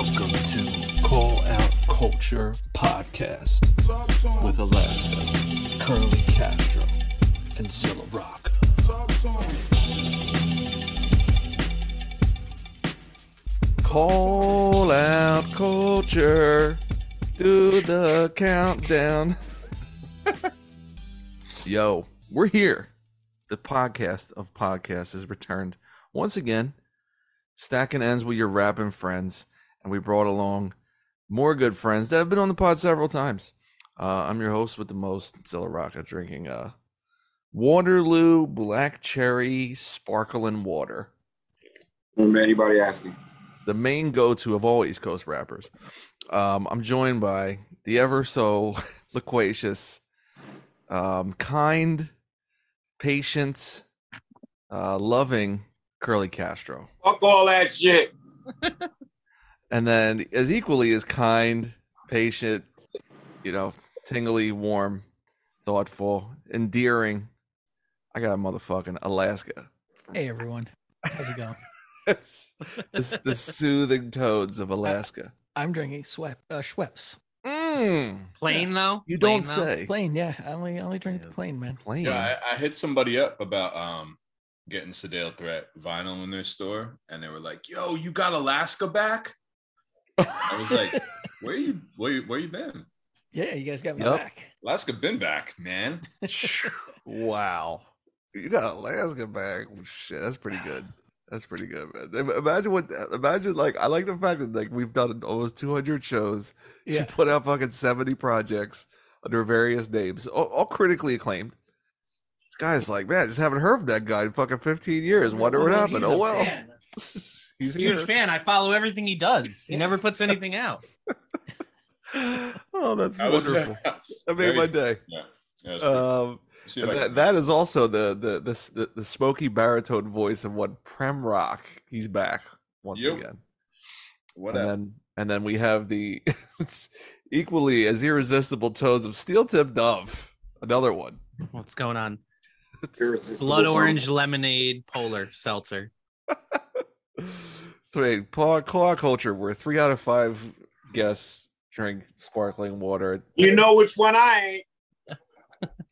[0.00, 3.58] Welcome to Call Out Culture Podcast
[4.44, 6.84] with Alaska, Curly Castro,
[7.58, 8.52] and Zilla Rocca.
[13.82, 16.78] Call out culture.
[17.36, 19.36] Do the countdown.
[21.64, 22.90] Yo, we're here.
[23.50, 25.76] The podcast of podcasts has returned
[26.12, 26.74] once again.
[27.56, 29.46] Stacking ends with your rapping friends,
[29.88, 30.74] and we brought along
[31.30, 33.54] more good friends that have been on the pod several times.
[33.98, 36.72] Uh, I'm your host with the most, Zilla Rocca, drinking uh,
[37.54, 41.08] Waterloo Black Cherry Sparkling Water
[42.14, 43.16] From anybody asking.
[43.64, 45.70] the main go-to of all East Coast rappers.
[46.28, 48.76] Um, I'm joined by the ever so
[49.14, 50.00] loquacious,
[50.90, 52.10] um, kind,
[52.98, 53.84] patient,
[54.70, 55.64] uh, loving
[56.00, 58.14] Curly Castro, Fuck all that shit.
[59.70, 61.74] and then as equally as kind,
[62.08, 62.64] patient,
[63.44, 63.72] you know,
[64.04, 65.02] tingly, warm,
[65.64, 67.28] thoughtful, endearing.
[68.14, 69.68] I got a motherfucking Alaska.
[70.12, 70.68] Hey everyone,
[71.04, 71.56] how's it going?
[72.06, 72.54] It's
[72.92, 75.30] the, the soothing toads of Alaska.
[75.54, 77.18] I'm drinking sweat uh, Schweppes.
[77.46, 79.02] Mm, Plain though?
[79.06, 79.64] you Plain, don't though?
[79.64, 79.84] say.
[79.86, 80.32] Plain, yeah.
[80.46, 81.76] I only I only drink the plain, man.
[81.76, 82.06] Plain.
[82.06, 84.16] Yeah, I, I hit somebody up about um
[84.70, 88.86] getting Sedale Threatt vinyl in their store, and they were like, "Yo, you got Alaska
[88.86, 89.34] back?"
[90.18, 91.02] I was like,
[91.40, 92.84] "Where you where you, where you been?
[93.32, 94.16] Yeah, you guys got me Yup.
[94.16, 94.42] back.
[94.64, 96.00] Alaska been back, man."
[97.10, 97.80] Wow.
[98.34, 99.66] You got Alaska back.
[99.82, 100.86] Shit, that's pretty good.
[101.30, 102.30] That's pretty good, man.
[102.36, 106.52] Imagine what imagine like I like the fact that like we've done almost 200 shows.
[106.84, 107.00] Yeah.
[107.00, 108.86] You put out fucking 70 projects
[109.24, 111.52] under various names, all, all critically acclaimed.
[112.46, 115.34] This guy's like, man, I just haven't heard of that guy in fucking 15 years.
[115.34, 116.04] Wonder what happened.
[116.04, 116.46] Oh well.
[117.58, 117.66] fan.
[117.66, 118.30] He's Huge fan.
[118.30, 119.64] I follow everything he does.
[119.66, 120.78] He never puts anything out.
[122.72, 123.76] Oh, that's I would say- wonderful.
[124.26, 124.96] That made my day.
[125.08, 125.22] yeah,
[125.62, 130.08] yeah, Um see if that, that is also the the the the, the smoky baritone
[130.10, 131.66] voice of what Prem Rock.
[131.90, 132.42] He's back
[132.82, 133.18] once Yep.
[133.18, 133.38] again.
[134.34, 134.68] what and up?
[134.70, 136.22] then and then we have the
[137.30, 140.34] equally as irresistible tones of Steel Tip Dove.
[140.62, 141.18] Another one.
[141.52, 142.18] What's going on?
[142.98, 143.66] Blood tongue.
[143.72, 145.90] orange lemonade polar seltzer.
[147.92, 150.52] Three Paw Claw Culture, where three out of five
[150.92, 153.22] guests drink sparkling water.
[153.36, 154.62] You know which one I
[155.08, 155.20] ain't.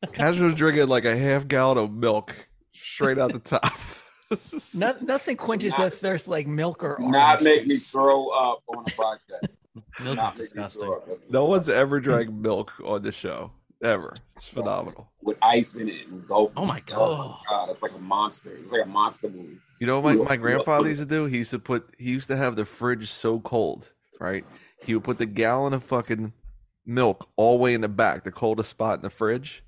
[0.13, 2.35] Casual's drinking like a half gallon of milk
[2.73, 3.73] straight out the top.
[4.75, 7.13] No, nothing quenches Not- that thirst like milk or orange.
[7.13, 7.93] Not make me juice.
[7.93, 9.57] throw up on a podcast.
[10.03, 10.85] Milk Not is disgusting.
[10.85, 11.07] throw up.
[11.07, 14.13] That's no one's ever drank milk on the show ever.
[14.37, 15.11] It's phenomenal.
[15.23, 16.51] with ice in it and go.
[16.57, 16.99] Oh my God.
[16.99, 17.69] Oh my god!
[17.71, 18.57] It's like a monster.
[18.57, 19.59] It's like a monster movie.
[19.81, 21.27] You know what my, my grandfather used to do?
[21.27, 24.45] He used to put he used to have the fridge so cold, right?
[24.83, 26.33] He would put the gallon of fucking
[26.85, 29.63] milk all the way in the back, the coldest spot in the fridge.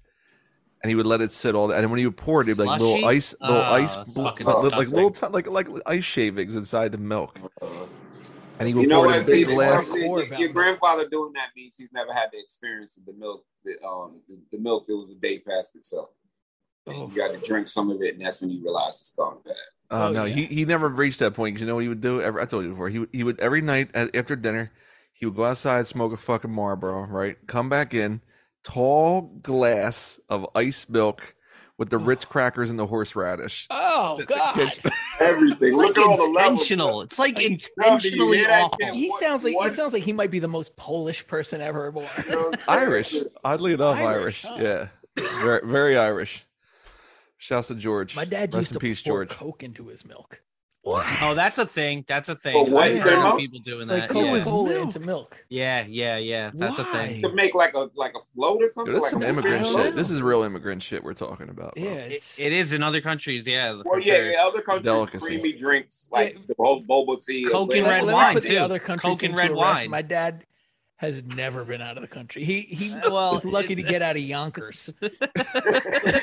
[0.81, 1.83] And he would let it sit all that.
[1.83, 4.15] And when he would pour it, it'd be like little ice, little Oh, ice, that's
[4.15, 5.43] bl- like, like little, disgusting.
[5.43, 7.37] ti- like like ice shavings inside the milk.
[7.61, 7.67] Uh,
[8.59, 9.21] And he you know pour it in what?
[9.21, 9.95] a See, big glass.
[9.95, 13.45] your, your grandfather doing that means he's never had the experience of the milk.
[13.65, 16.09] The, um, the, the milk that was a day past itself.
[16.87, 17.11] And Oh.
[17.13, 19.55] You got to drink some of it, and that's when you realize it's gone bad.
[19.91, 20.35] Uh, Oh, no, yeah.
[20.35, 22.21] he, he never reached that point because you know what he would do?
[22.23, 22.89] Every, I told you before.
[22.89, 24.71] He would, he would every night after dinner,
[25.13, 27.37] he would go outside, smoke a fucking Marlboro, right?
[27.47, 28.21] Come back in,
[28.65, 31.35] tall glass of ice milk
[31.79, 33.67] with the Ritz crackers and the horseradish.
[33.71, 35.69] Oh God, Kitchen- Everything.
[35.69, 37.01] It's Look like at all the intentional.
[37.03, 38.93] It's like Like, intentionally hear awful.
[38.95, 41.91] he What- sounds like he sounds like he might be the most Polish person ever
[41.93, 42.07] born.
[42.27, 42.89] You know what I'm saying?
[42.89, 43.15] Irish,
[43.45, 44.45] oddly enough, Irish.
[44.45, 44.57] Irish, huh?
[44.61, 44.89] Yeah,
[45.43, 46.45] very, very Irish.
[47.37, 48.17] Shouts to George.
[48.17, 49.29] My dad Rest used to peace, pour George.
[49.31, 50.43] Coke into his milk,
[50.85, 52.05] Oh, that's a thing.
[52.09, 52.55] That's a thing.
[52.65, 54.11] But what I've heard of people doing like that.
[54.11, 54.41] Coca Yeah.
[54.45, 54.83] Cola milk?
[54.85, 55.45] into milk.
[55.51, 56.51] yeah, yeah, yeah.
[56.55, 57.21] That's a thing.
[57.23, 58.95] To make like a like a float or something.
[58.95, 59.77] Dude, like this is some immigrant shit.
[59.77, 59.91] know.
[59.91, 61.75] This is real immigrant shit we're talking about.
[61.75, 61.85] bro.
[61.85, 63.73] Yeah, It, it's, in other countries, yeah.
[63.73, 64.39] Well, for yeah, sure.
[64.41, 65.27] other countries Delicacy.
[65.27, 66.41] creamy drinks like Yeah.
[66.49, 67.45] the whole boba tea.
[67.45, 68.57] Coke and red wine, me put the too.
[68.59, 69.91] other countries Coke and red wine.
[69.91, 70.45] My dad
[70.99, 72.45] has never been out of the country.
[72.45, 75.13] He he Uh, well, was lucky to get out of Yonkers, let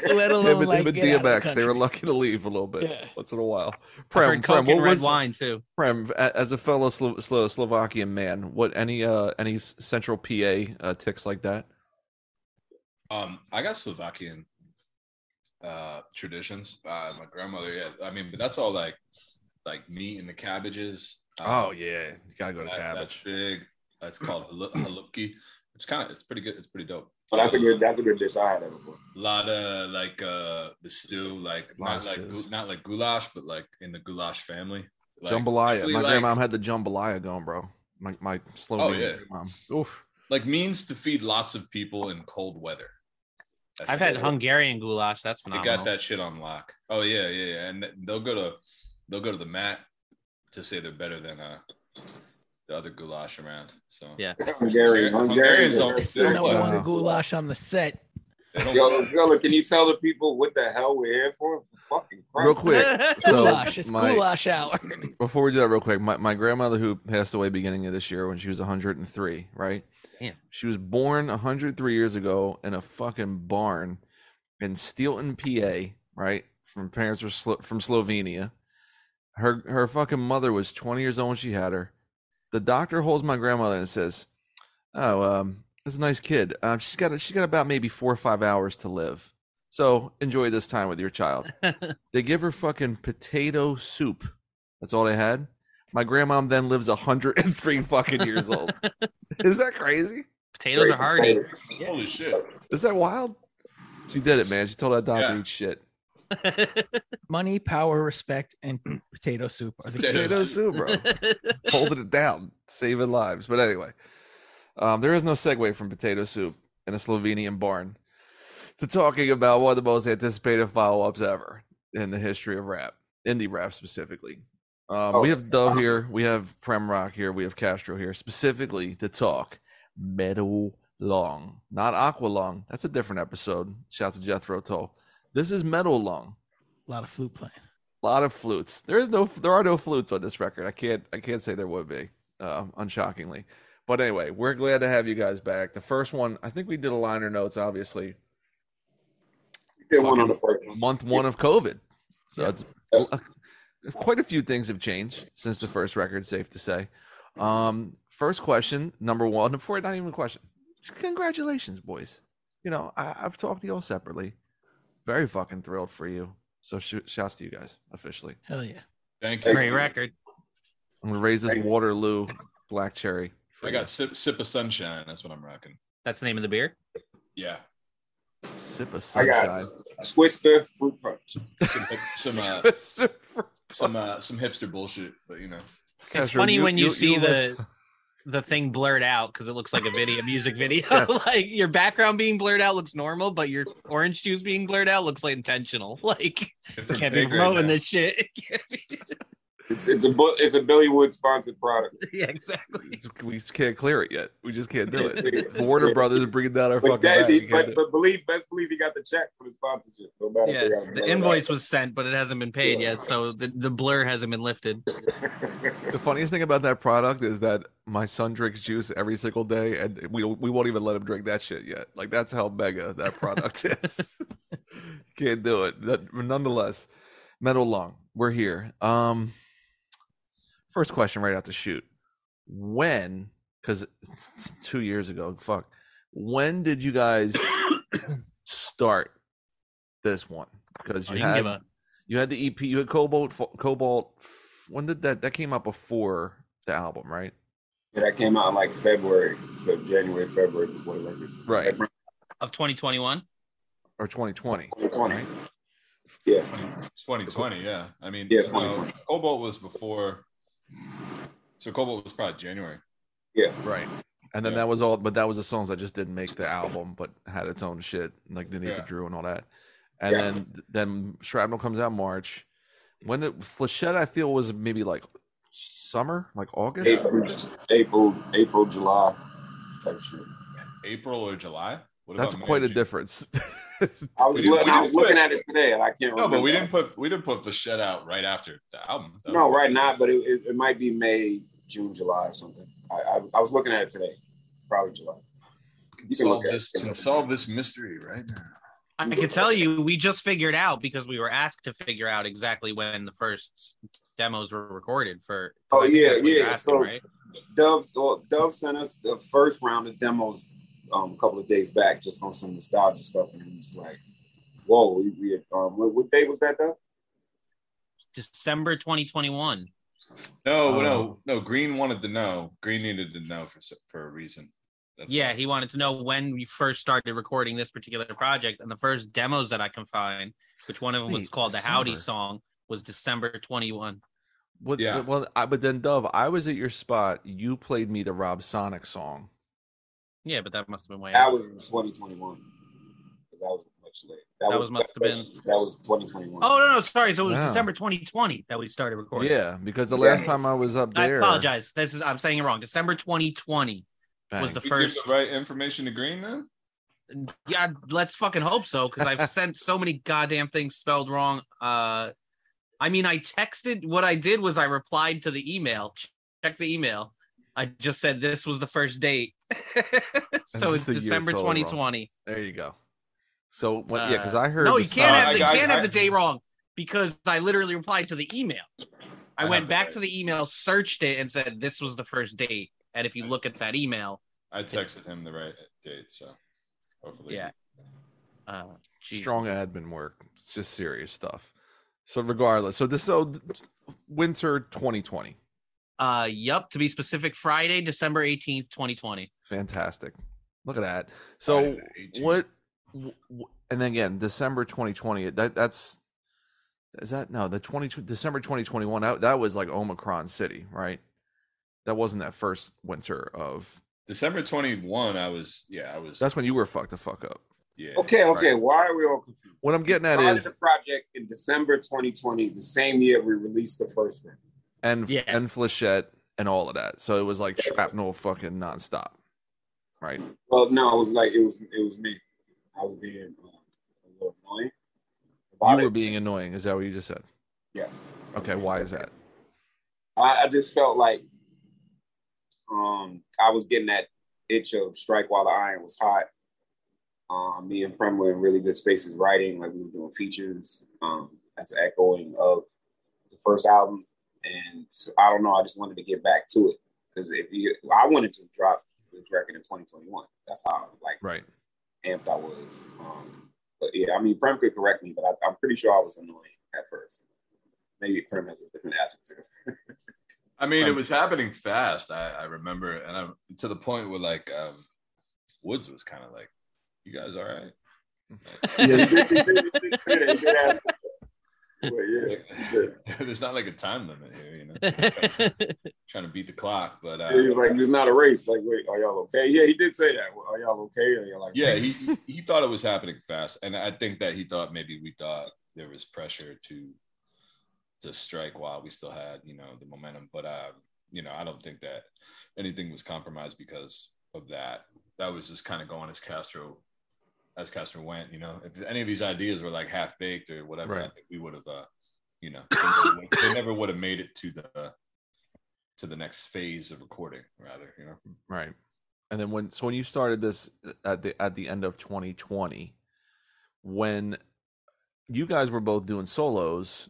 [0.03, 2.11] Him alone and, like him and get out of the DMX, they were lucky to
[2.13, 3.05] leave a little bit Yeah.
[3.15, 3.73] once in a while.
[3.97, 5.63] I've Prem, heard Prem, what red was wine too.
[5.75, 10.93] Prem, as a fellow Slo- Slo- Slovakian man, what any uh any central PA uh,
[10.93, 11.65] ticks like that?
[13.09, 14.45] Um, I got Slovakian
[15.63, 16.79] uh traditions.
[16.85, 17.89] Uh my grandmother, yeah.
[18.03, 18.95] I mean, but that's all like
[19.65, 21.17] like meat and the cabbages.
[21.39, 23.61] Um, yeah, you gotta go to that- That's big.
[24.05, 25.33] That's called halu- halupki.
[25.73, 26.55] It's kind of it's pretty good.
[26.59, 27.11] It's pretty dope.
[27.31, 27.79] Oh, that's a good.
[27.79, 28.35] That's a good dish.
[28.37, 28.97] I had that before.
[29.15, 32.51] A lot of like uh the stew, like not like stews.
[32.51, 34.85] not like goulash, but like in the goulash family.
[35.21, 35.91] Like, jambalaya.
[35.91, 37.67] My like- grandma had the jambalaya going, bro.
[37.99, 39.15] My my Slovenian yeah.
[39.29, 39.51] mom.
[39.73, 40.05] Oof.
[40.29, 42.89] Like means to feed lots of people in cold weather.
[43.79, 44.23] That's I've had shit.
[44.23, 45.21] Hungarian goulash.
[45.23, 45.77] That's They phenomenal.
[45.77, 46.73] got that shit on lock.
[46.89, 47.69] Oh yeah, yeah, yeah.
[47.69, 48.53] And they'll go to
[49.09, 49.79] they'll go to the mat
[50.51, 51.57] to say they're better than uh
[52.67, 53.73] the other goulash around.
[53.89, 54.33] So Yeah.
[54.59, 55.79] Hungarian, Hungarians Hungarian.
[55.79, 56.39] don't- There's
[56.73, 56.81] Wow.
[56.81, 58.01] goulash on the set.
[58.73, 61.63] Yo, Zilla, can you tell the people what the hell we're here for?
[61.89, 62.45] For Fucking Christ.
[62.45, 63.01] Real quick.
[63.19, 63.77] So, Goulash.
[63.77, 64.79] It's my- goulash hour.
[65.19, 68.09] Before we do that, real quick, my, my grandmother who passed away beginning of this
[68.09, 69.83] year when she was 103, right?
[70.19, 70.33] Damn.
[70.49, 73.97] She was born 103 years ago in a fucking barn
[74.61, 76.45] in Steelton, PA, right?
[76.65, 78.51] From parents were Slo- from Slovenia.
[79.33, 81.91] Her her fucking mother was 20 years old when she had her.
[82.55, 84.27] The doctor holds my grandmother and says,
[84.93, 86.53] "Oh, um, it's a nice kid.
[86.63, 89.33] Um, she's got she's got about maybe four or five hours to live.
[89.67, 91.51] So enjoy this time with your child."
[92.13, 94.23] They give her fucking potato soup.
[94.79, 95.47] That's all they had.
[95.91, 98.73] My grandmom then lives 103 fucking years old.
[99.39, 100.23] Is that crazy?
[100.53, 101.39] Potatoes are hardy.
[101.85, 102.41] Holy shit.
[102.71, 103.35] Is that wild?
[104.07, 104.65] She did it, man.
[104.67, 105.39] She told that doctor Yeah.
[105.41, 105.83] eat shit.
[107.29, 108.79] Money, power, respect, and
[109.13, 110.95] potato soup are the Potato Potato soup, bro.
[111.71, 113.47] Holding it down, saving lives.
[113.47, 113.91] But anyway,
[114.77, 116.55] um, there is no segue from potato soup
[116.87, 117.97] in a Slovenian barn
[118.79, 121.63] to talking about one of the most anticipated follow-ups ever
[121.93, 122.93] in the history of rap,
[123.27, 124.39] indie rap specifically.
[124.89, 128.13] Um, Oh, we have Dove here, we have Prem Rock here, we have Castro here,
[128.13, 129.59] specifically to talk
[129.97, 132.63] Metal Lung, not Aqualung.
[132.69, 133.73] That's a different episode.
[133.89, 134.95] Shouts to Jethro Tull.
[135.35, 136.35] This is Metal Lung.
[136.87, 137.51] A lot of flute playing.
[138.01, 138.79] A lot of flutes.
[138.81, 140.65] There is no, there are no flutes on this record.
[140.65, 142.09] I can't, I can't say there would be,
[142.39, 143.43] um, unshockingly.
[143.85, 145.73] But anyway, we're glad to have you guys back.
[145.73, 148.13] The first one, I think we did a liner notes, obviously,
[149.91, 150.79] Did one on the first one.
[150.79, 151.79] month one of COVID.
[152.29, 152.49] So Yeah.
[152.49, 152.63] it's
[153.11, 153.17] uh,
[153.93, 156.25] quite a few things have changed since the first record.
[156.25, 156.87] Safe to say.
[157.37, 159.51] Um, first question, number one.
[159.51, 160.41] Before not even a question.
[161.01, 162.21] Congratulations, boys.
[162.63, 164.33] You know I, I've talked to you all separately.
[165.05, 166.33] Very fucking thrilled for you.
[166.61, 168.35] So sh- shouts to you guys officially.
[168.43, 168.79] Hell yeah.
[169.21, 169.53] Thank you.
[169.53, 170.11] Great record.
[171.03, 171.65] I'm gonna raise this Thank.
[171.65, 172.27] Waterloo
[172.69, 173.31] black cherry.
[173.63, 173.73] I you.
[173.73, 175.03] got sip sip of sunshine.
[175.07, 175.77] That's what I'm rocking.
[176.03, 176.75] That's the name of the beer.
[177.35, 177.57] Yeah.
[178.43, 179.33] sip of sunshine.
[179.33, 180.13] I got sunshine.
[180.13, 181.37] Twister fruit punch.
[181.67, 181.87] Some
[182.17, 183.15] some uh, Christopher
[183.69, 185.59] some uh, some hipster bullshit, but you know.
[185.99, 187.65] It's Castro, funny when you, see must- the
[188.25, 190.85] the thing blurred out because it looks like a video, music video.
[190.89, 191.25] Yes.
[191.25, 195.03] like your background being blurred out looks normal, but your orange juice being blurred out
[195.03, 195.99] looks like intentional.
[196.05, 196.55] Like
[196.97, 198.29] can't be promoting this shit.
[199.69, 202.05] It can't be- It's it's a it's a Billy Woods sponsored product.
[202.13, 202.85] yeah, exactly.
[202.91, 204.31] It's- we just can't clear it yet.
[204.43, 205.15] We just can't do it.
[205.33, 205.41] Yeah.
[205.41, 207.65] If Warner Brothers are bringing down our But, fucking that, back.
[207.67, 210.11] but, but believe best believe he got the check for the sponsorship.
[210.21, 212.91] No matter Yeah, the invoice was sent, but it hasn't been paid Yeah.
[212.91, 214.83] yet, so the, the blur hasn't been lifted.
[215.91, 219.79] The funniest thing about that product is that my son drinks juice every single day,
[219.79, 221.85] and we we won't even let him drink that shit yet.
[221.95, 224.15] Like that's how mega that product is.
[225.15, 225.81] Can't do it.
[225.81, 226.87] That, nonetheless,
[227.39, 227.95] metal lung.
[228.13, 228.73] We're here.
[228.81, 229.33] Um,
[230.75, 231.83] first question right out the shoot.
[232.47, 233.31] When?
[233.61, 233.87] Because
[234.61, 235.33] two years ago.
[235.39, 235.65] Fuck.
[236.11, 237.35] When did you guys
[238.43, 239.11] start
[240.03, 240.47] this one?
[240.77, 241.61] Because Oh, you you can give had
[242.07, 242.61] you had the EP.
[242.61, 243.33] You had Cobalt.
[243.57, 244.13] Cobalt.
[244.69, 245.21] When did that?
[245.21, 247.33] That came out before the album, right?
[247.93, 251.29] Yeah, that came out in like February, so January, February before the record.
[251.47, 251.75] Right.
[252.41, 253.23] of 2021.
[253.97, 254.63] Or 2020.
[254.77, 255.15] 2020.
[255.15, 255.25] Right?
[256.25, 256.41] Yeah.
[256.41, 257.87] 2020, yeah.
[258.01, 260.25] I mean, Yeah, you know, Cobalt was before.
[261.57, 262.77] So Cobalt was probably January.
[263.33, 263.51] Yeah.
[263.63, 263.87] Right.
[264.33, 264.57] And then Yeah.
[264.59, 264.97] that was all.
[264.97, 267.79] But that was the songs that just didn't make the album, but had its own
[267.81, 268.85] shit, like Beneath the Yeah.
[268.85, 269.45] Drew and all that.
[269.99, 270.21] And Yeah.
[270.21, 272.45] then then Shrapnel comes out March.
[273.01, 275.03] When it Flechette, I feel was maybe like
[275.51, 276.87] summer, like August.
[276.87, 277.27] April,
[277.69, 279.15] April, April, July
[279.83, 280.21] type shit.
[280.83, 281.79] April or July?
[282.05, 283.27] What That's quite May a difference.
[284.17, 286.01] I was We looking, I was didn't looking put- at it today, and I can't
[286.01, 286.37] No, remember.
[286.37, 289.21] but we didn't put we didn't put the shit out right after the album.
[289.25, 289.33] though.
[289.33, 292.67] No, right now, but it, it, it might be May, June, July, or something.
[292.91, 294.13] I, I, I was looking at it today,
[294.69, 295.15] probably July.
[295.97, 296.83] Can You can look solve at this it.
[296.83, 298.43] can solve this mystery right now.
[298.97, 302.25] I can tell you, we just figured out because we were asked to figure out
[302.25, 303.75] exactly when the first
[304.17, 307.01] demos were recorded For Oh, yeah, that's what you're yeah, asking, so- right?
[307.57, 310.47] Dove, well, Dove sent us the first round of demos
[310.91, 313.99] um, a couple of days back, just on some nostalgia stuff, and it was like,
[314.65, 316.77] "Whoa!" We, we um, what, what day was that, though?
[318.13, 319.67] December 2021.
[320.45, 320.81] No, Oh.
[320.81, 321.39] no, no.
[321.41, 322.53] Green wanted to know.
[322.61, 324.51] Green needed to know for for a reason.
[324.97, 325.35] That's yeah, why.
[325.35, 329.11] he wanted to know when we first started recording this particular project, and the first
[329.11, 330.33] demos that I can find,
[330.67, 332.39] which one of them was Wait, called the Howdy song,
[332.69, 334.01] was December 21.
[334.61, 335.01] What, Yeah.
[335.01, 337.19] Well, I, but then Dove, I was at your spot.
[337.25, 339.29] You played me the Rob Sonic song.
[340.25, 341.13] Yeah, but that must have been way.
[341.13, 342.35] That was in 2021.
[342.35, 344.21] 'Cause That was much later.
[344.41, 346.43] That, That was was- must have been- That was 2021.
[346.43, 347.13] Oh no, no, sorry.
[347.13, 347.47] So it was Wow.
[347.47, 349.29] December 2020 that we started recording.
[349.31, 350.03] Yeah, because the Yeah.
[350.11, 351.71] last time I was up there, I apologize.
[351.73, 352.59] This is I'm saying it wrong.
[352.59, 353.85] December 2020
[354.31, 354.41] Bang.
[354.41, 355.05] was the You first.
[355.05, 356.49] the right information to Green then?
[357.47, 361.43] Yeah, let's fucking hope so because I've sent so many goddamn things spelled wrong.
[361.61, 362.11] Uh,
[362.79, 363.85] I mean, I texted.
[363.85, 365.93] What I did was I replied to the email.
[366.43, 367.13] Check the email.
[367.55, 369.33] I just said this was the first date.
[370.47, 371.65] so it's just the year December totally wrong.
[371.71, 372.11] 2020.
[372.27, 372.75] There you go.
[373.49, 374.09] So what?
[374.11, 374.65] yeah, because Uh, I heard.
[374.65, 376.39] No, the you can't song- have the, you I- can't I- have the day wrong
[376.75, 378.63] because I literally replied to the email.
[379.37, 382.37] I, I went back to the email, searched it, and said this was the first
[382.37, 382.71] date.
[382.93, 384.21] And if you look at that email,
[384.51, 386.31] I texted him the right date, so
[387.03, 387.35] hopefully.
[387.35, 387.51] Yeah.
[388.47, 388.63] uh,
[389.01, 390.25] strong admin work.
[390.37, 391.51] It's just serious stuff.
[392.05, 393.33] So regardless, so this so
[394.07, 395.35] winter 2020,
[395.99, 396.69] Uh, yup.
[396.71, 399.31] To be specific, Friday, December 18th, 2020.
[399.43, 400.13] fantastic.
[400.65, 401.09] Look at that.
[401.37, 401.81] So Friday
[402.13, 402.23] the 18th.
[402.23, 402.47] what?
[402.93, 405.29] wh- wh- And then again, December 2020.
[405.31, 405.99] That that's
[407.01, 409.01] is that no the 20 December 2021.
[409.01, 410.99] That that was like Omicron City, right?
[411.85, 413.81] That wasn't that first winter of.
[414.07, 417.41] December 21, I was, yeah, I was, That's when you were fucked the fuck up.
[417.75, 417.91] yeah.
[417.97, 418.53] Okay, okay.
[418.53, 419.57] Why are we all confused?
[419.61, 423.79] What I'm getting at is the project in December 2020, the same year we released
[423.79, 424.37] the first one.
[424.85, 425.23] And Yeah.
[425.27, 426.05] and Flechette
[426.37, 427.01] and all of that.
[427.01, 429.11] So it was like shrapnel fucking nonstop,
[430.01, 430.21] right?
[430.49, 432.17] Well, no, it was like it was it was me.
[432.79, 434.71] I was being uh, a little annoying
[435.61, 435.93] You were it.
[435.93, 436.53] being annoying.
[436.53, 437.23] Is that what you just said?
[437.73, 437.89] yes.
[438.35, 439.09] Okay, why is that?
[440.17, 441.21] I, I just felt like
[442.71, 444.07] um I was getting that
[444.49, 446.25] itch of strike while the iron was hot.
[447.27, 450.85] Um, me and Prem were in really good spaces writing, like we were doing features
[451.01, 452.63] um, as an echoing of
[453.31, 454.05] the first album.
[454.45, 456.77] And so, I don't know, I just wanted to get back to it
[457.13, 460.25] because if you, I wanted to drop this record in 2021.
[460.47, 461.43] That's how like Right.
[462.05, 462.67] amped I was.
[462.99, 463.49] Um,
[463.81, 466.17] but yeah, I mean, Prem could correct me, but I, I'm pretty sure I was
[466.17, 467.23] annoying at first.
[468.01, 469.45] Maybe Prem has a different adjective.
[470.59, 472.11] I mean, it was happening fast.
[472.11, 474.85] I, I remember, and I'm to the point where like um,
[475.63, 476.49] Woods was kind of like,
[477.03, 477.71] "You guys all right?"
[478.79, 479.65] yeah, he did, he did,
[480.07, 480.79] he did,
[481.81, 482.71] he did, he did ask.
[482.73, 483.15] But yeah.
[483.25, 484.75] There's not like a time limit here, you know.
[486.09, 488.47] Trying to beat the clock, but uh, Yeah, he was like, "It's not a race."
[488.47, 489.47] Like, wait, are y'all okay?
[489.47, 490.29] Yeah, he did say that.
[490.49, 491.01] Are y'all okay?
[491.01, 494.19] Are y'all like, yeah, he he- he thought it was happening fast, and I think
[494.19, 496.89] that he thought maybe we thought there was pressure to
[498.01, 500.71] to strike while we still had you know the momentum, but uh,
[501.11, 502.03] you know I don't think that
[502.57, 504.85] anything was compromised because of that.
[505.17, 506.77] That was just kind of going as Castro
[507.57, 508.31] as Castro went.
[508.33, 511.25] You know, if any of these ideas were like half baked or whatever, I think
[511.29, 511.85] we would have, uh,
[512.41, 514.93] you know, they never would- they never would have made it to the
[515.97, 517.41] to the next phase of recording.
[517.57, 518.17] Rather, you know.
[518.49, 518.73] Right.
[519.31, 520.69] And then when so when you started this
[521.03, 522.95] at the at the end of 2020,
[523.81, 524.37] when
[525.27, 527.09] you guys were both doing solos,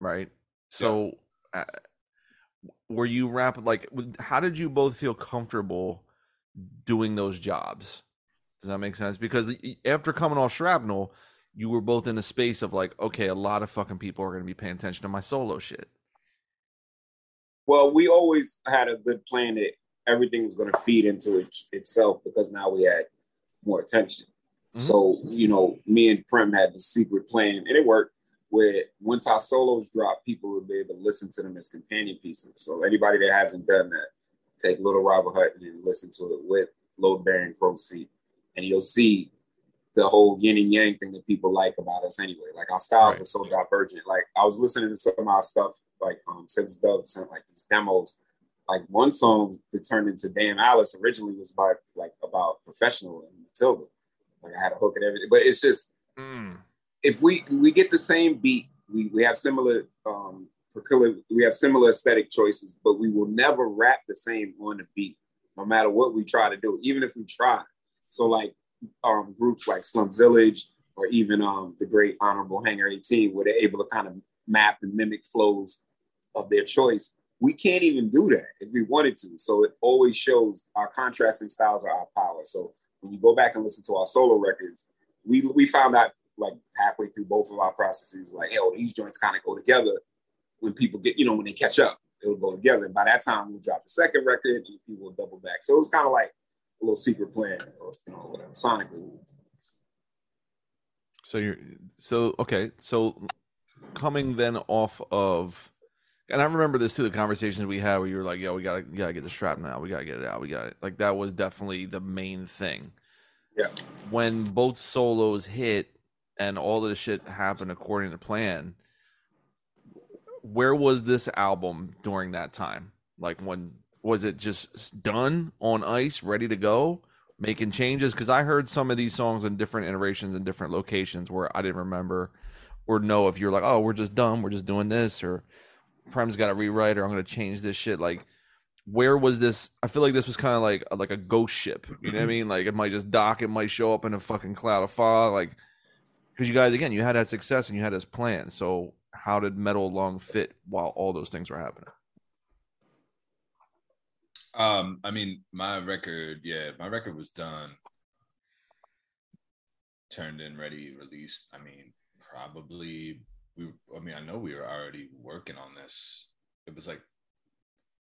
[0.00, 0.30] right?
[0.68, 1.18] So
[1.52, 1.64] uh,
[2.88, 3.86] were you rap like
[4.18, 6.04] how did you both feel comfortable
[6.84, 8.02] doing those jobs?
[8.60, 9.16] Does that make sense?
[9.16, 9.52] Because
[9.84, 11.12] after coming off shrapnel,
[11.54, 14.30] you were both in a space of like, okay, a lot of fucking people are
[14.30, 15.88] going to be paying attention to my solo shit.
[17.66, 19.72] Well, we always had a good plan that
[20.06, 23.06] everything was going to feed into it, itself because now we had
[23.64, 24.26] more attention.
[24.76, 24.80] Mhm.
[24.80, 28.12] So, you know, me and Prem had the secret plan, and it worked.
[28.48, 32.16] Where once our solos drop, people will be able to listen to them as companion
[32.22, 32.52] pieces.
[32.56, 34.08] So, anybody that hasn't done that,
[34.58, 38.08] take Little Robert Hutton and listen to it with Load Bearing Crow's Feet,
[38.56, 39.30] and you'll see
[39.94, 42.48] the whole yin and yang thing that people like about us anyway.
[42.54, 43.20] Like our styles Right.
[43.22, 44.02] are so divergent.
[44.06, 47.42] Like I was listening to some of our stuff, like um since Dove sent like
[47.48, 48.16] these demos.
[48.68, 53.42] Like one song that turned into Damn Alice originally was about like about professional and
[53.44, 53.84] Matilda.
[54.42, 55.28] Like I had a hook and everything.
[55.30, 56.56] But it's just Mm.
[57.02, 61.54] if we we get the same beat, we we have similar um peculiar, we have
[61.54, 65.16] similar aesthetic choices, but we will never rap the same on the beat,
[65.56, 67.62] no matter what we try to do, even if we try.
[68.16, 68.54] So like
[69.04, 73.62] um groups like Slum Village or even um the great honorable Hangar 18, where they're
[73.62, 74.14] able to kind of
[74.48, 75.80] map and mimic flows
[76.34, 77.14] of their choice.
[77.40, 79.28] We can't even do that if we wanted to.
[79.36, 82.40] So it always shows our contrasting styles are our power.
[82.44, 84.86] So when you go back and listen to our solo records,
[85.24, 89.18] we we found out like halfway through both of our processes, like, oh, these joints
[89.18, 90.00] kind of go together
[90.60, 92.86] when people get, you know, when they catch up, it'll go together.
[92.86, 95.62] And by that time, we'll drop the second record and people will double back.
[95.62, 96.32] So it was kind of like
[96.80, 99.10] a little secret plan, or, you know, whatever, sonically.
[101.24, 101.56] So you're
[101.96, 102.70] so okay.
[102.78, 103.26] So
[103.94, 105.70] coming then off of
[106.28, 108.62] And I remember this too, the conversations we had where you were like, "Yo, we
[108.62, 109.78] gotta, we gotta get the strap now.
[109.80, 110.40] We gotta get it out.
[110.40, 112.92] We got it." Like that was definitely the main thing.
[113.56, 113.66] Yeah.
[114.10, 115.88] When both solos hit
[116.36, 118.74] and all this shit happened according to plan,
[120.42, 122.92] where was this album during that time?
[123.18, 123.72] Like when
[124.06, 127.02] was it just done on ice, ready to go,
[127.40, 128.12] making changes?
[128.12, 131.60] Because I heard some of these songs in different iterations in different locations where I
[131.60, 132.30] didn't remember
[132.86, 135.42] or know if you're like, oh, we're just done, we're just doing this, or
[136.12, 137.98] Prem's got to rewrite, or I'm going to change this shit.
[137.98, 138.24] Like,
[138.84, 139.70] where was this?
[139.82, 141.88] I feel like this was kind of like like a ghost ship.
[142.00, 142.46] You know what I mean?
[142.46, 145.32] Like it might just dock, it might show up in a fucking cloud of fog.
[145.32, 145.50] Like
[146.32, 148.50] because you guys again, you had that success and you had this plan.
[148.50, 151.90] So how did Metal Lung fit while all those things were happening?
[154.56, 157.70] Um, I mean, my record, yeah, my record was done,
[160.10, 161.48] turned in, ready, released.
[161.52, 161.92] I mean,
[162.32, 163.20] probably
[163.56, 163.68] we.
[163.94, 166.28] I mean, I know we were already working on this.
[166.66, 167.00] It was like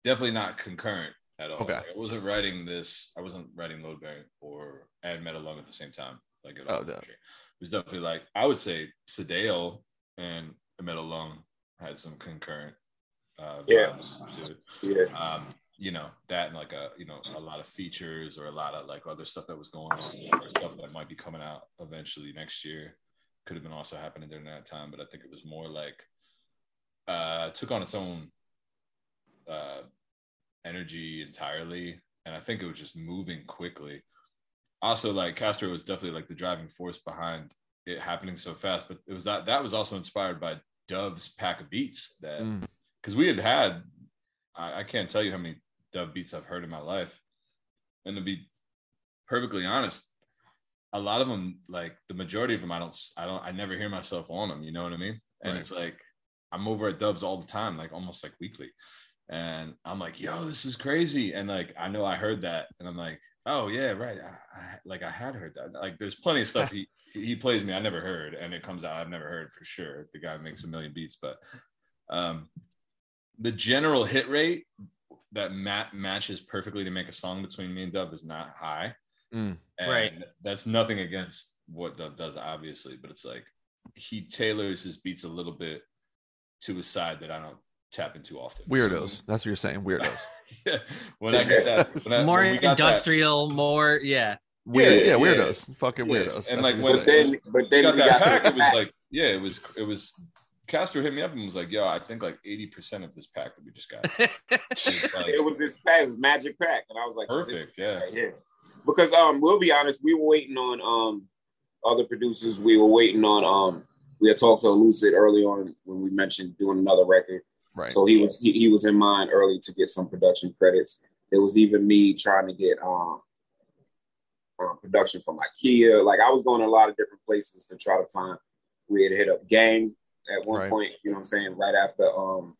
[0.05, 1.63] definitely not concurrent at all.
[1.63, 1.75] Okay.
[1.75, 3.13] Like, I wasn't writing this.
[3.17, 6.21] I wasn't writing Load Bearing or and Metal Lung at the same time.
[6.45, 6.93] Like it, Oh, all no.
[6.93, 7.07] it
[7.61, 9.83] was definitely like I would say Sedale
[10.19, 10.51] and
[10.83, 11.39] Metal Lung
[11.81, 12.75] had some concurrent
[13.39, 13.97] uh, Yeah.
[13.97, 15.17] vibes to it Yeah.
[15.19, 18.51] um, you know, that and like a you know a lot of features or a
[18.51, 21.43] lot of like other stuff that was going on, or stuff that might be coming
[21.43, 22.97] out eventually next year.
[23.47, 26.03] Could have been also happening during that time, but I think it was more like
[27.09, 28.31] uh took on its own
[29.49, 29.83] uh
[30.65, 34.03] energy entirely, and I think it was just moving quickly.
[34.81, 37.55] Also, like Castro was definitely like the driving force behind
[37.87, 40.57] it happening so fast, but it was that that was also inspired by
[40.89, 42.63] Dove's pack of beats that Mm.
[43.03, 43.83] because we had had
[44.57, 45.57] I, I can't tell you how many
[45.93, 47.21] Dove beats I've heard in my life,
[48.05, 48.49] and to be
[49.29, 50.09] perfectly honest,
[50.93, 53.77] a lot of them, like the majority of them, I don't, I don't, I never
[53.77, 54.63] hear myself on them.
[54.63, 55.21] You know what I mean?
[55.43, 55.59] And Right.
[55.59, 55.99] it's like
[56.53, 58.71] I'm over at Doves all the time, like almost like weekly,
[59.29, 62.89] and I'm like, yo, this is crazy, and like I know I heard that, and
[62.89, 65.79] I'm like, oh yeah, right, I, I, like I had heard that.
[65.79, 68.85] Like there's plenty of stuff he he plays me I never heard, and it comes
[68.85, 70.09] out I've never heard for sure.
[70.13, 71.37] The guy makes a million beats, but
[72.11, 72.49] um,
[73.39, 74.67] the general hit rate
[75.33, 78.95] that Matt matches perfectly to make a song between me and Dove is not high.
[79.35, 79.57] Mm.
[79.79, 80.13] And Right.
[80.43, 83.45] That's nothing against what Dove does, obviously, but it's like
[83.95, 85.83] he tailors his beats a little bit
[86.63, 87.57] to a side that I don't
[87.93, 88.65] tap into often.
[88.69, 89.25] Weirdos.
[89.27, 89.83] That's what you're saying.
[89.83, 90.09] Weirdos.
[90.67, 90.77] Yeah,
[91.21, 94.37] when I get that, when I, more when we that- industrial, more yeah.
[94.67, 95.19] Weird, yeah, yeah.
[95.19, 95.75] weirdos.
[95.77, 96.49] Fucking Yeah, weirdos.
[96.51, 98.55] and That's like when- you're But then, but we then got that got pack, it
[98.55, 100.15] was like, yeah, it was, it was.
[100.67, 103.27] Castro hit me up and was like, "Yo, I think like eighty percent of this
[103.27, 107.07] pack that we just got." like, it was this pack, this magic pack, and I
[107.07, 107.75] was like, perfect.
[107.77, 107.97] Yeah.
[107.97, 108.37] right here.
[108.87, 111.25] Because um, we'll be honest, we were waiting on um
[111.85, 112.61] other producers.
[112.61, 113.85] We were waiting on um.
[114.21, 117.43] We had talked to Lucid early on when we mentioned doing another record.
[117.75, 117.93] right.
[117.93, 121.01] So he was he, he was in mind early to get some production credits.
[121.31, 123.21] It was even me trying to get um,
[124.59, 126.03] uh, production from IKEA.
[126.03, 128.39] Like I was going to a lot of different places to try to find.
[128.89, 129.95] We had hit up Gang
[130.33, 130.71] at one Right.
[130.71, 130.93] point.
[131.03, 131.57] You know what I'm saying?
[131.57, 132.57] Right after um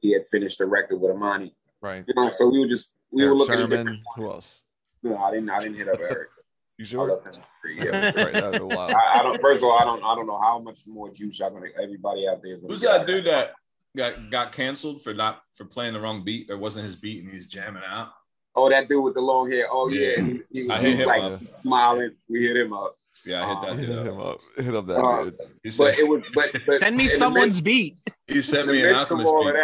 [0.00, 1.54] he had finished the record with Amani.
[1.80, 2.04] right.
[2.06, 3.78] You know, so we were just we were looking at Sherman.
[3.78, 4.00] different.
[4.16, 4.62] Who else?
[5.02, 5.50] No, I didn't.
[5.50, 6.28] I didn't hit up Eric.
[6.78, 7.10] You I sure?
[7.10, 8.12] left him free, yeah.
[8.16, 8.62] right.
[8.62, 8.92] Wild.
[8.92, 9.40] I, I don't.
[9.40, 10.04] First of all, I don't.
[10.04, 11.68] I don't know how much more juice y'all gonna.
[11.82, 12.70] Everybody out there is gonna.
[12.74, 13.52] Who's that dude that
[13.96, 16.50] got got canceled for not for playing the wrong beat?
[16.50, 18.10] It wasn't his beat, and he's jamming out.
[18.54, 19.68] Oh, that dude with the long hair.
[19.70, 20.22] Oh yeah, Yeah.
[20.52, 21.46] he, he, I he hit him like up.
[21.46, 22.10] smiling.
[22.28, 22.98] We hit him up.
[23.24, 24.26] Yeah, I hit that Hit dude him up.
[24.26, 24.40] up.
[24.64, 25.38] Hit up that Uh, dude.
[25.62, 26.24] He, But said, it was.
[26.34, 27.98] But, but Send me someone's midst- beat.
[28.26, 29.50] he sent In me the an midst of Alchemist all beat.
[29.50, 29.56] of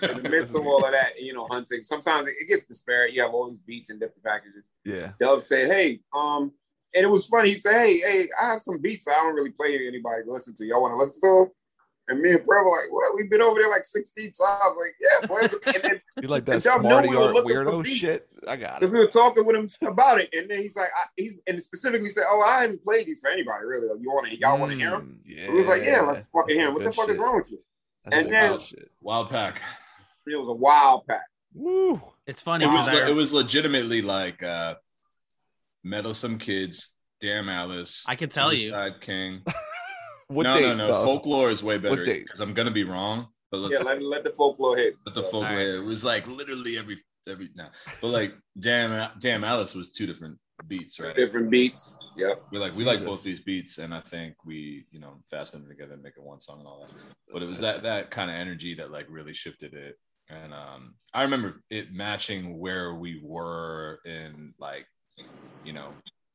[0.00, 1.82] that, in the midst of all of that, you know, hunting.
[1.82, 3.12] Sometimes it gets disparate.
[3.12, 4.64] You have all these beats in different packages.
[4.84, 5.12] Yeah.
[5.18, 6.52] Dove said, "Hey, um,"
[6.94, 7.50] and it was funny.
[7.50, 10.32] He said, "Hey, hey, I have some beats I don't really play to anybody to
[10.32, 10.64] listen to.
[10.66, 11.50] Y'all want to listen to them?"
[12.10, 13.14] And me and Prem were like, "What?
[13.16, 16.44] We've been over there like 16 times." Like, yeah, play them." And then You like
[16.46, 18.22] that Dove know smarty we were art weirdo shit?
[18.48, 18.80] I got it.
[18.80, 21.60] because we were talking with him about it, and then he's like, I, "He's and
[21.62, 23.86] specifically said, oh, I haven't played these for anybody really.
[23.88, 24.38] Like, you want to?
[24.38, 25.50] Y'all want to hear them?" Mm, Yeah.
[25.52, 26.74] We was like, "Yeah, let's fucking hear him.
[26.74, 27.60] What the Good fuck is wrong with you?"
[28.04, 28.90] That's And some then- good shit.
[29.00, 29.62] Wild pack.
[30.26, 31.24] It was a wild pack.
[31.54, 32.00] Woo.
[32.26, 34.74] It's funny It was because I, it was legitimately like uh
[35.84, 38.04] meddlesome kids, damn Alice.
[38.08, 38.70] I can tell you.
[38.70, 39.42] Side King.
[40.30, 40.62] What no, date?
[40.62, 40.86] no, no.
[40.88, 41.04] though?
[41.04, 42.24] Folklore is way better date?
[42.24, 43.26] because I'm gonna be wrong.
[43.50, 44.96] But let's Yeah, let, let the folklore hit.
[45.04, 45.28] let the Yeah.
[45.28, 45.50] folklore.
[45.50, 45.66] Alright.
[45.66, 47.70] It was like literally every every now.
[48.00, 50.38] But like damn damn Alice was two different
[50.68, 51.16] beats, right?
[51.16, 51.96] different beats.
[52.16, 52.44] Yep.
[52.52, 55.68] We like we like both these beats, and I think we you know fasten them
[55.68, 56.94] together and make it one song and all that.
[57.32, 59.98] But it was that that kind of energy that like really shifted it.
[60.28, 64.86] And um, I remember it matching where we were in like
[65.64, 65.90] you know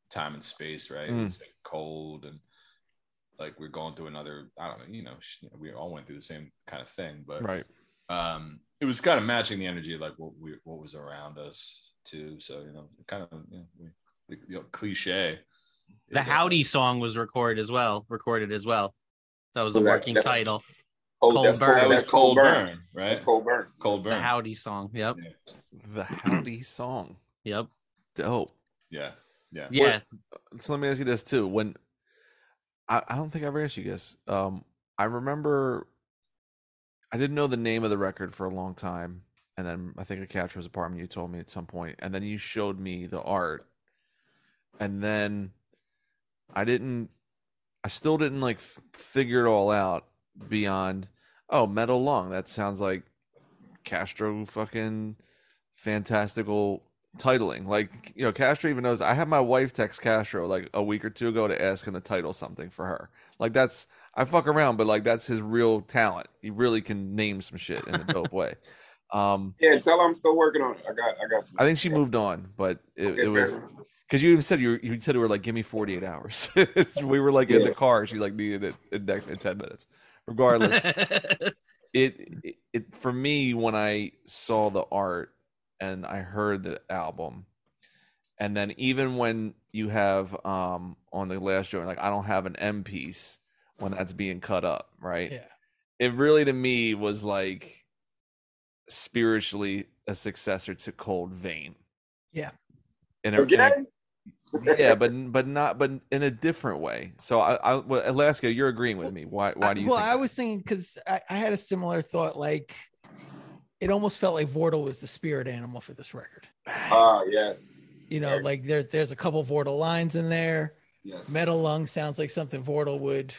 [0.10, 1.08] time and space, right?
[1.10, 1.24] It Mm.
[1.24, 2.40] was like cold and
[3.40, 4.50] like we're going through another.
[4.60, 5.14] I don't know, you know,
[5.58, 7.64] we all went through the same kind of thing, but Right.
[8.10, 11.38] um, it was kind of matching the energy of like what we what was around
[11.38, 12.38] us too.
[12.40, 13.86] So you know, kind of you know, we,
[14.30, 15.40] we, you know, cliche.
[16.10, 18.06] The It, uh, Howdy song was recorded as well.
[18.10, 18.94] Recorded as well.
[19.54, 20.64] That was the Well, that- working that's- title.
[21.22, 21.68] Oh, Cold that's Burn.
[21.70, 22.66] cold, That was that's cold burn.
[22.68, 23.08] burn, right?
[23.10, 23.68] That's cold burn.
[23.80, 24.14] Cold burn.
[24.14, 24.90] The Howdy song.
[24.94, 25.16] Yep.
[25.94, 27.16] The Howdy song.
[27.46, 27.68] Yep.
[28.16, 28.52] Dope.
[28.92, 29.12] Yeah,
[29.52, 29.68] yeah.
[29.72, 30.00] Yeah.
[30.60, 31.48] So let me ask you this too.
[31.48, 31.76] When
[32.88, 34.18] I, I don't think I ever asked you guys.
[34.28, 34.64] Um,
[34.98, 35.88] I remember
[37.12, 39.22] I didn't know the name of the record for a long time,
[39.58, 41.02] and then I think a Castro's apartment.
[41.02, 43.68] You told me at some point, and then you showed me the art,
[44.80, 45.52] and then
[46.54, 47.10] I didn't.
[47.84, 50.06] I still didn't like f- figure it all out
[50.50, 51.08] beyond.
[51.50, 52.32] Oh, metal lung.
[52.32, 53.04] That sounds like
[53.84, 55.16] Castro fucking
[55.76, 56.84] fantastical
[57.18, 57.68] titling.
[57.68, 61.06] Like, you know, Castro even knows I had my wife text Castro like a week
[61.06, 63.10] or two ago to ask him to title something for her.
[63.40, 66.28] Like that's I fuck around, but like that's his real talent.
[66.42, 68.56] He really can name some shit in a dope way.
[69.12, 70.84] Um Yeah, tell her I'm still working on it.
[70.90, 71.58] I got, I got some.
[71.60, 73.60] I think she moved on, but it, Okay, it was
[74.08, 76.04] because you even said you were, you said we were like, give me forty eight
[76.04, 76.50] hours.
[77.04, 78.06] we were like in the car.
[78.06, 79.88] She like needed it in, next, in ten minutes.
[80.28, 80.82] Regardless,
[81.94, 85.35] it, it it for me when I saw the art
[85.86, 87.46] and I heard the album,
[88.38, 92.46] and then even when you have um on the last joint, like I don't have
[92.46, 93.38] an M piece
[93.80, 95.32] when that's being cut up, right?
[95.32, 95.46] Yeah.
[96.00, 97.86] It really to me was like
[98.90, 101.76] spiritually a successor to Cold Vein.
[102.32, 102.52] Yeah.
[103.24, 103.88] In a, in a- Again?
[104.78, 107.14] yeah, but but not but in a different way.
[107.22, 109.26] So I, I well, Alaska, you're agreeing with me.
[109.26, 109.88] Why why do you?
[109.88, 110.20] well, think I that?
[110.20, 112.38] was thinking because I, I had a similar thought.
[112.38, 112.76] Like,
[113.86, 116.48] it almost felt like Vordul was the spirit animal for this record.
[116.68, 117.72] Ah, yes,
[118.10, 120.74] You know, like there, there's a couple Vordul lines in there.
[121.04, 121.30] yes.
[121.30, 123.32] Metal Lung sounds like something Vordul would.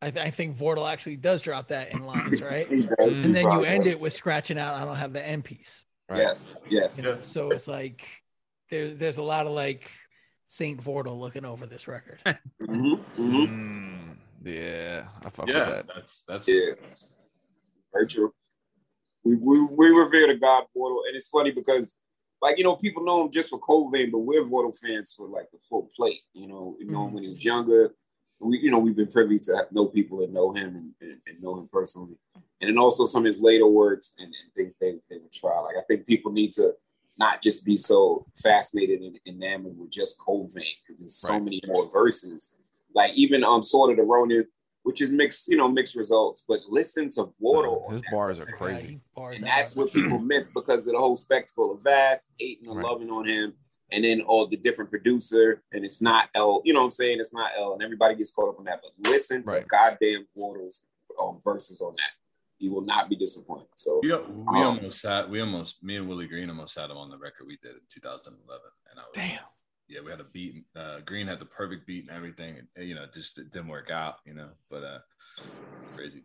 [0.00, 2.68] I, th- I think Vordul actually does drop that in lines, right?
[2.68, 2.96] He does.
[3.00, 3.24] Mm.
[3.24, 4.76] and then you end it with scratching out.
[4.76, 5.84] I don't have the end piece.
[6.08, 6.18] Right.
[6.20, 6.96] Yes, yes.
[6.96, 7.18] You know?
[7.22, 8.06] So it's like
[8.70, 9.90] there, there's a lot of like
[10.46, 12.20] Saint Vordul looking over this record.
[12.64, 15.86] hmm hmm Mm, yeah, I fuck Yeah, with that.
[15.92, 16.74] that's that's Yeah,
[17.92, 18.32] very true.
[19.28, 21.98] We, we we revere the God Vordul, and it's funny because,
[22.40, 25.28] like you know, people know him just for Cold Vein, but we're Vordul fans for
[25.28, 26.20] like the full plate.
[26.32, 27.94] You know, you know him when he was younger.
[28.40, 31.42] We you know we've been privy to know people that know him and, and, and
[31.42, 32.16] know him personally,
[32.60, 35.58] and then also some of his later works and, and things they they would try.
[35.60, 36.74] Like I think people need to
[37.18, 41.42] not just be so fascinated and enamored with just Cold Vein because there's so Right.
[41.42, 42.54] many more verses.
[42.94, 44.46] Like even um Sword of the Ronin,
[44.88, 46.42] which is mixed, you know, mixed results.
[46.48, 48.86] But listen to Vordul, on His bars are crazy.
[48.86, 52.66] he bars and that's what people miss because of the whole spectacle of Vast hating
[52.68, 52.86] and Right.
[52.86, 53.52] loving on him,
[53.92, 56.62] and then all the different producer, and it's not L.
[56.64, 57.20] You know what I'm saying?
[57.20, 58.80] It's not L, and everybody gets caught up on that.
[58.82, 59.68] But listen to Right.
[59.68, 60.84] goddamn Vordul's
[61.22, 62.12] um, verses on that.
[62.58, 63.68] You will not be disappointed.
[63.76, 66.96] So we, we Um, almost had we almost me and Willie Green almost had him
[66.96, 69.44] on the record we did in 2011, and I was Damn.
[69.88, 70.64] Yeah we had a beat.
[70.76, 73.90] Uh, Green had the perfect beat and everything, and you know just it didn't work
[73.90, 74.48] out, you know.
[74.70, 74.98] But uh,
[75.94, 76.24] crazy.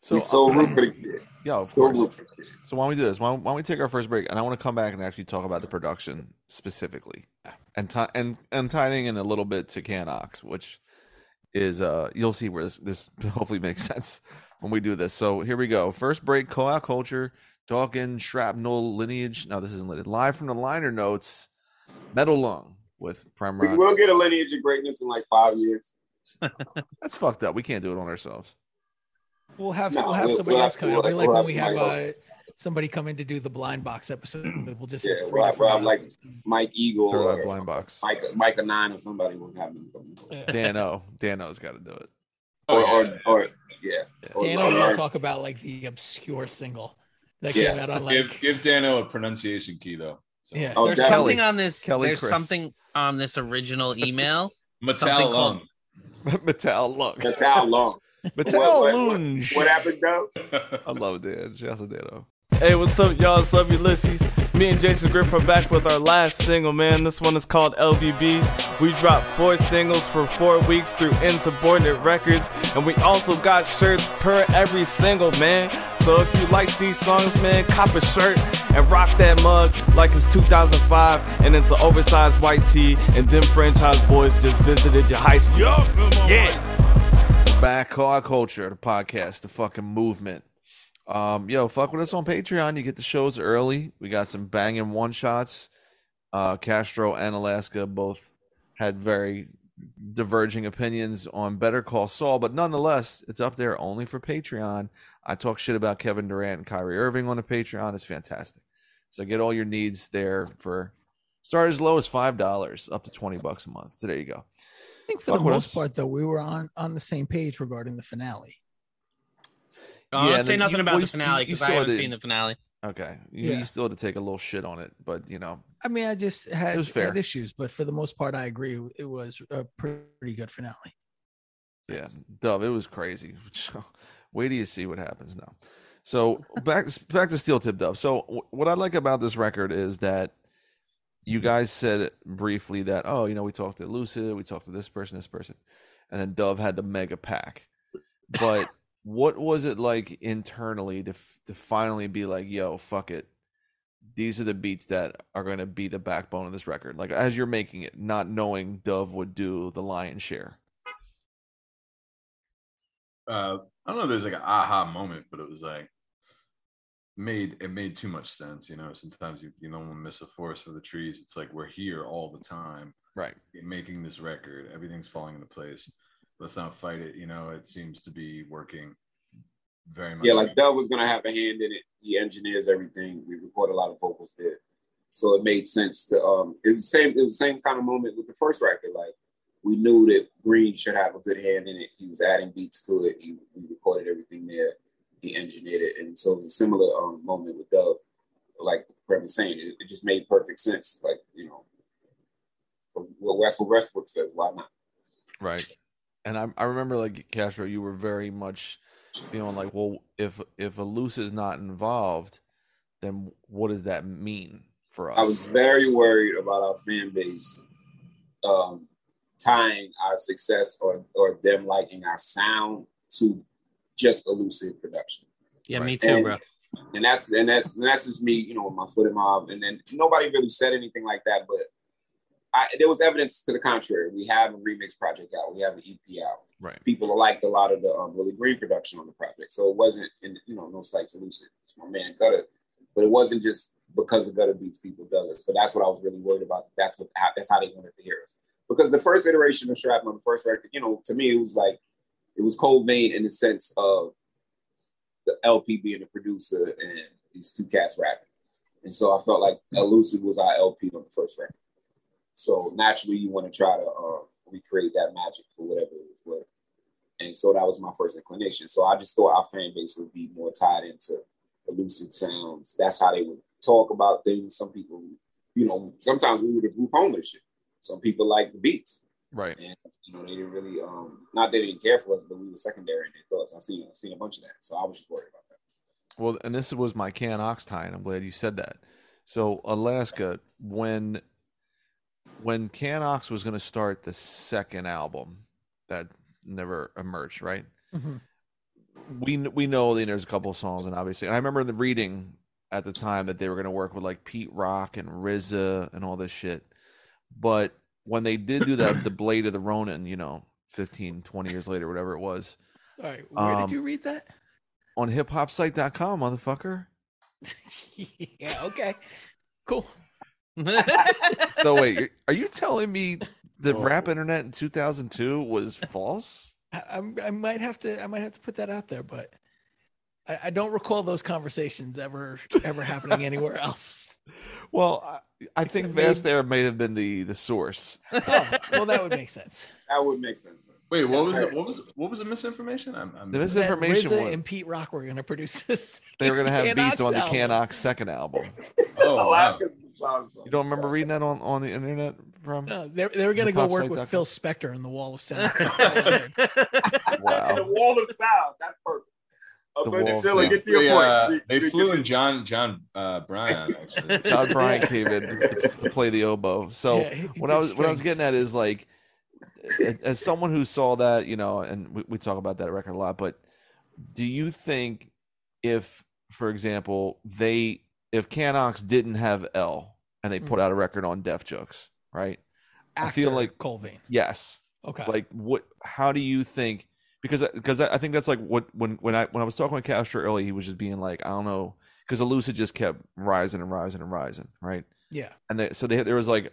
[0.00, 1.20] So, we still uh, root for the kid.
[1.44, 1.98] yeah, of Still course.
[1.98, 2.52] root for the kid.
[2.62, 3.18] So why don't we do this?
[3.18, 4.92] Why don't, why don't we take our first break, and I want to come back
[4.92, 7.26] and actually talk about the production specifically,
[7.74, 10.80] and ti- and and tying in a little bit to Canox, which
[11.54, 14.20] is uh you'll see where this this hopefully makes sense
[14.60, 15.12] when we do this.
[15.14, 15.92] So here we go.
[15.92, 17.32] First break, Co-op culture,
[17.66, 19.46] talking shrapnel lineage.
[19.46, 20.06] Now this isn't lineage.
[20.06, 21.48] Live from the liner notes,
[22.14, 25.92] metal lung with Prem We'll get a lineage of greatness in like five years.
[27.00, 27.54] That's fucked up.
[27.54, 28.54] We can't do it on ourselves.
[29.56, 30.94] We'll have No, we'll have we'll- somebody we'll else come in.
[30.96, 32.12] we'll- It'll be like when we have somebody uh,
[32.56, 34.44] somebody come in to do the blind box episode.
[34.78, 36.02] We'll just Yeah, have we'll have- we'll have, like.
[36.44, 38.00] Mike Eagle Throw or blind box.
[38.02, 39.88] Mike Myka Nine or somebody will have them.
[39.92, 40.38] come in.
[40.38, 40.44] Yeah.
[40.52, 41.04] Dano.
[41.18, 42.10] Dano's got to do it.
[42.68, 43.16] Or, Oh, or, yeah.
[43.26, 43.48] or
[43.82, 43.92] yeah.
[44.34, 46.98] Or- Dan or- will talk about like the obscure single
[47.40, 47.70] that Yeah.
[47.70, 50.18] came out on give like give Dano a pronunciation key though.
[50.48, 50.72] So, yeah.
[50.76, 51.32] Oh, There's definitely.
[51.34, 51.84] something on this.
[51.84, 52.30] Kelly there's Chris.
[52.30, 54.50] something on this original email.
[54.82, 55.60] Mattel Something Lung.
[56.44, 57.16] Metal Lung.
[57.22, 57.98] That's how long.
[58.34, 60.28] Metal What- what- What happened, though?
[60.86, 61.54] I love Dan.
[61.54, 62.26] Shouts to Dano.
[62.52, 63.40] Hey, what's up, y'all?
[63.40, 64.22] It's Love Ulysses.
[64.54, 67.04] Me and Jason Griff are back with our last single, man.
[67.04, 68.80] This one is called LVB.
[68.80, 74.08] We dropped four singles for four weeks through Insubordinate Records, and we also got shirts
[74.14, 75.68] per every single, man.
[76.00, 78.38] So if you like these songs, man, cop a shirt
[78.74, 83.42] and rock that mug like it's 2005, and it's an oversized white tee, and them
[83.54, 85.58] franchise boys just visited your high school.
[85.60, 85.76] Yo,
[86.28, 87.60] Yeah.
[87.60, 90.44] Back Car Culture, the podcast, the fucking movement.
[91.08, 92.76] Um, yo, fuck with us on Patreon.
[92.76, 93.92] You get the shows early.
[93.98, 95.70] We got some banging one shots.
[96.32, 98.30] Uh, Castro and Alaska both
[98.74, 99.48] had very
[100.14, 104.88] diverging opinions on Better Call Saul, but nonetheless, it's up there only for Patreon.
[105.24, 107.94] I talk shit about Kevin Durant and Kyrie Irving on the Patreon.
[107.94, 108.62] It's fantastic.
[109.08, 110.92] So get all your needs there for
[111.42, 113.92] start as low as five dollars up to twenty bucks a month.
[113.96, 114.44] So there you go.
[114.58, 115.74] I think for Fuck the most us.
[115.74, 118.56] part, though, we were on on the same page regarding the finale.
[120.12, 121.88] Uh, I'll Yeah, not say nothing you- about well, the finale you because I haven't
[121.90, 122.56] did- seen the finale.
[122.84, 123.58] Okay, you, Yeah.
[123.58, 126.06] you still had to take a little shit on it, but you know, I mean,
[126.06, 127.06] I just had, was fair.
[127.06, 128.80] had issues, but for the most part, I agree.
[128.96, 130.74] It was a pretty good finale.
[131.88, 132.06] Yeah,
[132.40, 133.34] Dove, it was crazy.
[134.32, 135.54] Wait till you see what happens now.
[136.04, 137.98] So back back to Steel Tip Dove.
[137.98, 140.32] So wh- what I like about this record is that
[141.24, 144.70] you guys said briefly that oh, you know, we talked to Lucid, we talked to
[144.70, 145.56] this person, this person,
[146.10, 147.62] and then Dove had the mega pack.
[148.38, 148.68] But
[149.08, 151.14] what was it like internally to
[151.46, 153.26] to finally be like, yo, fuck it.
[154.14, 156.98] These are the beats that are going to be the backbone of this record.
[156.98, 160.58] Like as you're making it, not knowing Dove would do the lion's share.
[163.26, 165.88] uh, I don't know if there's like an aha moment, but it was like
[167.16, 168.68] made it made too much sense.
[168.68, 171.20] You know, sometimes you you don't miss a forest for the trees.
[171.22, 173.34] It's like we're here all the time Right.
[173.64, 174.70] making this record.
[174.72, 175.90] Everything's falling into place.
[176.38, 177.16] Let's not fight it.
[177.16, 178.94] You know, it seems to be working
[179.92, 180.24] very much.
[180.24, 181.82] Yeah, like Dove was gonna have a hand in it.
[182.00, 183.24] He engineers everything.
[183.26, 184.60] We record a lot of vocals there,
[185.12, 186.22] so it made sense to.
[186.22, 187.10] Um, it was same.
[187.10, 188.90] It was the same kind of moment with the first record.
[188.94, 189.14] Like
[189.62, 191.90] we knew that Green should have a good hand in it.
[191.98, 193.16] He was adding beats to it.
[193.20, 194.74] He we recorded everything there.
[195.20, 197.96] He engineered it, and so it was a similar um, moment with Dove.
[198.60, 201.00] Like Prem was saying, it, it just made perfect sense.
[201.02, 201.64] Like you know,
[203.18, 204.68] what Russell Westbrook said, why not?
[205.40, 205.66] Right.
[206.24, 208.78] And I I remember like Castro, you were very much
[209.30, 212.40] feeling like, well, if if Elucid is not involved,
[213.00, 215.18] then what does that mean for us?
[215.18, 217.62] I was very worried about our fan base
[218.44, 218.86] um,
[219.42, 222.86] tying our success or or them liking our sound
[223.18, 223.42] to
[223.96, 225.26] just Elucid production.
[225.66, 225.86] Yeah, Right.
[225.86, 226.36] me too, And- bro.
[226.94, 229.42] And that's and that's and that's just me, you know, with my foot in my
[229.48, 231.72] and then nobody really said anything like that, but
[232.54, 234.10] I, there was evidence to the contrary.
[234.10, 236.40] We have a remix project out, we have an EP out.
[236.60, 236.82] right.
[236.84, 239.76] People liked a lot of the um, Willie Green production on the project, so it
[239.76, 241.48] wasn't, in, you know, no slight to Lucid.
[241.64, 242.44] It's my man Gutter,
[242.94, 245.44] but it wasn't just because of Gutter Beats people does us.
[245.46, 246.66] But that's what I was really worried about.
[246.76, 248.36] That's what how, that's how they wanted to hear us.
[248.68, 251.54] Because the first iteration of Shrapnel, the first record, you know, to me it was
[251.54, 251.80] like
[252.36, 254.12] it was cold vein in the sense of
[255.26, 257.00] the LP being the producer and
[257.34, 258.24] these two cats rapping.
[258.84, 261.54] And so I felt like Elucid was our LP on the first record.
[262.38, 266.20] So naturally, you want to try to uh, recreate that magic for whatever it was
[266.24, 266.46] worth.
[267.18, 268.68] And so that was my first inclination.
[268.68, 271.16] So I just thought our fan base would be more tied into
[271.68, 272.76] Elucid sounds.
[272.78, 274.56] That's how they would talk about things.
[274.56, 275.02] Some people,
[275.56, 277.40] you know, sometimes we were the group ownership.
[277.80, 279.02] Some people like the beats.
[279.32, 279.58] Right.
[279.58, 279.74] And
[280.04, 282.56] you know, they didn't really um not they didn't care for us, but we were
[282.56, 283.52] secondary in their thoughts.
[283.52, 284.58] I seen I seen a bunch of that.
[284.60, 286.22] So I was just worried about that.
[286.22, 288.76] Well, and this was my can ox tie, and I'm glad you said that.
[289.24, 291.20] So Alaska, when
[292.42, 295.38] when Can Ox was going to start the second album
[295.88, 296.08] that
[296.44, 297.64] never emerged, right?
[297.94, 298.20] Mhm.
[299.20, 301.72] we we know that there's a couple of songs, and obviously, and I remember the
[301.72, 302.34] reading
[302.70, 305.92] at the time that they were going to work with like Pete Rock and RZA
[305.94, 306.66] and all this shit.
[307.34, 307.72] But
[308.04, 311.66] when they did do that, the Blade of the Ronin, you know, 15, 20 years
[311.68, 312.58] later, whatever it was,
[313.00, 314.26] Sorry, where Um, did you read that?
[314.98, 316.86] on hiphopsite.com, motherfucker.
[317.96, 318.94] yeah, okay.
[319.66, 319.86] Cool.
[321.52, 323.18] So wait, you're- you telling me
[323.58, 323.80] the Oh.
[323.80, 326.54] rap internet in 2002 was false?
[326.72, 329.32] I, I'm, might have to I might have to put that out there, but
[330.28, 334.18] I, I don't recall those conversations ever ever happening anywhere else.
[334.70, 337.98] Well, I, I think Except Vast maybe- Aire may have been the the source.
[338.12, 339.68] Oh, well, that would make sense.
[339.88, 340.62] That would make sense.
[340.90, 341.40] Wait, what was Yeah.
[341.46, 342.94] the, what was what was the misinformation?
[342.94, 346.00] I'm, I'm The mis- That RZA was- and Pete Rock were going to produce this.
[346.18, 347.32] They were going to have Can beats on the album.
[347.34, 348.44] Can Ox second album.
[348.98, 349.28] oh, wow.
[349.28, 350.42] Alaska's the sound song.
[350.46, 352.64] You don't remember reading that on, on the internet, from?
[352.64, 355.20] No, they, they were going to go work with Phil Spector in the Wall of
[355.20, 355.52] Sound.
[355.58, 358.54] And the wall of sound.
[358.60, 359.06] That's perfect.
[359.84, 361.04] The but wall of get to your They, point.
[361.06, 364.18] uh, We- they flew in John John uh, Brion actually.
[364.20, 364.86] Jon Brion Yeah.
[364.88, 366.68] came in to, to play the oboe.
[366.70, 368.82] So Yeah, he- he what I did was what I was getting at is like,
[368.82, 368.86] a-
[370.02, 372.98] as someone who saw that, you know, and we, we talk about that record a
[372.98, 373.38] lot, but
[374.12, 375.10] do you think
[375.62, 380.62] if, for example, they if Canox didn't have L and they put Mhm.
[380.62, 382.38] out a record on Def Jux, right?
[382.96, 383.98] I feel like- Cold Vein.
[384.08, 384.58] Yes.
[384.84, 385.04] Okay.
[385.06, 385.64] Like what?
[385.82, 386.86] How do you think?
[387.20, 389.74] Because because I I think that's like what when when I when I was talking
[389.74, 391.74] with Castro early, he was just being like, I don't know,
[392.06, 394.84] because Elucid just kept rising and rising and rising, right?
[395.10, 395.30] yeah.
[395.50, 396.52] and they, so they, there was like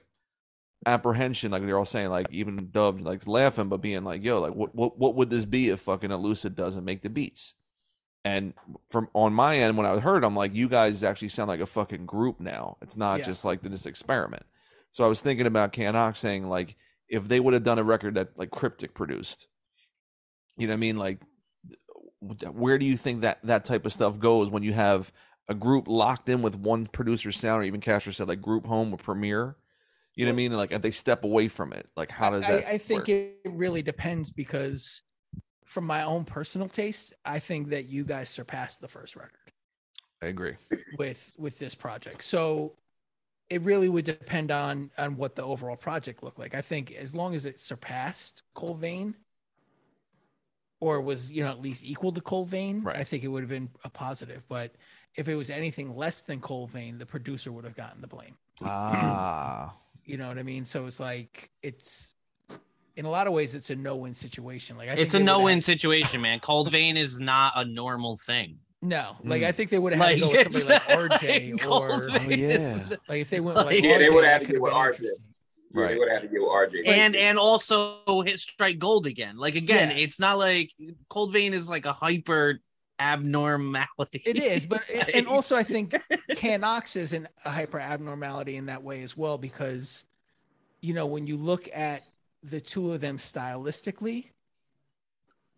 [0.85, 4.53] apprehension, like they're all saying, like even Dove like laughing, but being like, "Yo, like
[4.53, 7.55] what what what would this be if fucking Elucid doesn't make the beats?"
[8.23, 8.53] And
[8.89, 11.65] from on my end, when I heard, I'm like, "You guys actually sound like a
[11.65, 12.77] fucking group now.
[12.81, 13.25] It's not Yeah.
[13.25, 14.43] just like this experiment."
[14.91, 16.75] So I was thinking about Canox saying like,
[17.09, 19.47] if they would have done a record that like Cryptic produced,
[20.57, 20.97] you know what I mean?
[20.97, 21.19] Like,
[22.51, 25.11] where do you think that that type of stuff goes when you have
[25.47, 28.93] a group locked in with one producer's sound, or even Castro said like group home
[28.93, 29.57] or Premier?
[30.15, 30.53] You know what I mean?
[30.53, 32.65] Like if they step away from it, like how does that?
[32.65, 33.09] I, I think work?
[33.09, 35.01] it really depends because
[35.65, 39.51] from my own personal taste, I think that you guys surpassed the first record
[40.21, 40.55] I agree.
[40.97, 42.23] with with this project.
[42.23, 42.77] So
[43.49, 46.55] it really would depend on on what the overall project looked like.
[46.55, 49.15] I think as long as it surpassed Cold Vein
[50.79, 52.95] or was, you know, at least equal to Cold Vein, Right.
[52.97, 54.43] I think it would have been a positive.
[54.47, 54.75] But
[55.15, 58.37] if it was anything less than Cold Vein, the producer would have gotten the blame.
[58.61, 59.73] Ah,
[60.05, 60.65] You know what I mean?
[60.65, 62.13] So it's like it's
[62.95, 64.77] in a lot of ways it's a no-win situation.
[64.77, 66.39] Like I think It's a no-win had- situation, man.
[66.39, 68.59] Cold Vein is not a normal thing.
[68.81, 69.45] No, like Mm.
[69.47, 70.81] I think they would have had to go with somebody like
[71.21, 72.83] RJ Cold or Oh, yeah.
[73.09, 74.87] like if they went with like Yeah, they would've had to could've go with RJ.
[74.91, 75.25] interesting.
[75.73, 75.89] Yeah, Right.
[75.89, 76.87] They would have had to get with RJ.
[76.87, 79.37] and and also hit strike gold again.
[79.37, 79.97] Like again, Yeah.
[80.03, 80.71] it's not like
[81.09, 82.59] Cold Vein is like a hyper
[82.99, 84.21] abnormality.
[84.25, 85.91] It is, but and also I think
[86.31, 90.05] Canox is an, a hyper abnormality in that way as well because,
[90.81, 92.01] you know, when you look at
[92.43, 94.29] the two of them stylistically,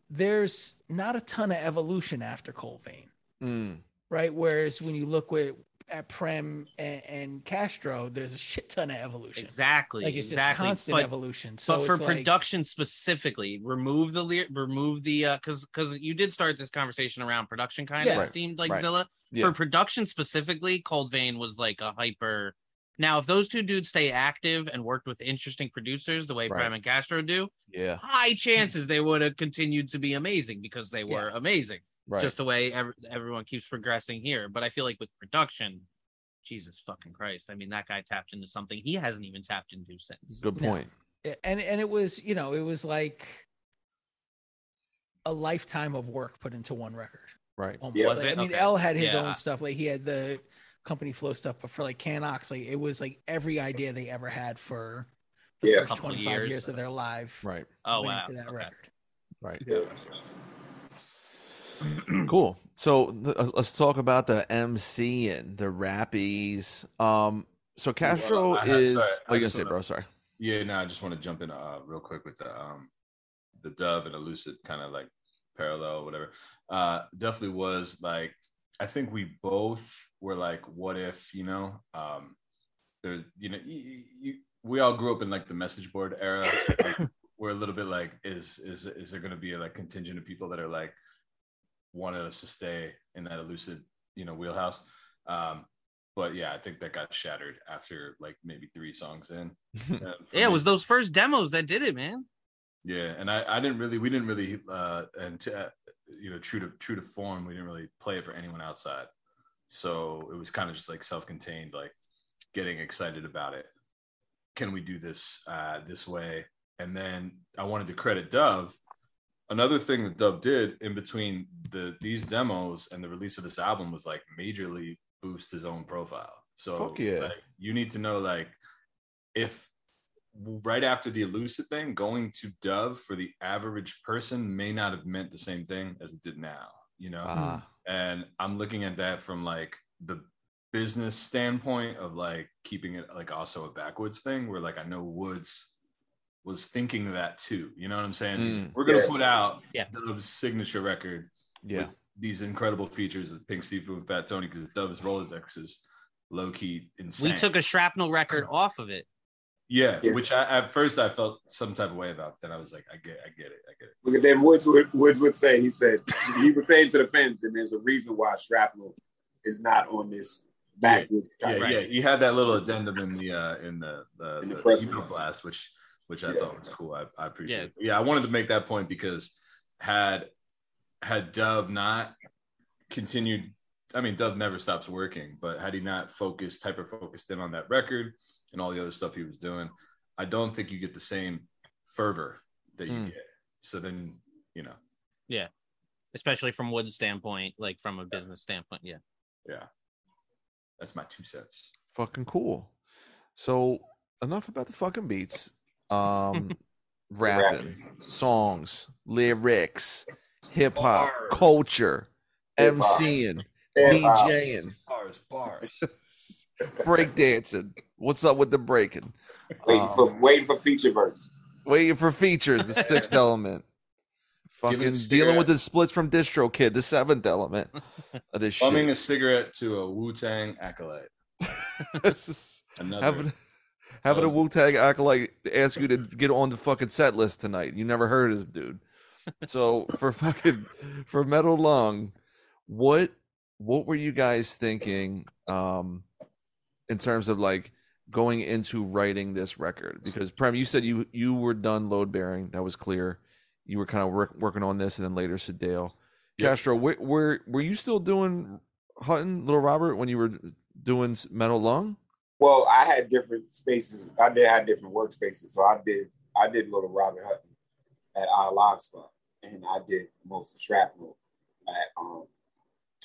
[0.10, 3.10] there's not a ton of evolution after Cold Vein,
[3.44, 3.78] Mm.
[4.10, 4.34] right?
[4.34, 5.54] Whereas when you look with
[5.90, 9.44] at Prem and, and Castro, there's a shit ton of evolution.
[9.46, 10.04] exactly.
[10.04, 10.68] Like it's just exactly.
[10.68, 11.58] constant but, evolution.
[11.58, 16.14] So but for like- production specifically, remove the ly- remove the uh because because you
[16.14, 18.14] did start this conversation around production kind Yeah.
[18.14, 18.28] of Right.
[18.28, 18.82] steamed like Right.
[18.82, 19.08] Zilla.
[19.32, 19.46] Yeah.
[19.46, 22.54] For production specifically, Cold Vein was like a hyper.
[23.00, 26.58] Now, if those two dudes stay active and worked with interesting producers the way Right.
[26.60, 27.98] Prem and Castro do, Yeah.
[28.02, 31.80] high chances they would have continued to be amazing because they were amazing.
[32.08, 32.22] Right.
[32.22, 34.48] Just the way ev- everyone keeps progressing here.
[34.48, 35.82] But I feel like with production,
[36.46, 37.50] Jesus fucking Christ.
[37.50, 40.40] I mean, that guy tapped into something he hasn't even tapped into since.
[40.42, 40.70] Good No.
[40.70, 40.90] point.
[41.44, 43.28] and and it was you know it was like
[45.26, 47.20] a lifetime of work put into one record
[47.58, 47.78] Right.
[47.94, 48.06] Yeah.
[48.06, 48.38] Was Like, it?
[48.38, 48.60] i mean Okay.
[48.60, 49.28] l had his Yeah.
[49.28, 50.40] own stuff like he had the
[50.86, 54.30] company flow stuff but for like canox like it was like every idea they ever
[54.30, 55.06] had for
[55.62, 55.80] the Yeah.
[55.86, 56.50] first 25 years.
[56.50, 56.68] years.
[56.70, 57.66] of their life Right.
[57.84, 58.22] Oh, went wow.
[58.22, 58.56] into that Okay.
[58.56, 58.90] record
[59.42, 59.62] Right.
[59.68, 59.80] Yeah.
[62.28, 62.58] cool.
[62.76, 66.86] So th- uh, let's talk about the MC and the rappies.
[67.00, 67.46] Um.
[67.78, 68.96] So Castro had- is.
[68.96, 69.82] sorry, what are you gonna say, wanna- bro?
[69.82, 70.04] Sorry.
[70.40, 72.90] Yeah, no, I just want to jump in uh, real quick with the um,
[73.64, 75.08] the Dove and Elucid kind of like
[75.58, 76.32] parallel, whatever.
[76.70, 78.34] Uh, definitely was like
[78.80, 82.36] I think we both were like, what if you know, um,
[83.04, 86.48] there, you know, you, you, we all grew up in like the message board era.
[86.84, 86.98] Like,
[87.40, 90.18] we're a little bit like, is is is there going to be a like contingent
[90.20, 90.94] of people that are like
[91.98, 93.82] wanted us to stay in that Elucid,
[94.16, 94.86] you know, wheelhouse?
[95.28, 95.66] Um,
[96.16, 99.52] but yeah, I think that got shattered after like maybe three songs in.
[99.94, 102.26] Uh, Yeah, it was those first demos that did it, man.
[102.84, 105.70] Yeah, and I, I didn't really, we didn't really, uh, and to, uh,
[106.22, 109.08] you know, true to true to form, we didn't really play it for anyone outside.
[109.68, 111.92] So it was kind of just like self-contained, like
[112.56, 113.66] getting excited about it.
[114.56, 116.46] Can we do this uh, this way?
[116.80, 118.74] And then I wanted to credit Dove.
[119.50, 123.60] Another thing that Dove did in between the these demos and the release of this
[123.60, 126.34] album was like majorly boost his own profile.
[126.56, 127.20] So Fuck yeah.
[127.20, 128.50] like, you need to know like
[129.36, 129.70] if
[130.64, 135.06] right after the Elucid thing, going to Dove for the average person may not have
[135.06, 136.68] meant the same thing as it did now,
[137.00, 137.26] you know?
[137.28, 137.68] Ah.
[137.88, 140.22] and I'm looking at that from like the
[140.74, 145.04] business standpoint of like keeping it like also a Backwoodz thing where like I know
[145.04, 145.74] Woods
[146.48, 147.72] was thinking that too.
[147.76, 148.40] You know what I'm saying?
[148.40, 148.72] Mm.
[148.74, 149.08] We're gonna Yeah.
[149.08, 149.86] put out Yeah.
[149.92, 151.30] Dove's signature record
[151.64, 151.80] Yeah.
[151.88, 155.86] with these incredible features of Pink Siifu and Fat Tony because Dove's Rolodex is
[156.30, 157.34] low key insane.
[157.34, 159.06] We took a shrapnel record off of it.
[159.68, 160.14] yeah, Yeah.
[160.14, 162.40] which I, at first I felt some type of way about.
[162.40, 163.96] Then I was like, I get, I get it, I get it.
[164.06, 166.00] Look at then Woods would Woods would say he said
[166.40, 168.96] he was saying to the fans, and there's a reason why shrapnel
[169.44, 170.48] is not on this
[170.82, 171.72] Backwoodz Yeah, type.
[171.72, 171.82] yeah.
[171.82, 174.84] He had that little addendum in the uh, in the the, In the the press
[174.84, 175.10] email release.
[175.10, 175.72] blast, which
[176.08, 176.40] which I Yeah.
[176.40, 176.94] thought was cool.
[176.94, 177.64] I, I appreciate Yeah.
[177.66, 177.74] it.
[177.78, 179.40] Yeah, I wanted to make that point because
[179.80, 180.30] had
[181.04, 182.16] had Dove not
[182.90, 183.54] continued,
[183.94, 187.52] I mean, Dove never stops working, but had he not focused, hyper focused in on
[187.52, 188.14] that record
[188.52, 189.70] and all the other stuff he was doing,
[190.18, 191.48] I don't think you get the same
[191.86, 192.42] fervor
[192.78, 193.06] that you Hmm.
[193.08, 193.26] get.
[193.60, 194.20] So then,
[194.56, 194.76] you know,
[195.28, 195.50] Yeah.
[196.16, 198.82] especially from Wood's standpoint, like from a business standpoint.
[198.84, 198.98] Yeah.
[199.48, 199.68] yeah,
[200.80, 201.72] that's my two cents.
[201.96, 202.74] Fucking cool.
[203.36, 203.78] So
[204.24, 205.54] enough about the fucking beats.
[205.90, 206.52] Um,
[207.12, 207.76] rapping,
[208.08, 210.06] songs, lyrics,
[210.52, 212.10] hip hop, culture,
[212.58, 213.00] Hip-hop.
[213.02, 213.44] MCing,
[213.76, 214.30] Hip-hop.
[214.30, 215.80] DJing, Bars, bars.
[216.84, 217.72] breakdancing.
[217.98, 219.14] What's up with the breaking?
[219.66, 221.22] Waiting Um, for waiting for feature version.
[221.66, 223.64] Waiting for features, the sixth element.
[224.52, 227.70] Fucking dealing with the splits from DistroKid, the seventh element
[228.34, 228.94] of this Bumming shit.
[228.94, 231.10] a cigarette to a Wu Tang acolyte.
[232.80, 233.06] Another.
[233.06, 233.34] having
[234.04, 237.76] having a Wu Tang acolyte ask you to get on the fucking set list tonight.
[237.76, 238.80] You never heard of this dude.
[239.46, 240.66] So for fucking
[241.06, 242.12] for Metal Lung,
[242.68, 243.12] what
[243.58, 246.04] what were you guys thinking um
[246.90, 247.72] in terms of like
[248.10, 250.02] going into writing this record?
[250.04, 252.50] Because Prem, you said you you were done load bearing.
[252.50, 253.20] That was clear.
[253.66, 255.92] You were kind of work, working on this, and then later Sedale.
[256.38, 256.50] Yep.
[256.50, 258.60] Castro, were were you still doing
[258.98, 260.32] Hutton, Little Robert, when you were
[260.82, 261.98] doing Metal Lung?
[262.40, 264.12] Well, I had different spaces.
[264.20, 265.52] I did have different workspaces.
[265.52, 266.08] So I did
[266.40, 267.50] I did Little Robert Hutton
[268.16, 269.10] at our live spot,
[269.44, 271.18] and I did most of the Shrapnel
[271.68, 272.26] at um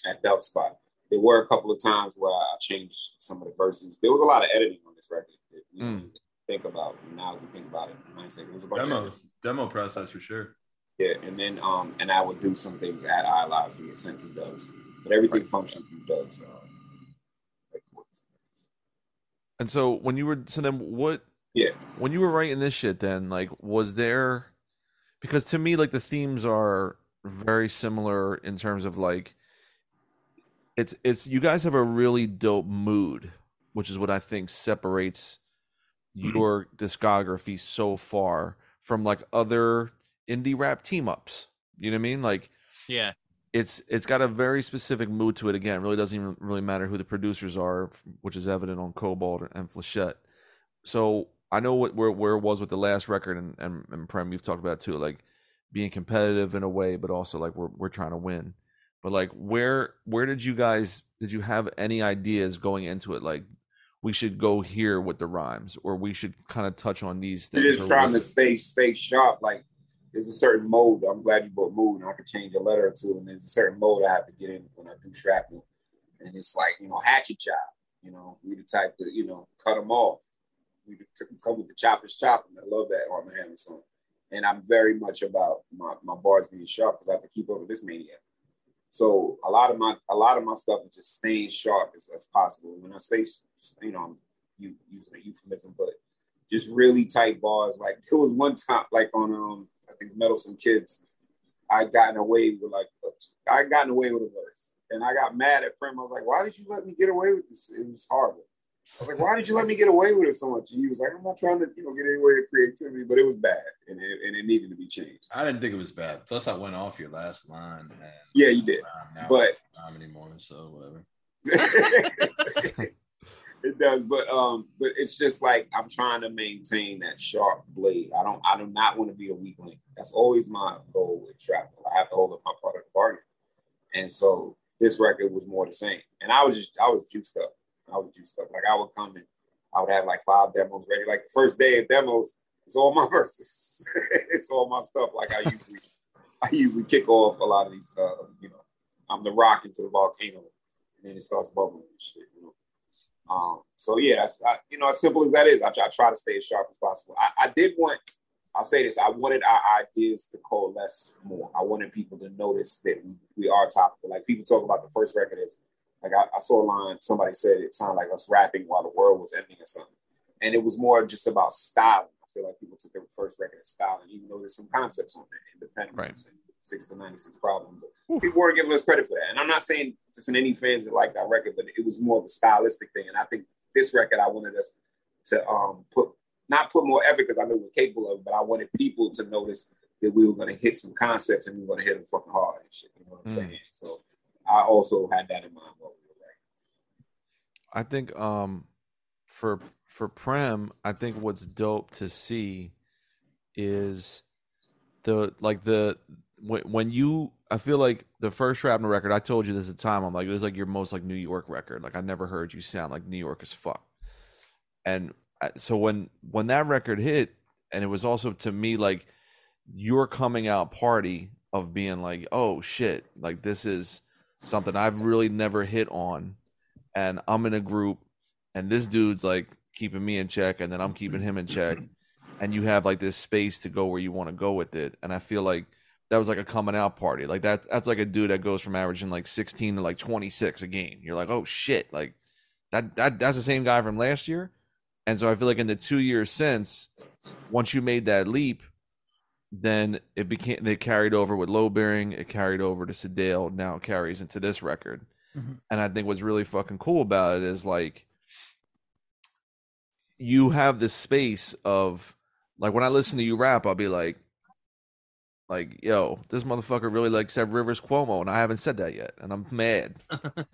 [0.08, 0.76] at Belt Spot.
[1.10, 3.98] There were a couple of times where I changed some of the verses.
[4.02, 5.26] There was a lot of editing on this record.
[5.52, 6.10] That we Mm.
[6.46, 7.96] think about now we think about it.
[8.16, 8.48] Mindset.
[8.48, 9.30] It was a bunch of demo, editing.
[9.42, 10.56] demo process for sure.
[10.98, 13.96] Yeah, and then um and I would do some things at I Lives to get
[13.96, 14.70] sent to Dubs,
[15.02, 16.38] but everything functioned through Dubs.
[16.40, 16.44] Uh,
[17.72, 17.82] like,
[19.62, 21.70] And so when you were so then what Yeah.
[21.96, 24.46] when you were writing this shit then like was there
[25.20, 29.36] because to me like the themes are very similar in terms of like
[30.76, 33.30] it's it's you guys have a really dope mood
[33.72, 35.38] which is what I think separates
[36.18, 36.36] mm-hmm.
[36.36, 39.92] your discography so far from like other
[40.28, 41.46] indie rap team ups.
[41.78, 42.20] You know what I mean?
[42.20, 42.50] Like
[42.88, 43.12] Yeah.
[43.52, 45.54] It's it's got a very specific mood to it.
[45.54, 47.90] Again, it really doesn't even really matter who the producers are,
[48.22, 50.14] which is evident on Cobalt and Flechette.
[50.84, 54.08] So I know what where where it was with the last record, and and, and
[54.08, 55.18] Prem, we've talked about too, like
[55.70, 58.54] being competitive in a way, but also like we're we're trying to win.
[59.02, 63.22] But like, where where did you guys did you have any ideas going into it?
[63.22, 63.44] Like,
[64.00, 67.50] we should go here with the rhymes, or we should kind of touch on these
[67.52, 67.76] You're things.
[67.76, 69.42] just trying to stay stay sharp.
[69.42, 69.64] Like
[70.12, 71.02] there's a certain mode.
[71.04, 73.16] I'm glad you brought mood, and I can change a letter or two.
[73.18, 75.64] And there's a certain mode I have to get in when I do shrapnel,
[76.20, 77.56] and it's like you know hatchet job.
[78.02, 80.20] You know, we the type to you know cut them off.
[80.86, 82.56] We the- come with the choppers chopping.
[82.60, 83.82] I love that Armor Hammer song,
[84.30, 87.48] and I'm very much about my, my bars being sharp because I have to keep
[87.48, 88.20] up with this maniac.
[88.90, 92.08] So a lot of my a lot of my stuff is just staying sharp as,
[92.14, 92.76] as possible.
[92.78, 93.24] When I say
[93.80, 94.18] you know
[94.60, 95.90] I'm using a euphemism, but
[96.50, 97.78] just really tight bars.
[97.80, 99.68] Like there was one time, like on um,
[100.02, 101.04] I think Metal Some Kids,
[101.70, 102.88] I gotten away with like
[103.48, 105.98] I gotten away with a verse, and I got mad at Prem.
[105.98, 107.70] I was like, "Why did you let me get away with this?
[107.70, 108.44] It was horrible."
[109.00, 110.80] I was like, "Why did you let me get away with it so much?" And
[110.80, 113.18] he was like, "I'm not trying to, you know, get any way of creativity, but
[113.18, 115.78] it was bad, and it, and it needed to be changed." I didn't think it
[115.78, 116.26] was bad.
[116.26, 117.88] Plus, I went off your last line.
[117.90, 118.00] And
[118.34, 118.82] Yeah, you did,
[119.14, 120.32] now but not anymore.
[120.38, 121.04] So whatever.
[123.64, 128.10] it does, but um, but it's just like I'm trying to maintain that sharp blade.
[128.18, 129.78] I don't, I do not want to be a weak link.
[129.96, 131.70] That's always my goal with trap.
[131.92, 133.22] I have to hold up my part of the bargain,
[133.94, 136.00] and so this record was more the same.
[136.20, 137.54] And I was just, I was juiced up.
[137.92, 138.48] I was juiced up.
[138.52, 139.24] Like I would come in,
[139.74, 141.04] I would have like five demos ready.
[141.06, 142.34] Like the first day of demos,
[142.66, 143.86] it's all my verses.
[144.30, 145.10] it's all my stuff.
[145.14, 145.78] Like I usually,
[146.42, 147.94] I usually kick off a lot of these.
[147.96, 148.62] Uh, you know,
[149.08, 152.24] I'm the rock into the volcano, and then it starts bubbling and shit.
[152.36, 152.54] You know.
[153.32, 155.62] Um, so yeah, that's I, you know as simple as that is.
[155.62, 157.16] I try, I try to stay as sharp as possible.
[157.18, 158.00] I, I did want.
[158.54, 158.98] I'll say this.
[158.98, 161.50] I wanted our ideas to coalesce more.
[161.58, 164.10] I wanted people to notice that we, we are topical.
[164.10, 165.56] Like people talk about the first record is,
[166.02, 166.98] like I, I saw a line.
[167.00, 169.94] Somebody said it sounded like us rapping while the world was ending or something,
[170.42, 172.08] and it was more just about styling.
[172.22, 175.16] I feel like people took the first record as styling, even though there's some concepts
[175.16, 177.80] on there, independence and six to ninety six problem.
[177.80, 179.30] But people weren't giving us credit for that.
[179.30, 182.00] And I'm not saying just in any fans that like that record, but it was
[182.00, 183.04] more of a stylistic thing.
[183.08, 183.44] And I think
[183.74, 184.72] this record, I wanted us
[185.26, 186.08] to um put
[186.48, 189.10] not put more effort because I know we're capable of it, but I wanted people
[189.12, 191.84] to notice that we were going to hit some concepts and we were going to
[191.84, 192.90] hit them fucking hard and shit.
[192.98, 193.36] You know what I'm Mm.
[193.36, 193.58] saying?
[193.70, 194.00] So
[194.50, 196.38] I also had that in mind while we were writing.
[197.72, 198.64] I think um
[199.26, 202.72] for for Prem, I think what's dope to see
[203.54, 204.22] is
[205.04, 205.98] the like the
[206.44, 209.76] when when you I feel like the first Shrapnel record, I told you this at
[209.76, 211.82] the time, I'm like, it was like your most like New York record.
[211.82, 213.84] Like I never heard you sound like New York as fuck.
[214.84, 217.34] And uh, so when when that record hit,
[217.72, 219.06] and it was also to me like
[219.74, 224.02] your coming out party of being like, oh shit, like this is
[224.38, 226.34] something I've really never hit on
[226.96, 227.98] and I'm in a group
[228.54, 231.78] and this dude's like keeping me in check, and then I'm keeping him in check,
[232.40, 234.96] and you have like this space to go where you want to go with it.
[235.02, 235.66] And I feel like
[236.12, 237.26] that was like a coming out party.
[237.26, 240.60] Like that that's like a dude that goes from averaging like 16 to like 26
[240.60, 240.98] a game.
[241.02, 242.12] You're like, oh shit, like
[242.70, 244.50] that that that's the same guy from last year.
[245.06, 246.90] And so I feel like in the two years since,
[247.50, 248.62] once you made that leap,
[249.50, 253.76] then it became they carried over with low bearing, it carried over to Sedale, now
[253.76, 255.06] it carries into this record.
[255.34, 255.60] Mhm.
[255.70, 258.04] And I think what's really fucking cool about it is like
[260.18, 262.14] you have this space of
[262.58, 264.18] like when I listen to you rap, I'll be like,
[265.52, 269.12] like, yo, this motherfucker really likes Seb Rivers Cuomo, and I haven't said that yet,
[269.20, 269.96] and I'm mad.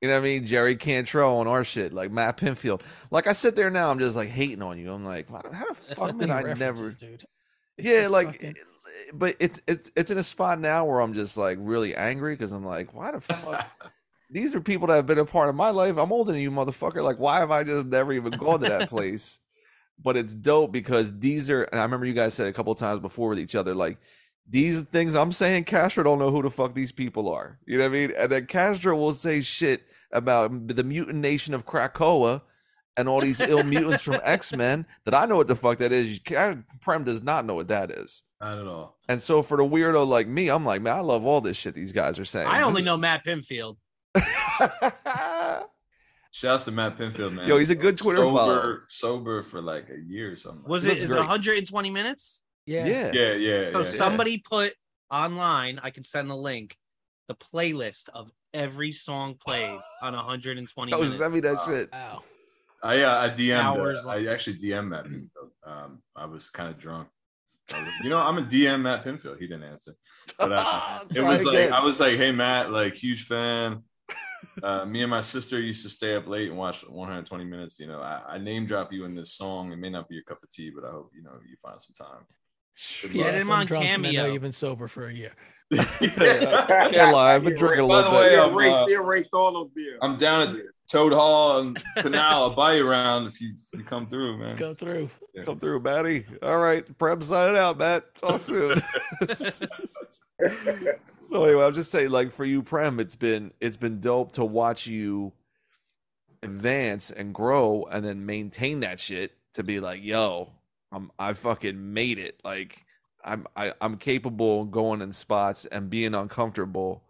[0.00, 0.46] You know what I mean?
[0.46, 2.82] Jerry Cantrell on our shit, like Matt Pinfield.
[3.10, 4.92] Like I sit there now, I'm just like hating on you.
[4.92, 6.88] I'm like, how the fuck many did I never?
[6.90, 7.24] dude.
[7.76, 8.54] It's yeah, like, fucking-
[9.12, 12.52] but it's it's it's in a spot now where I'm just like really angry because
[12.52, 13.66] I'm like, why the fuck?
[14.30, 15.96] These are people that have been a part of my life.
[15.96, 17.02] I'm older than you, motherfucker.
[17.02, 19.40] Like, why have I just never even gone to that place?
[20.02, 21.62] But it's dope because these are.
[21.64, 23.98] And I remember you guys said a couple of times before with each other, like
[24.48, 25.64] these things I'm saying.
[25.64, 27.58] Castro don't know who the fuck these people are.
[27.66, 28.12] You know what I mean?
[28.16, 29.82] And then Castro will say shit
[30.12, 32.42] about the mutant nation of Krakoa
[32.96, 35.92] and all these ill mutants from X Men that I know what the fuck that
[35.92, 36.18] is.
[36.80, 38.22] Prem does not know what that is.
[38.40, 38.96] Not at all.
[39.08, 41.74] And so for the weirdo like me, I'm like, man, I love all this shit
[41.74, 42.46] these guys are saying.
[42.46, 43.76] I only know Matt Pinfield.
[46.30, 47.48] Shouts to Matt Pinfield, man.
[47.48, 48.84] Yo, he's a good Twitter sober, follower.
[48.88, 50.68] Sober for like a year or something.
[50.68, 51.20] Was He it looks is it great.
[51.20, 52.42] 120 minutes?
[52.66, 52.86] yeah.
[52.86, 53.10] yeah.
[53.14, 53.84] yeah, yeah, So yeah.
[53.92, 54.74] somebody put
[55.10, 56.76] online, I can send the link,
[57.28, 61.18] the playlist of every song played on 120 That was minutes.
[61.18, 61.92] send me that shit.
[61.92, 62.22] Wow.
[62.82, 63.64] I uh, I DM'd.
[63.64, 65.50] Hours Uh, I actually DM'd Matt Pinfield.
[65.66, 67.08] Um, I was kind of drunk.
[67.70, 69.38] Was- you know, I'm a DM Matt Pinfield.
[69.40, 69.94] He didn't answer.
[70.38, 71.72] But, uh, it Try was like again.
[71.72, 73.82] I was like, "Hey Matt, like huge fan."
[74.62, 77.78] Uh, me and my sister used to stay up late and watch 120 minutes.
[77.78, 79.72] You know, I, I name drop you in this song.
[79.72, 81.80] It may not be your cup of tea, but I hope you know you find
[81.80, 82.24] some time.
[83.02, 84.32] Good Get him on drunk and I know Cameo.
[84.32, 85.32] you've been sober for a year.
[85.72, 87.34] I can't lie.
[87.34, 88.38] I've been drinking a little By the way, bit.
[88.38, 89.98] I'm, erased, uh, they erased all those deals.
[90.00, 90.56] I'm down at
[90.90, 92.42] Toad Hall and Canal.
[92.44, 94.56] I'll buy you around if you, if you come through, man.
[94.56, 95.10] Go through.
[95.44, 96.24] Come through, Matty.
[96.42, 98.14] All right, Prem signing out, Matt.
[98.14, 98.80] Talk soon.
[101.30, 104.44] so anyway, I'll just say like for you, Prem, it's been it's been dope to
[104.44, 105.32] watch you
[106.42, 110.52] advance and grow, and then maintain that shit to be like, yo,
[110.92, 112.40] I'm I fucking made it.
[112.44, 112.84] Like
[113.24, 117.02] I'm I, I'm capable of going in spots and being uncomfortable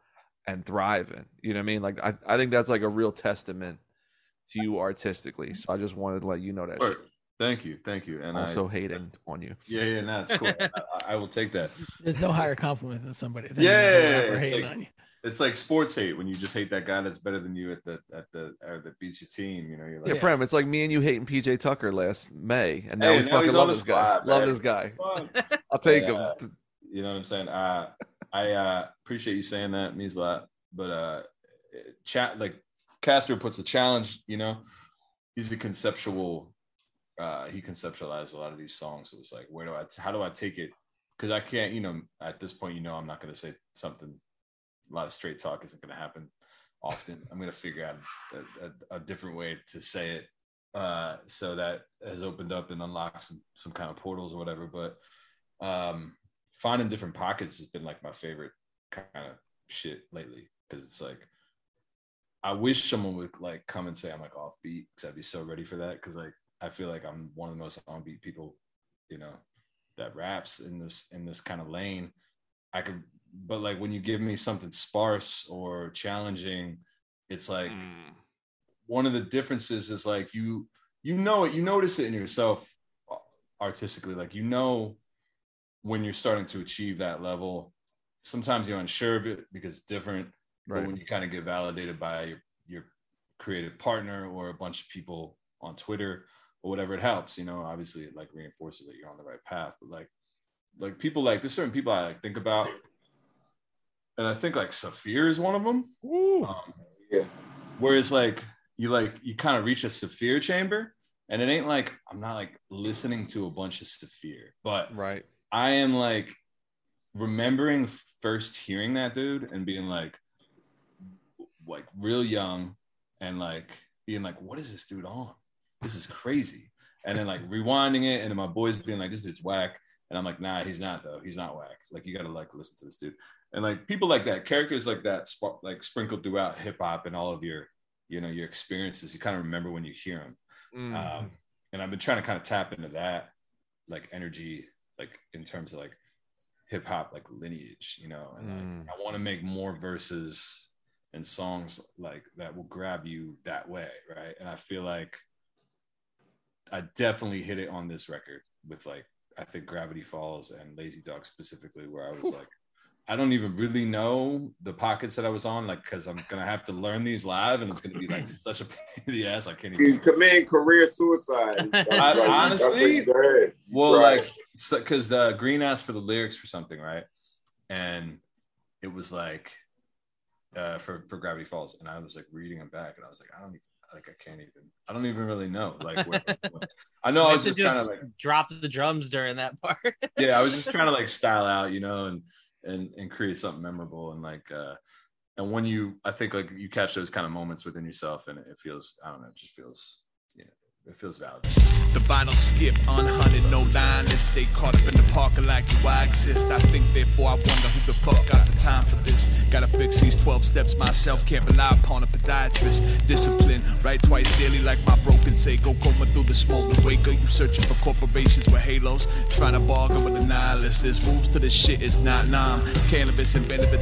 [0.46, 1.26] and thriving.
[1.42, 1.82] You know what I mean?
[1.82, 3.78] Like I, I think that's like a real testament
[4.48, 5.54] to you artistically.
[5.54, 6.80] So I just wanted to let you know that.
[7.38, 9.54] Thank you, thank you, and I Also I, hating on you.
[9.66, 10.48] yeah, yeah, no, it's cool.
[10.60, 10.68] I,
[11.12, 11.70] I will take that.
[12.02, 13.46] There's no higher compliment than somebody.
[13.48, 14.86] Than Yeah, another rapper it's hating like- on you.
[15.24, 17.82] It's like sports hate when you just hate that guy that's better than you at
[17.84, 19.68] the at the or that beats your team.
[19.68, 21.92] You know, you're like, Yeah, like, Prem, it's like me and you hating PJ Tucker
[21.92, 24.14] last May, and now Hey, we now fucking he's love on the this guy.
[24.20, 24.92] squad, love this guy.
[25.72, 26.34] I'll take Yeah.
[26.40, 26.56] him.
[26.90, 27.48] You know what I'm saying?
[27.48, 27.90] Uh,
[28.32, 29.90] I uh, appreciate you saying that.
[29.90, 30.46] It means a lot.
[30.72, 31.22] But uh,
[32.04, 32.54] chat like
[33.02, 34.20] Castro puts a challenge.
[34.28, 34.58] You know,
[35.34, 36.54] he's a conceptual.
[37.18, 39.12] Uh, he conceptualized a lot of these songs.
[39.12, 39.84] It was like, where do I?
[39.98, 40.70] How do I take it?
[41.16, 41.72] Because I can't.
[41.72, 44.14] You know, at this point, you know, I'm not going to say something.
[44.90, 46.28] A lot of straight talk isn't going to happen
[46.82, 47.26] often.
[47.30, 47.96] I'm going to figure out
[48.60, 50.26] a, a, a different way to say it.
[50.74, 54.66] Uh, so that has opened up and unlocked some some kind of portals or whatever.
[54.66, 54.96] But
[55.60, 56.14] um
[56.52, 58.52] finding different pockets has been like my favorite
[58.90, 59.36] kind of
[59.68, 61.18] shit lately because it's like
[62.42, 65.42] I wish someone would like come and say I'm like offbeat because I'd be so
[65.42, 68.56] ready for that because like I feel like I'm one of the most onbeat people,
[69.08, 69.32] you know,
[69.96, 72.12] that raps in this in this kind of lane.
[72.72, 73.02] I could,
[73.46, 76.78] but like when you give me something sparse or challenging,
[77.28, 78.12] it's like Mm.
[78.86, 80.66] one of the differences is like you
[81.02, 82.74] you know it you notice it in yourself
[83.10, 83.16] uh,
[83.60, 84.96] artistically like you know
[85.82, 87.72] when you're starting to achieve that level
[88.22, 90.26] sometimes you're unsure of it because it's different
[90.66, 90.80] Right.
[90.80, 92.84] but when you kind of get validated by your, your
[93.38, 96.24] creative partner or a bunch of people on twitter
[96.62, 99.42] or whatever it helps you know obviously it like reinforces that you're on the right
[99.44, 100.08] path but like
[100.78, 102.68] like people like there's certain people i like think about
[104.18, 106.74] and i think like Saafir is one of them um,
[107.10, 107.24] Yeah.
[107.78, 108.44] Whereas like
[108.76, 110.94] you like you kind of reach a Saafir chamber,
[111.28, 115.24] and it ain't like I'm not like listening to a bunch of Saafir, but Right.
[115.50, 116.34] I am like
[117.14, 117.88] remembering
[118.20, 120.18] first hearing that dude and being like
[121.66, 122.76] like real young
[123.20, 123.70] and like
[124.06, 125.34] being like, what is this dude on?
[125.82, 126.70] This is crazy.
[127.06, 129.78] And then like rewinding it, and then my boys being like, this is whack.
[130.10, 131.20] And I'm like, nah, he's not though.
[131.22, 131.78] He's not whack.
[131.92, 133.14] Like you gotta like listen to this dude.
[133.52, 137.14] And like people like that, characters like that, spark, like sprinkled throughout hip hop and
[137.16, 137.68] all of your,
[138.08, 139.14] you know, your experiences.
[139.14, 140.36] You kind of remember when you hear them.
[140.76, 140.94] Mm.
[140.94, 141.30] um,
[141.72, 143.30] and I've been trying to kind of tap into that
[143.88, 144.64] like energy,
[144.98, 145.92] like in terms of like
[146.68, 148.34] hip hop, like lineage, you know.
[148.38, 148.78] And Mm.
[148.80, 150.68] like, I want to make more verses
[151.14, 154.34] and songs like that will grab you that way, right?
[154.40, 155.18] And I feel like
[156.72, 159.04] I definitely hit it on this record with like
[159.38, 162.48] I think Gravity Falls and Lazy Dog specifically, where I was like.
[163.10, 166.44] I don't even really know the pockets that I was on, like, because I'm gonna
[166.44, 169.26] have to learn these live, and it's gonna be like such a pain in the
[169.26, 169.46] ass.
[169.46, 169.86] I can't even.
[169.86, 171.70] He's committing career suicide.
[171.74, 172.18] I- right.
[172.28, 173.54] honestly, That's what he said.
[173.70, 174.20] Well, Right.
[174.20, 174.30] like,
[174.84, 177.04] because uh, Green asked for the lyrics for something, right?
[177.70, 178.18] And
[178.82, 179.54] it was like
[180.54, 183.20] uh, for for Gravity Falls, and I was like reading them back, and I was
[183.20, 183.60] like, I don't even
[183.94, 185.76] like, I can't even, I don't even really know.
[185.80, 186.22] Like, where,
[187.04, 189.78] I know I was Meant just trying to like, drop the drums during that part.
[190.18, 192.22] yeah, I was just trying to like style out, you know, and
[192.64, 194.74] and and create something memorable, and like, uh
[195.38, 198.38] and when you, I think like you catch those kind of moments within yourself, and
[198.38, 200.00] it feels, I don't know, it just feels,
[200.88, 201.42] it feels valid.
[201.92, 204.04] The vinyl skip, unhunted, no line.
[204.06, 206.46] They stay caught up in the parking like do I exist?
[206.48, 209.48] I think therefore I wonder who the fuck got the time for this.
[209.50, 213.06] Gotta fix these 12 steps myself, can't rely upon a podiatrist.
[213.06, 215.72] Discipline, right twice daily like my broken Seiko.
[215.82, 217.12] coma through the smoke, the waker.
[217.12, 220.82] You searching for corporations with halos, trying to bargain with the nihilists.
[220.82, 222.60] There's rules to this shit, it's not nom.
[222.90, 223.34] Cannabis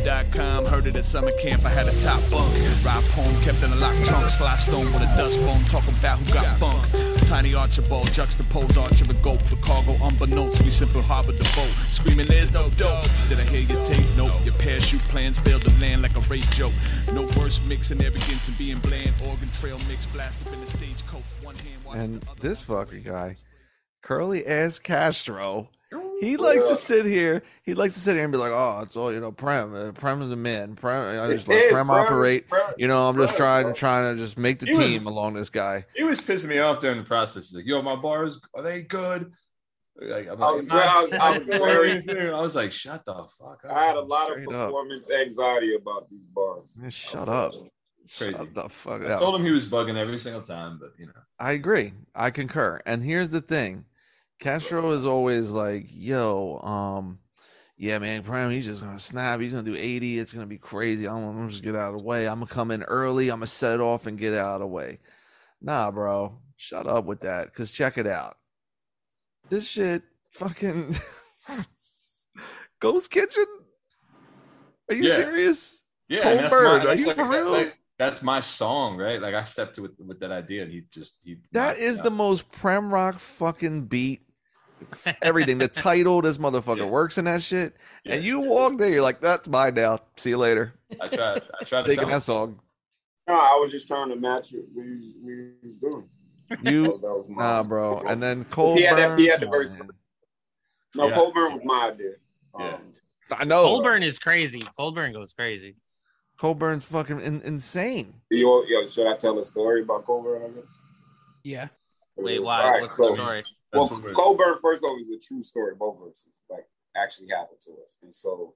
[0.04, 0.64] dot com.
[0.66, 2.52] Heard it at summer camp, I had a top bunk.
[2.84, 4.28] Rap home, kept in a locked trunk.
[4.30, 6.95] Sly stone with a dust bone, talking about who got funk.
[7.26, 9.40] Tiny Archibald, juxtapose Archer and Goat.
[9.50, 11.74] The cargo unbeknownst, we simple harbor the boat.
[11.90, 13.02] Screaming, there's no dope.
[13.28, 14.06] Did I hear your tape?
[14.16, 14.30] Nope.
[14.44, 16.72] Your parachute plans failed to land like a rape joke.
[17.12, 19.12] No worse mixing arrogance and being bland.
[19.26, 21.24] Oregon Trail mix blast up in the stagecoach.
[21.42, 23.36] One hand and the other this fucker guy,
[24.02, 25.68] curly ass Castro,
[26.20, 27.42] he likes to sit here.
[27.62, 29.74] He likes to sit here and be like, "Oh, it's all you know, Prem.
[29.74, 30.74] Uh, Prem is a man.
[30.76, 32.48] Prem, I just It let is, Prem Prem, operate.
[32.48, 33.72] Prem, You know, I'm just trying bro.
[33.74, 35.84] trying to just make the He was- team along this guy.
[35.94, 37.48] He was pissing me off during the process.
[37.50, 39.32] He's like, yo, my bars, are they good?
[39.98, 42.10] Like, I'm I was- I was- I was worried.
[42.10, 43.72] I was like, shut the fuck up.
[43.72, 44.66] I had a lot of Straight up.
[44.66, 46.76] performance anxiety about these bars.
[46.78, 47.54] Man, shut up.
[47.54, 47.70] like,
[48.18, 48.32] crazy.
[48.34, 49.20] Shut the fuck I up.
[49.20, 51.12] told him he was bugging every single time, but you know.
[51.38, 51.92] I agree.
[52.14, 52.80] I concur.
[52.86, 53.86] And here's the thing.
[54.38, 57.18] Castro is always like, yo, um,
[57.78, 59.40] yeah, man, Prem, he's just gonna snap.
[59.40, 60.18] He's gonna do 80.
[60.18, 61.06] It's gonna be crazy.
[61.08, 62.28] I'm gonna just get out of the way.
[62.28, 63.28] I'm gonna come in early.
[63.30, 64.98] I'm gonna set it off and get out of the way.
[65.60, 66.38] Nah, bro.
[66.56, 67.52] Shut up with that.
[67.54, 68.36] Cause check it out.
[69.48, 70.94] This shit fucking
[72.80, 73.46] Ghost Kitchen?
[74.88, 75.16] Are you Yeah.
[75.16, 75.82] serious?
[76.08, 77.50] Yeah, Cold Bird, my, are you like, for real?
[77.50, 79.20] like, that's my song, right?
[79.20, 81.38] Like I stepped with with that idea, and he just he.
[81.52, 82.12] That knocked the out.
[82.12, 84.20] most Premrock fucking beat.
[85.22, 85.58] Everything.
[85.58, 86.84] The title, this motherfucker Yeah.
[86.86, 87.74] works in that shit.
[88.04, 90.00] And you walk there, you're like, that's mine now.
[90.16, 90.74] See you later.
[91.00, 91.42] I tried.
[91.60, 92.60] I tried to Taking that song.
[93.28, 96.08] No, I was just trying to match what he was, what he was doing.
[96.62, 98.00] You That was nah, bro.
[98.06, 99.90] And then Cole He had that- Burn, he had the verse on.
[100.94, 101.14] No, Yeah.
[101.16, 102.12] Colburn was my idea.
[102.58, 102.74] Yeah.
[102.74, 102.80] Um,
[103.32, 103.64] I know.
[103.64, 104.62] Coldburn is crazy.
[104.78, 105.74] Coldburn goes crazy.
[106.38, 108.14] Colburn's fucking in, insane.
[108.30, 110.62] yo, yo, should I tell a story about Colburn?
[111.42, 111.68] Yeah.
[112.16, 112.62] Wait, why?
[112.70, 113.42] right, What's so- the story?
[113.72, 115.74] Well, That's what we're- first off, is a true story.
[115.74, 118.54] Both verses like actually happened to us, and so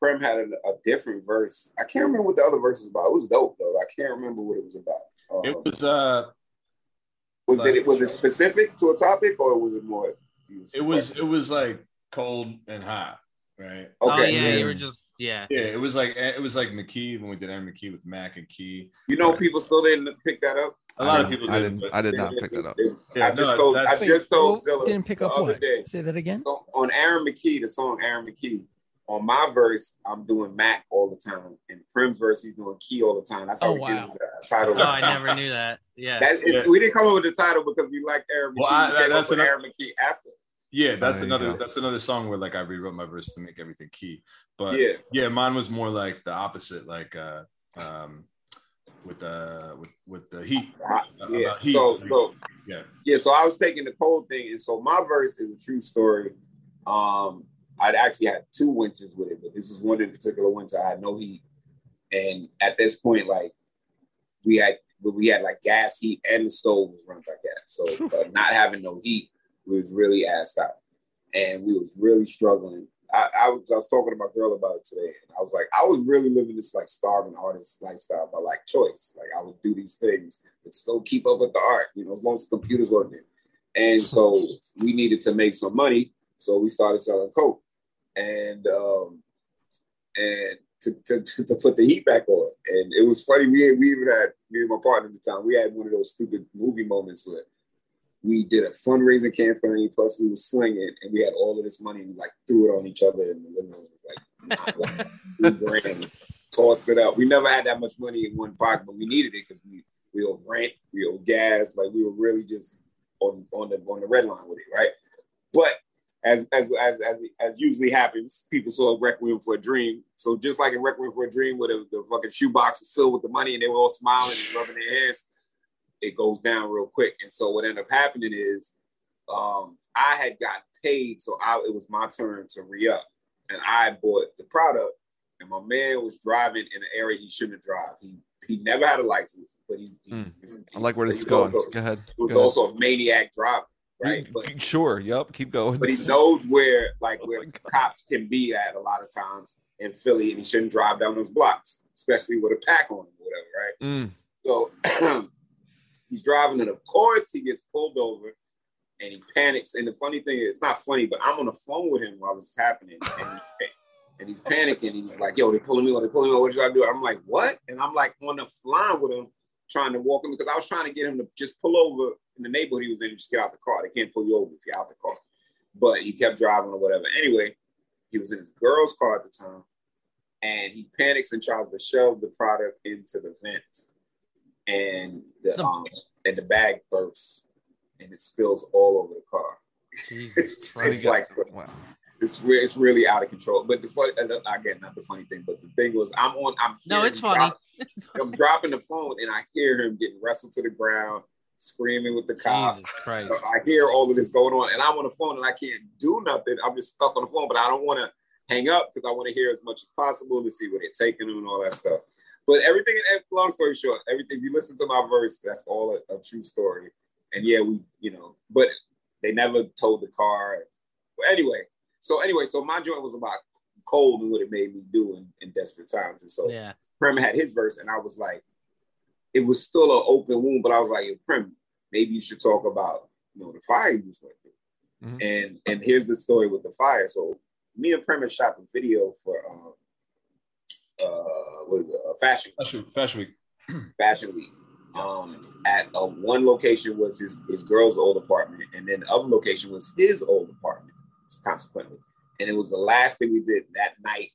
[0.00, 1.70] Prem had a, a different verse.
[1.78, 3.06] I can't remember what the other verse was about.
[3.06, 3.76] It was dope though.
[3.78, 5.02] I can't remember what it was about.
[5.32, 6.26] Um, It was uh,
[7.46, 10.14] was, did it was it specific to a topic or was it more?
[10.74, 13.18] it was it was like cold and hot,
[13.58, 13.88] right?
[14.00, 14.56] oh Okay, yeah, yeah.
[14.56, 15.46] you were just yeah.
[15.50, 18.36] Yeah, it was like it was like McKee when we did Aaron McKee with Mac
[18.36, 18.90] and Key.
[19.08, 20.76] You know, people still didn't pick that up.
[20.98, 21.78] A lot of people I didn't.
[21.80, 21.94] didn't.
[21.94, 22.76] I did not pick that up.
[23.14, 23.76] Yeah, I just no, told.
[23.76, 25.60] I just told Well, Zilla didn't pick up what?
[25.60, 25.82] day.
[25.84, 26.42] Say that again.
[26.44, 28.62] So on Aaron McKee, the song Aaron McKee,
[29.08, 31.56] on my verse, I'm doing Mac all the time.
[31.70, 33.46] And Prem's verse, he's doing Key all the time.
[33.48, 34.06] That's how Oh, we wow.
[34.06, 34.74] did the title.
[34.78, 35.80] Oh, I never knew that.
[35.96, 36.20] Yeah.
[36.20, 36.66] That is, Yeah.
[36.68, 38.60] We didn't come up with the title because we liked Aaron McKee.
[38.60, 40.28] Well, I- we came that's up another- Aaron McKee after.
[40.74, 43.58] Yeah, that's There another that's another song where like I rewrote my verse to make
[43.58, 44.22] everything key.
[44.56, 44.92] But Yeah.
[45.12, 47.42] yeah, mine was more like the opposite, like uh
[47.76, 48.24] um
[49.04, 50.74] with uh with with the heat.
[50.88, 51.00] Uh,
[51.30, 51.54] yeah.
[51.60, 51.72] Heat.
[51.72, 52.34] So so
[52.66, 52.82] Yeah.
[53.04, 53.16] yeah.
[53.16, 56.32] So I was taking the cold thing, and so my verse is a true story.
[56.86, 57.44] Um,
[57.80, 60.82] I'd actually had two winters with it, but this is one in particular winter.
[60.82, 61.42] I had no heat,
[62.10, 63.52] and at this point, like
[64.44, 67.62] we had we had like gas heat and the stove was running like that.
[67.66, 67.84] So
[68.20, 69.30] uh, not having no heat,
[69.66, 70.76] we was really assed out,
[71.34, 72.86] and we was really struggling.
[73.12, 75.52] I, I was I was talking to my girl about it today, and I was
[75.52, 79.16] like, I was really living this like starving artist lifestyle by like choice.
[79.18, 82.12] Like I would do these things, but still keep up with the art, you know,
[82.14, 83.22] as long as the computers working.
[83.74, 84.46] And so
[84.78, 87.62] we needed to make some money, so we started selling coke,
[88.16, 89.22] and um,
[90.16, 92.50] and to, to, to, put the heat back on.
[92.66, 93.46] And it was funny.
[93.46, 95.92] We, we even had, me and my partner at the time, we had one of
[95.92, 97.44] those stupid movie moments where
[98.22, 101.80] we did a fundraising campaign, plus we were slinging, and we had all of this
[101.80, 103.86] money and like threw it on each other in the living room.
[104.48, 105.06] Like, like
[105.40, 106.00] we ran,
[106.54, 107.16] tossed it out.
[107.16, 109.84] We never had that much money in one pocket, but we needed it because we
[110.14, 112.78] we owe rent, we owe gas, like we were really just
[113.20, 114.90] on on the on the red line with it, right?
[115.52, 115.74] But
[116.24, 120.04] as as as as, as usually happens, people saw a Requiem for a Dream.
[120.16, 123.14] So just like in Requiem for a Dream, where the, the fucking shoebox was filled
[123.14, 125.24] with the money and they were all smiling and rubbing their hands,
[126.02, 127.14] it goes down real quick.
[127.22, 128.74] And so what ended up happening is
[129.32, 133.04] um, I had got paid, so I, it was my turn to re up,
[133.48, 134.92] and I bought the product.
[135.40, 137.94] And my man was driving in an area he shouldn't drive.
[138.00, 138.16] He
[138.48, 139.92] he never had a license, but he.
[140.04, 140.32] he, Mm.
[140.42, 141.52] he I like where this is going.
[141.54, 141.98] Also, Go ahead.
[142.16, 142.42] he was Go ahead.
[142.42, 143.66] also a maniac driver,
[144.02, 144.26] right?
[144.32, 144.98] But sure.
[145.00, 145.32] Yep.
[145.32, 145.78] Keep going.
[145.78, 149.56] but he knows where like Oh where cops can be at a lot of times
[149.80, 153.12] in Philly, and he shouldn't drive down those blocks, especially with a pack on him
[153.18, 153.74] or whatever, right?
[153.80, 154.10] Mm.
[154.44, 154.70] So
[156.12, 158.34] he's driving, and of course he gets pulled over,
[159.00, 159.74] and he panics.
[159.74, 162.16] And the funny thing is, it's not funny, but I'm on the phone with him
[162.18, 163.66] while this is happening, and, he,
[164.20, 164.92] and he's panicking.
[164.92, 166.02] He's like, "Yo, they're pulling me over.
[166.02, 166.42] they're pulling me over.
[166.42, 169.28] What should I do?" I'm like, "What?" And I'm like on the fly with him,
[169.70, 172.14] trying to walk him because I was trying to get him to just pull over
[172.36, 173.82] in the neighborhood he was in, and just get out the car.
[173.82, 175.16] They can't pull you over if you're out the car.
[175.74, 177.04] But he kept driving or whatever.
[177.18, 177.56] Anyway,
[178.10, 179.64] he was in his girl's car at the time,
[180.42, 183.62] and he panics and tries to shove the product into the vent,
[184.66, 185.64] and the No.
[185.64, 185.84] um,
[186.24, 187.46] and the bag bursts,
[188.00, 189.58] and it spills all over the car.
[190.36, 191.66] It's, it's like Wow.
[192.20, 193.64] it's re- it's really out of control.
[193.64, 196.34] But the funny and, uh, again, not the funny thing, but the thing was, I'm
[196.36, 196.54] on.
[196.58, 197.36] I'm No, it's funny.
[197.38, 197.60] drop-
[198.20, 201.24] I'm dropping the phone, and I hear him getting wrestled to the ground,
[201.58, 202.78] screaming with the cops.
[203.04, 205.52] Jesus I hear all of this going on, and I'm on the phone, and I
[205.52, 206.56] can't do nothing.
[206.64, 208.10] I'm just stuck on the phone, but I don't want to
[208.48, 210.90] hang up because I want to hear as much as possible to see where they're
[211.08, 212.00] taking them and all that stuff.
[212.46, 212.94] But everything,
[213.30, 214.38] long story short, everything.
[214.38, 216.90] If you listen to my verse, that's all a, a true story.
[217.32, 218.68] And yeah, we, you know, but
[219.22, 220.58] they never told the car.
[221.16, 221.62] But anyway,
[222.00, 223.38] so anyway, so my joint was about
[223.84, 226.22] cold and what it made me do in, in desperate times.
[226.22, 226.72] And so Yeah.
[226.98, 228.42] Prem had his verse, and I was like,
[229.34, 231.52] it was still an open wound, but I was like, Yo, Prem,
[231.92, 235.08] maybe you should talk about you know the fire you just went through.
[235.08, 235.22] Mhm.
[235.22, 237.06] And and here's the story with the fire.
[237.08, 237.38] So
[237.76, 239.72] me and Prem had shot the video for um
[241.00, 243.34] uh what is it, uh, fashion Fashion, Fashion Week.
[243.98, 244.50] fashion week.
[244.94, 249.28] Um, at uh, one location was his his girl's old apartment, and then the other
[249.28, 250.94] location was his old apartment.
[251.46, 251.96] Consequently,
[252.40, 254.32] and it was the last thing we did that night.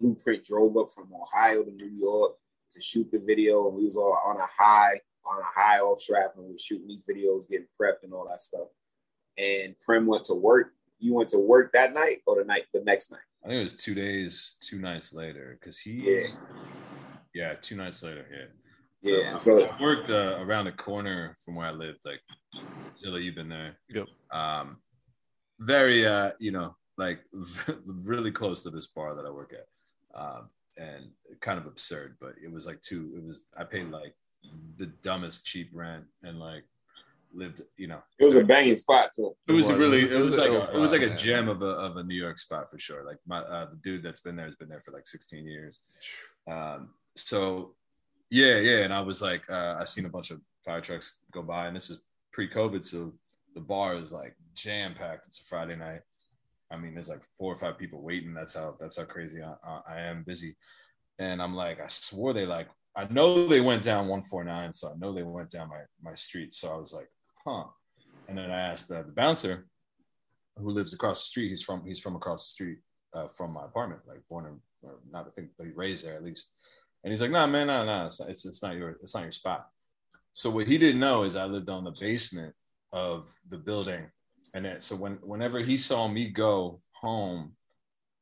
[0.00, 2.34] Blueprint drove up from Ohio to New York
[2.72, 6.00] to shoot the video, and we was all on a high, on a high off
[6.00, 8.68] strap, and we were shooting these videos, getting prepped, and all that stuff.
[9.36, 10.74] And Prem went to work.
[11.00, 13.20] You went to work that night or the night the next night?
[13.44, 16.26] I think it was two days, two nights later, because he, Yeah.
[17.34, 18.46] yeah, two nights later, yeah.
[19.00, 19.34] Yeah.
[19.36, 22.00] So So I worked uh, around the corner from where I lived.
[22.04, 22.20] Like,
[22.98, 23.78] Zilla, you've been there.
[23.90, 24.06] Yep.
[24.32, 24.78] Um,
[25.60, 27.20] very, uh, you know, like
[27.86, 31.10] really close to this bar that I work at, um, and
[31.40, 32.16] kind of absurd.
[32.20, 33.12] But it was like two.
[33.16, 34.14] It was I paid like
[34.76, 36.64] the dumbest cheap rent and like
[37.32, 39.34] lived, you know, it was a banging spot too.
[39.46, 39.78] it was It was.
[39.78, 41.16] really, It it was was a like, a, it was like spot, a yeah.
[41.16, 43.04] gem of a, of a New York spot for sure.
[43.04, 45.80] Like my, uh, the dude that's been there has been there for like 16 years.
[46.50, 47.74] Um, so
[48.30, 48.78] yeah, yeah.
[48.78, 51.76] And I was like, uh, I seen a bunch of fire trucks go by and
[51.76, 52.02] this is
[52.32, 52.84] pre COVID.
[52.84, 53.12] So
[53.54, 55.26] the bar is like jam packed.
[55.26, 56.02] It's a Friday night.
[56.70, 58.34] I mean, there's like four or five people waiting.
[58.34, 60.56] That's how, that's how crazy I, I, I am busy.
[61.18, 64.72] And I'm like, I swore they like, I know they went down 149.
[64.72, 66.52] So I know they went down my, my street.
[66.52, 67.08] So I was like,
[67.48, 67.64] huh.
[68.28, 69.66] And then I asked uh, the bouncer
[70.58, 71.48] who lives across the street.
[71.48, 72.78] He's from he's from across the street
[73.14, 76.14] uh, from my apartment, like born in, or not I think, but he raised there
[76.14, 76.52] at least.
[77.04, 79.32] And he's like, "Nah, man, nah, nah, it's, it's it's not your it's not your
[79.32, 79.68] spot."
[80.32, 82.54] So what he didn't know is I lived on the basement
[82.92, 84.10] of the building,
[84.54, 87.52] and then, so when whenever he saw me go home,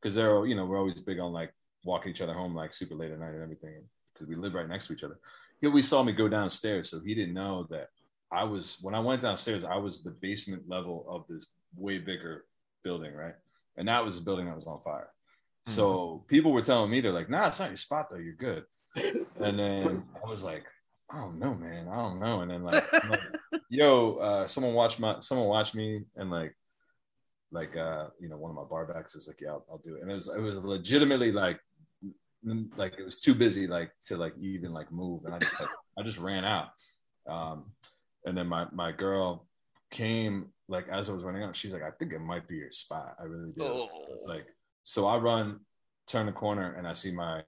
[0.01, 1.53] because they're you know we're always big on like
[1.85, 4.69] walking each other home like super late at night and everything because we live right
[4.69, 5.19] next to each other.
[5.61, 7.89] He always saw me go downstairs, so he didn't know that
[8.33, 11.47] I was when I went downstairs, I was the basement level of this
[11.77, 12.45] way bigger
[12.83, 13.35] building, right?
[13.77, 15.11] And that was the building that was on fire.
[15.67, 18.17] So people were telling me they're like, "Nah, it's not your spot though.
[18.17, 18.65] You're good."
[19.41, 20.65] And then I was like,
[21.11, 21.89] "I don't know, man.
[21.89, 23.21] I don't know." And then like, like,
[23.69, 26.55] "Yo, uh, someone watch my someone watch me," and like,
[27.51, 30.03] like uh, you know, one of my barbacks is like, "Yeah, I'll, I'll do it."
[30.03, 31.59] And it was it was legitimately like,
[32.77, 35.71] like it was too busy like to like even like move, and I just like
[35.99, 36.69] I just ran out.
[37.29, 37.73] Um,
[38.27, 39.47] and then my my girl
[39.91, 42.71] came like as I was running out, she's like, I think it might be your
[42.73, 43.17] spot.
[43.21, 43.63] I really do.
[43.63, 43.89] Oh.
[44.11, 44.47] It's like
[44.85, 45.61] so I run
[46.07, 47.43] turn the corner and I see my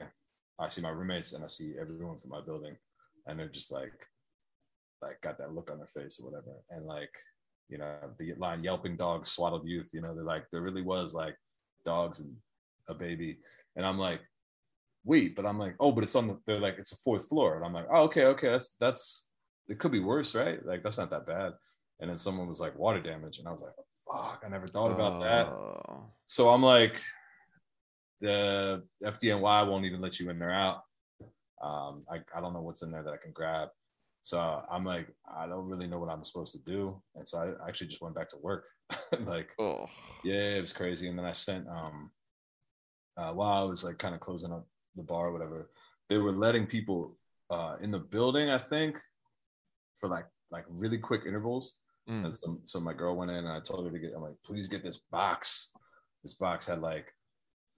[0.59, 2.77] I see my roommates and I see everyone from my building,
[3.27, 3.93] and they're just like
[5.03, 7.11] like got that look on their face or whatever, and like
[7.69, 9.91] you know the line yelping dogs swaddled youth.
[9.93, 11.37] You know they're like there really was like
[11.85, 12.35] dogs and
[12.89, 13.39] a baby,
[13.77, 14.21] and I'm like
[15.05, 17.57] wait, but I'm like oh, but it's on the they're like it's a fourth floor,
[17.57, 19.31] and I'm like oh okay okay that's that's
[19.69, 21.53] it could be worse right like that's not that bad,
[22.01, 23.75] and then someone was like water damage, and I was like
[24.11, 25.47] fuck I never thought about that.
[25.47, 26.05] Oh.
[26.27, 27.01] So I'm like,
[28.21, 30.83] the FDNY won't even let you in or out.
[31.63, 33.69] Um, I, I don't know what's in there that I can grab.
[34.23, 37.01] So I'm like, I don't really know what I'm supposed to do.
[37.15, 38.65] And so I actually just went back to work.
[39.25, 39.87] like, Oh.
[40.25, 41.09] yeah, it was crazy.
[41.09, 42.11] And then I sent, um,
[43.17, 44.67] uh, while I was like kind of closing up
[44.97, 45.71] the bar or whatever,
[46.09, 47.17] they were letting people
[47.51, 49.01] uh, in the building, I think,
[49.99, 51.79] for like like really quick intervals.
[52.09, 52.25] Mm.
[52.25, 54.37] And so, so my girl went in and I told her to get, I'm like,
[54.45, 55.73] please get this box.
[56.23, 57.07] This box had like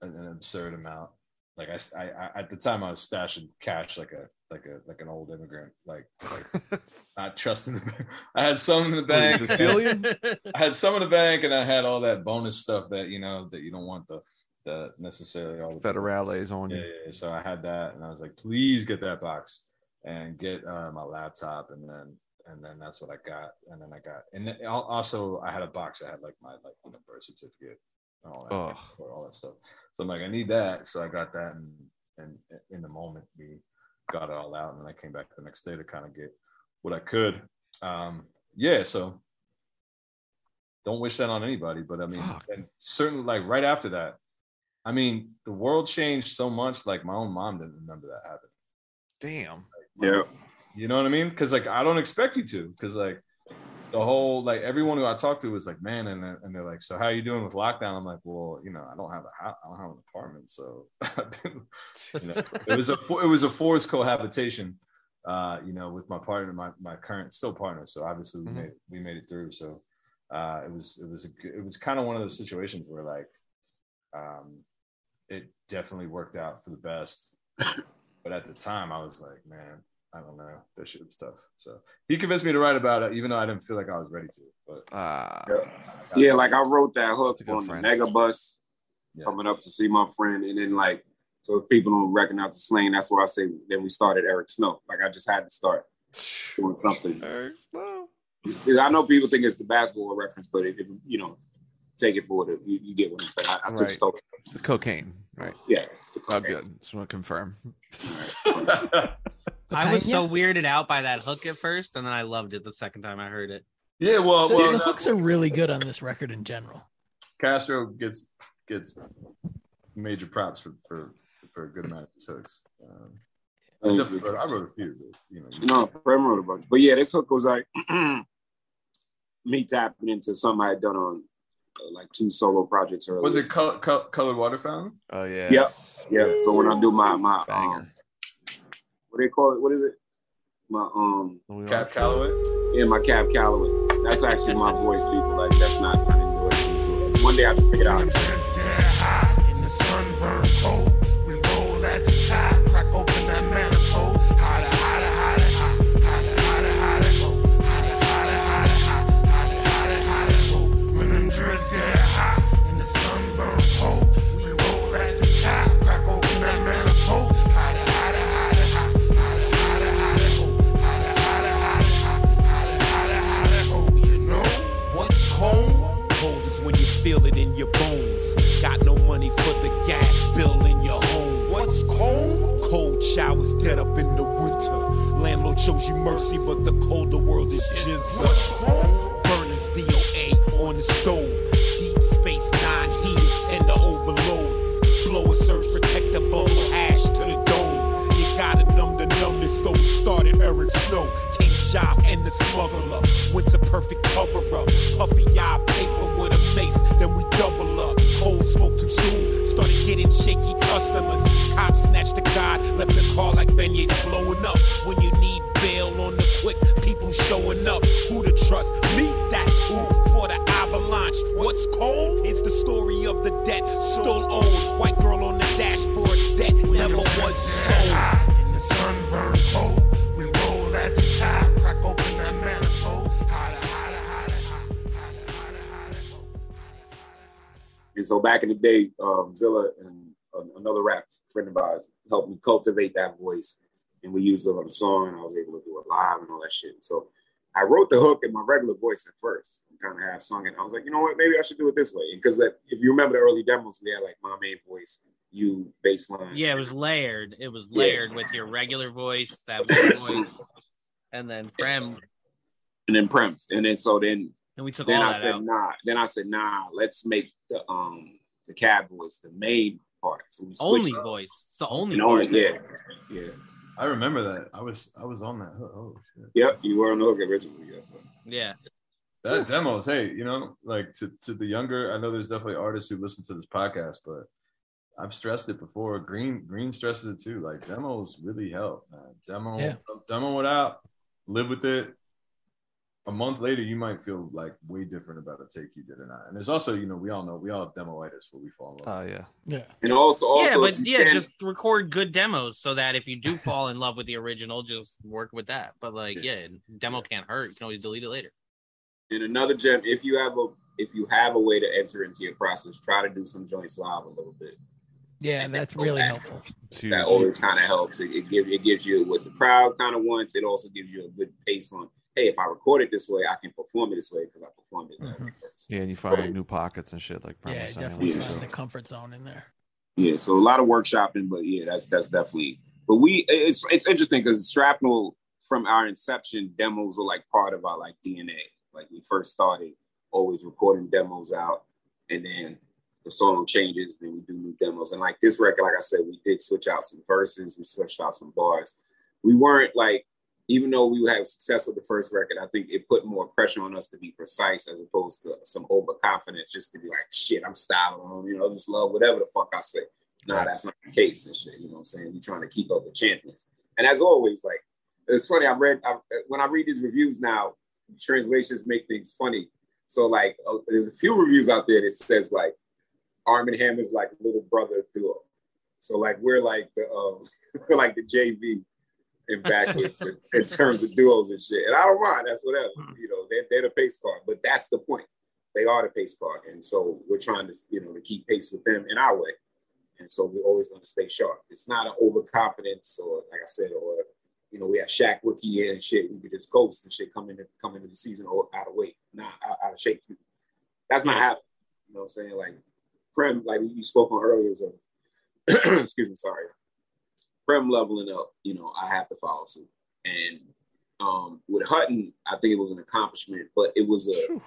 [0.01, 1.09] an, an absurd amount.
[1.57, 4.79] Like I, I, I, at the time I was stashing cash like a, like a,
[4.87, 6.81] like an old immigrant, like, like
[7.17, 8.05] not trusting the bank.
[8.35, 9.39] I had some in the bank.
[9.39, 10.05] Sicilian?
[10.55, 13.19] I had some in the bank and I had all that bonus stuff that, you
[13.19, 14.21] know, that you don't want the,
[14.65, 16.83] the necessarily all the Federales on yeah, you.
[16.83, 17.11] yeah, yeah.
[17.11, 19.65] So I had that, and I was like, please get that box
[20.03, 22.15] and get uh, my laptop, and then
[22.47, 25.61] and then that's what I got, and then I got, and then also I had
[25.61, 27.79] a box that had like my like you know birth certificate,
[28.23, 29.53] and all that, all that stuff.
[29.93, 31.71] So I'm like, I need that, so I got that, and
[32.17, 32.37] and
[32.69, 33.59] in the moment we
[34.11, 36.15] got it all out, and then I came back the next day to kind of
[36.15, 36.33] get
[36.81, 37.41] what I could.
[37.81, 38.23] Um,
[38.55, 39.19] yeah, so
[40.85, 42.45] don't wish that on anybody, but I mean, Fuck.
[42.49, 44.17] and certainly like right after that,
[44.83, 46.85] I mean, the world changed so much.
[46.85, 48.51] Like my own mom didn't remember that happened.
[49.19, 49.65] Damn.
[50.01, 50.21] Yeah.
[50.75, 51.29] You know what I mean?
[51.29, 52.69] Because like I don't expect you to.
[52.69, 53.21] Because like
[53.91, 56.63] the whole like everyone who I talked to was like, man, and they're, and they're
[56.65, 57.97] like, so how are you doing with lockdown?
[57.97, 60.49] I'm like, well, you know, I don't have a house, I don't have an apartment,
[60.49, 60.87] so
[61.43, 61.61] been,
[62.21, 62.35] you know,
[62.67, 64.79] it was a it was a forced cohabitation,
[65.27, 67.85] uh, you know, with my partner, my my current still partner.
[67.85, 68.55] So obviously we Mhm.
[68.55, 69.51] made we made it through.
[69.51, 69.81] So
[70.33, 73.03] uh, it was it was a it was kind of one of those situations where
[73.03, 73.27] like
[74.15, 74.59] um,
[75.27, 77.37] it definitely worked out for the best.
[78.23, 79.83] but at the time, I was like, man,
[80.13, 81.47] I don't know, that shit was tough.
[81.57, 83.97] So he convinced me to write about it, even though I didn't feel like I
[83.97, 84.41] was ready to.
[84.67, 85.43] But Ah.
[85.47, 85.55] Yeah.
[86.17, 87.85] Yeah, like I wrote that hook That's a on friend.
[87.85, 88.55] the Megabus
[89.15, 89.23] Yeah.
[89.25, 91.05] coming up to see my friend, and then like
[91.43, 92.91] so if people don't recognize the slang.
[92.91, 94.81] That's why I say then we started Eric Snow.
[94.89, 95.85] Like I just had to start
[96.57, 97.21] doing something.
[97.23, 98.07] Eric Snow.
[98.43, 101.37] Because I know people think it's the basketball reference, but it, it- you know,
[101.97, 103.47] take it for what it, you, you get what I'm saying.
[103.49, 103.89] I, I took Right.
[103.91, 104.15] stolen.
[104.51, 105.13] The cocaine.
[105.37, 105.53] Right.
[105.67, 106.51] Yeah, it's the Oh, cocaine.
[106.55, 106.81] good.
[106.81, 107.55] Just want to confirm.
[109.71, 112.63] I was so weirded out by that hook at first, and then I loved it
[112.63, 113.63] the second time I heard it.
[113.99, 116.83] yeah, well, The, well, the hooks are really good on this record in general.
[117.39, 118.33] Castro gets
[118.67, 118.97] gets
[119.95, 121.13] major props for for
[121.51, 122.63] for a good amount of his hooks.
[122.83, 123.13] Um,
[123.83, 124.35] I, Thank definitely you.
[124.35, 126.65] wrote, I wrote a few, but you know, you- No, Prem wrote a bunch.
[126.69, 127.65] But yeah, this hook was like
[129.45, 131.23] me tapping into something I had done on
[131.79, 133.21] uh, like two solo projects earlier.
[133.23, 134.93] was it color, color, colored water fountain?
[135.11, 135.47] Oh yeah.
[135.51, 135.65] Yeah.
[136.11, 136.31] Yeah.
[136.43, 137.75] So when I do my my Banger.
[137.75, 137.91] um,
[139.11, 139.61] what do they call it?
[139.61, 139.93] What is it?
[140.69, 142.13] My um Louis Cap Armstrong.
[142.15, 142.77] Calloway.
[142.79, 144.03] yeah, my Cab Calloway.
[144.03, 145.35] That's actually my voice, people.
[145.35, 147.23] Like that's not I didn't do it into it.
[147.23, 148.01] One day I just figured out.
[148.01, 148.13] In the
[177.61, 178.33] your bones.
[178.59, 181.51] Got no money for the gas bill in your home.
[181.51, 182.59] What's cold?
[182.63, 184.77] Cold showers dead up in the winter.
[185.21, 188.25] Landlord shows you mercy, but the colder world is jizza.
[189.25, 191.29] Burners DOA on the stove.
[191.79, 194.81] Deep space nine heaters tend to overload.
[195.05, 198.09] Blow a surge protector bubble ash to the dome.
[198.17, 201.07] You gotta numb the numbness, though we started Eric Snow.
[201.73, 203.01] And the smuggler.
[203.33, 204.67] Winter perfect cover up.
[204.97, 207.97] Puffy eye paper with a mace, then we double up.
[208.19, 211.23] Cold smoke too soon, started getting shaky customers.
[211.55, 214.59] Cops snatched the god, left the car like beignets blowing up.
[214.85, 217.85] When you need bail on the quick, people showing up.
[218.09, 218.73] Who to trust?
[218.97, 219.77] Me, that's who
[220.11, 221.15] for the avalanche.
[221.35, 224.77] What's cold is the story of the debt still owed.
[224.77, 228.35] White girl on the dashboard, that never was sold.
[228.45, 229.80] In the sunburn cold,
[238.11, 242.29] so back in the day, um, Zilla and uh, another rap friend of ours helped
[242.29, 243.57] me cultivate that voice,
[244.03, 246.19] and we used it on the song, and I was able to do it live
[246.19, 246.73] and all that shit.
[246.81, 247.07] So
[247.55, 250.45] I wrote the hook in my regular voice at first, and kind of half sung
[250.45, 250.55] it.
[250.59, 252.53] I was like, you know what, maybe I should do it this way, because if
[252.81, 254.99] you remember the early demos, we had like my main voice,
[255.31, 256.35] you bass line.
[256.35, 257.37] Yeah, it was layered.
[257.39, 257.79] It was Yeah.
[257.79, 260.43] layered with your regular voice, that voice,
[261.13, 261.95] and then Prem.
[262.89, 265.33] and then prems, and then so then And we took then all I that said
[265.35, 265.43] out.
[265.45, 265.71] nah.
[265.85, 266.67] Then I said nah.
[266.73, 270.23] Let's make the um the cab voice the main part.
[270.31, 271.03] So we Only it.
[271.03, 271.29] voice.
[271.49, 271.93] It's the only.
[271.95, 272.65] And only part.
[273.11, 273.29] yeah, yeah.
[273.77, 274.49] I remember that.
[274.53, 275.53] I was I was on that.
[275.59, 275.71] hook.
[275.75, 276.29] Oh shit.
[276.35, 277.67] Yep, you were on the hook originally.
[277.71, 277.95] Yeah, so.
[278.25, 278.53] Yeah.
[279.23, 282.89] That demos, hey, you know, like to, to the younger, I know there's definitely artists
[282.89, 284.23] who listen to this podcast, but
[284.97, 285.99] I've stressed it before.
[285.99, 287.39] Green Green stresses it too.
[287.39, 289.13] Like demos really help, man.
[289.27, 289.75] Demo Yeah.
[290.07, 290.79] demo it out,
[291.27, 291.93] live with it.
[293.07, 296.05] A month later, you might feel like way different about a take you did or
[296.05, 296.27] not.
[296.27, 298.77] And there's also, you know, we all know we all have demoitis where we fall
[298.77, 299.03] in love.
[299.03, 299.25] Oh yeah.
[299.47, 299.63] Yeah.
[299.81, 303.19] And also, also yeah, but yeah, can- just record good demos so that if you
[303.19, 305.73] do fall in love with the original, just work with that.
[305.81, 306.45] But like, yeah,
[306.77, 307.49] demo can't hurt.
[307.49, 308.31] You can always delete it later.
[309.09, 310.47] And another gem, if you have a
[310.77, 313.77] if you have a way to enter into your process, try to do some joints
[313.79, 314.55] live a little bit.
[315.19, 316.41] Yeah, and that's really helpful.
[316.71, 316.81] It's.
[316.81, 317.99] That always kind of helps.
[317.99, 320.35] It, it gives it gives you what the crowd kind of wants.
[320.35, 321.89] It also gives you a good pace on.
[322.21, 324.51] Hey, if I record it this way, I can perform it this way because I
[324.55, 324.99] performed it.
[325.01, 325.65] that way Mhm.
[325.69, 327.87] Yeah, and you find new pockets and shit like Prem Yeah, was saying.
[327.89, 328.27] definitely Yeah.
[328.27, 329.45] find the comfort zone in there.
[329.95, 332.59] Yeah, so a lot of workshopping, but yeah, that's that's definitely.
[332.87, 337.65] But we, it's it's interesting because Shrapnel from our inception, demos were like part of
[337.65, 338.39] our like DNA.
[338.71, 339.73] Like we first started
[340.11, 341.63] always recording demos out,
[342.11, 342.59] and then
[343.03, 344.91] the song changes, then we do new demos.
[344.91, 347.99] And like this record, like I said, we did switch out some verses, we switched
[347.99, 348.75] out some bars.
[349.23, 350.05] We weren't like,
[350.51, 353.63] even though we had success with the first record, I think it put more pressure
[353.63, 357.43] on us to be precise as opposed to some overconfidence, just to be like, shit,
[357.45, 359.79] I'm styling on, you know, just love whatever the fuck I say.
[360.27, 361.59] Nah, that's not the case and shit.
[361.59, 362.11] You know what I'm saying?
[362.13, 363.47] We're trying to keep up with champions.
[363.77, 364.59] And as always, like
[365.07, 365.45] it's funny.
[365.45, 365.95] I read I,
[366.27, 367.53] when I read these reviews now,
[367.99, 369.47] translations make things funny.
[369.87, 372.55] So like, uh, there's a few reviews out there that says like,
[373.25, 375.15] Armand Hammer's like little brother duo.
[375.79, 377.23] So like we're like the um,
[377.69, 378.63] we're like the JV
[379.31, 381.65] in Backwoodz in, in terms of duos and shit.
[381.65, 382.27] And I don't mind.
[382.27, 382.69] That's whatever.
[382.77, 382.93] Hmm.
[382.99, 385.05] You know, they're, they're the pace card, but that's the point.
[385.55, 388.51] They are the pace card, and so we're trying to you know to keep pace
[388.51, 389.31] with them in our way.
[389.99, 391.41] And so we're always going to stay sharp.
[391.49, 393.97] It's not an overconfidence or like I said, or
[394.51, 396.11] you know, we have Shaq rookie and shit.
[396.11, 398.95] We could just coast and shit come into come into the season out of weight,
[399.13, 400.03] not out, out of shape.
[400.89, 401.43] That's not happening.
[401.87, 402.37] You know what I'm saying?
[402.37, 402.55] Like
[403.15, 404.53] Prem, like you spoke on earlier,
[405.47, 406.45] excuse me, sorry.
[407.51, 409.69] Prem leveling up, you know, I have to follow suit.
[410.05, 410.39] And
[411.01, 414.39] um with Hutton, I think it was an accomplishment, but it was a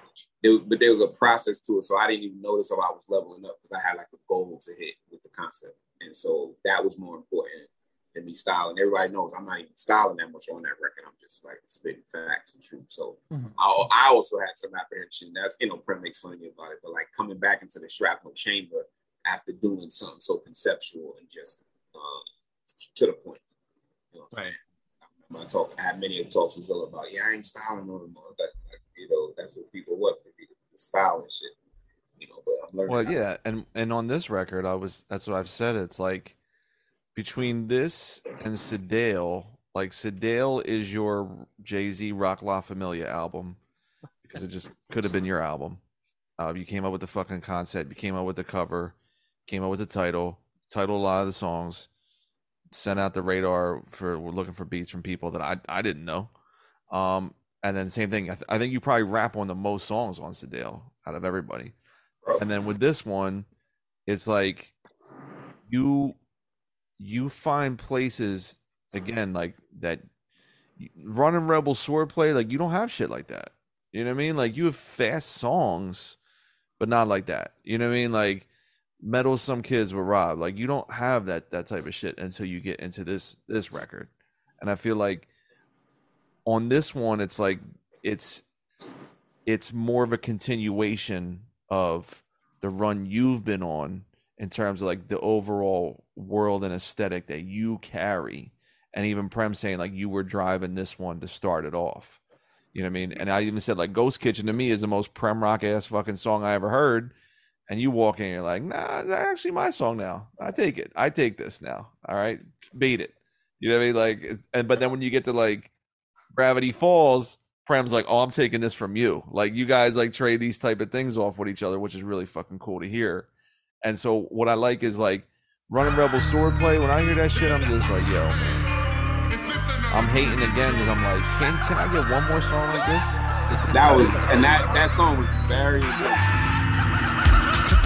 [0.42, 1.84] it, but there was a process to it.
[1.84, 4.18] So I didn't even notice how I was leveling up because I had like a
[4.28, 5.76] goal to hit with the concept.
[6.00, 7.68] And so that was more important
[8.14, 8.78] than me styling.
[8.78, 11.04] Everybody knows I'm not even styling that much on that record.
[11.06, 12.86] I'm just like spitting facts and truth.
[12.88, 13.52] So Mhm.
[13.58, 15.32] I, I also had some apprehension.
[15.34, 17.80] That's you know, Prem makes fun of me about it, but like coming back into
[17.80, 18.86] the shrapnel chamber
[19.26, 21.62] after doing something so conceptual and just
[21.94, 22.22] um,
[22.96, 23.40] to the point.
[24.12, 24.54] You know what I'm saying?
[25.36, 28.34] I talk, I had many talks with Zilla about, yeah, I ain't styling no more.
[28.38, 31.50] But like, you know, that's what people want for me, the style and shit.
[32.18, 32.94] You know, but I'm learning.
[32.94, 35.74] Well, how- yeah, and and on this record, I was that's what I've said.
[35.76, 36.36] It's like
[37.16, 43.56] between this and Sedale, like Sedale is your Jay Z Roc La Familia album
[44.22, 45.78] because it just could have been your album.
[46.38, 48.94] Uh, you came up with the fucking concept, you came up with the cover,
[49.46, 50.38] came up with the title,
[50.70, 51.88] titled a lot of the songs,
[52.74, 56.04] sent out the radar for we're looking for beats from people that I I didn't
[56.04, 56.28] know.
[56.90, 58.30] Um, and then same thing.
[58.30, 61.24] I, th- I think you probably rap on the most songs on Sedale out of
[61.24, 61.72] everybody.
[62.40, 63.46] And then with this one,
[64.06, 64.72] it's like
[65.68, 66.14] you
[66.98, 68.58] you find places
[68.94, 70.00] again like that
[71.04, 73.50] running rebel swordplay like you don't have shit like that
[73.92, 76.16] you know what i mean like you have fast songs
[76.78, 78.46] but not like that you know what i mean like
[79.04, 80.38] Meddlesome Kids with rob.
[80.38, 83.70] Like you don't have that that type of shit until you get into this this
[83.70, 84.08] record.
[84.60, 85.28] And i feel like
[86.46, 87.60] on this one it's like
[88.02, 88.42] it's
[89.44, 92.22] it's more of a continuation of
[92.60, 94.04] the run you've been on
[94.38, 98.52] in terms of like the overall world and aesthetic that you carry.
[98.94, 102.22] And even prem saying like you were driving this one to start it off.
[102.72, 103.12] You know what i mean?
[103.12, 106.16] And i even said like ghost kitchen to me is the most Premrock ass fucking
[106.16, 107.12] song i ever heard
[107.70, 110.92] and you walk in you're like nah that's actually my song now i take it
[110.96, 112.40] i take this now all right
[112.76, 113.14] beat it
[113.60, 115.70] you know what i mean like and but then when you get to like
[116.34, 120.40] gravity falls prem's like oh i'm taking this from you like you guys like trade
[120.40, 123.28] these type of things off with each other which is really fucking cool to hear
[123.82, 125.26] and so what i like is like
[125.70, 126.78] Running Rebel Swordplay.
[126.78, 128.22] When I hear that shit, I'm just like, yo.
[129.96, 133.02] I'm hating again because I'm like, can can I get one more song like this?
[133.72, 136.33] That was and that that song was very good.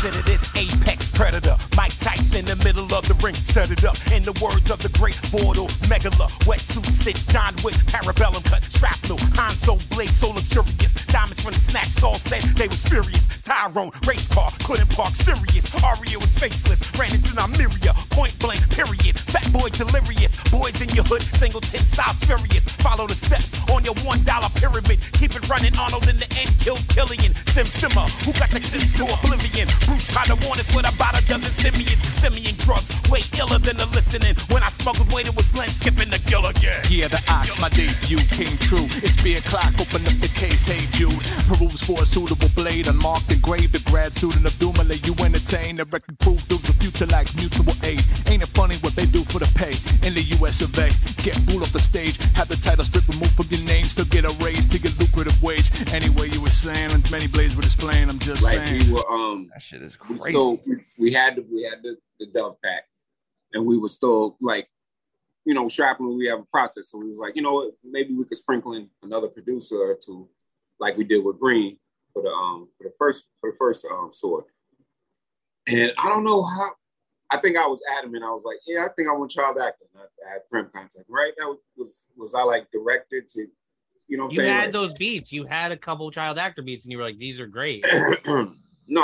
[0.01, 1.57] Consider this apex predator.
[1.77, 3.35] Mike Tyson in the middle of the ring.
[3.35, 3.99] Set it up.
[4.13, 6.31] In the words of the great Vordul Megala.
[6.47, 10.95] Wetsuit stitch, John Wick, parabellum cut, shrapnel, Hanzo blade, so luxurious.
[11.11, 13.27] Diamonds from the snatch, all said they were spurious.
[13.43, 15.67] Tyrone, race car, couldn't park serious.
[15.83, 17.93] Arya was faceless, ran into Nymeria.
[18.11, 19.19] Point blank, period.
[19.19, 20.39] Fat boy delirious.
[20.55, 22.69] Boys in your hood, singleton style furious.
[22.79, 25.01] Follow the steps on your one dollar pyramid.
[25.19, 27.35] Keep it running, Arnold in the end, kill Killian.
[27.51, 29.67] Sim Simmer, who got the keys to oblivion?
[29.83, 32.03] Bruce tried to warn us with about a dozen simians.
[32.19, 34.35] Simian drugs, way iller than the listening.
[34.51, 36.83] When I smuggled weight, it was Len skipping the gill again.
[36.91, 38.87] Yeah, the ox, my debut came true.
[39.07, 41.15] It's beer clock, open up the case, hey Jude.
[41.47, 43.73] Peruse for a suitable blade, unmarked, engraved.
[43.73, 45.77] The grad student of Dumoulin, you entertain.
[45.77, 48.03] The record crew builds a future like mutual aid.
[48.27, 49.75] Ain't it funny what they do for the pay
[50.07, 50.91] in the US of A?
[51.23, 54.25] Get booed off the stage, have the title strip removed from your name, still get
[54.25, 55.71] a raise to your lucrative wage.
[55.95, 58.09] Anyway, you were saying, and many blades were displaying.
[58.11, 58.87] I'm just Like saying.
[58.89, 60.31] we were um That shit is crazy.
[60.31, 60.59] still
[60.99, 62.85] we, had the we had the, the dove pack.
[63.53, 64.69] And we were still like
[65.47, 66.91] you know strapping we have a process.
[66.91, 67.73] So we was like you know what?
[67.83, 70.29] Maybe we could sprinkle in another producer or two
[70.81, 71.79] like we did with green
[72.13, 74.45] for the um for the first for the first um sword
[75.67, 76.71] and i don't know how
[77.31, 78.23] i think i was adamant.
[78.25, 81.05] I was like yeah i think i want child acting i, I had prem contact
[81.09, 81.33] right?
[81.39, 83.47] That was was i like directed to
[84.09, 84.53] you know what i'm You saying?
[84.55, 85.33] had Like- those beats.
[85.33, 87.85] You had a couple child actor beats, and you were like, "These are great."
[88.27, 88.49] no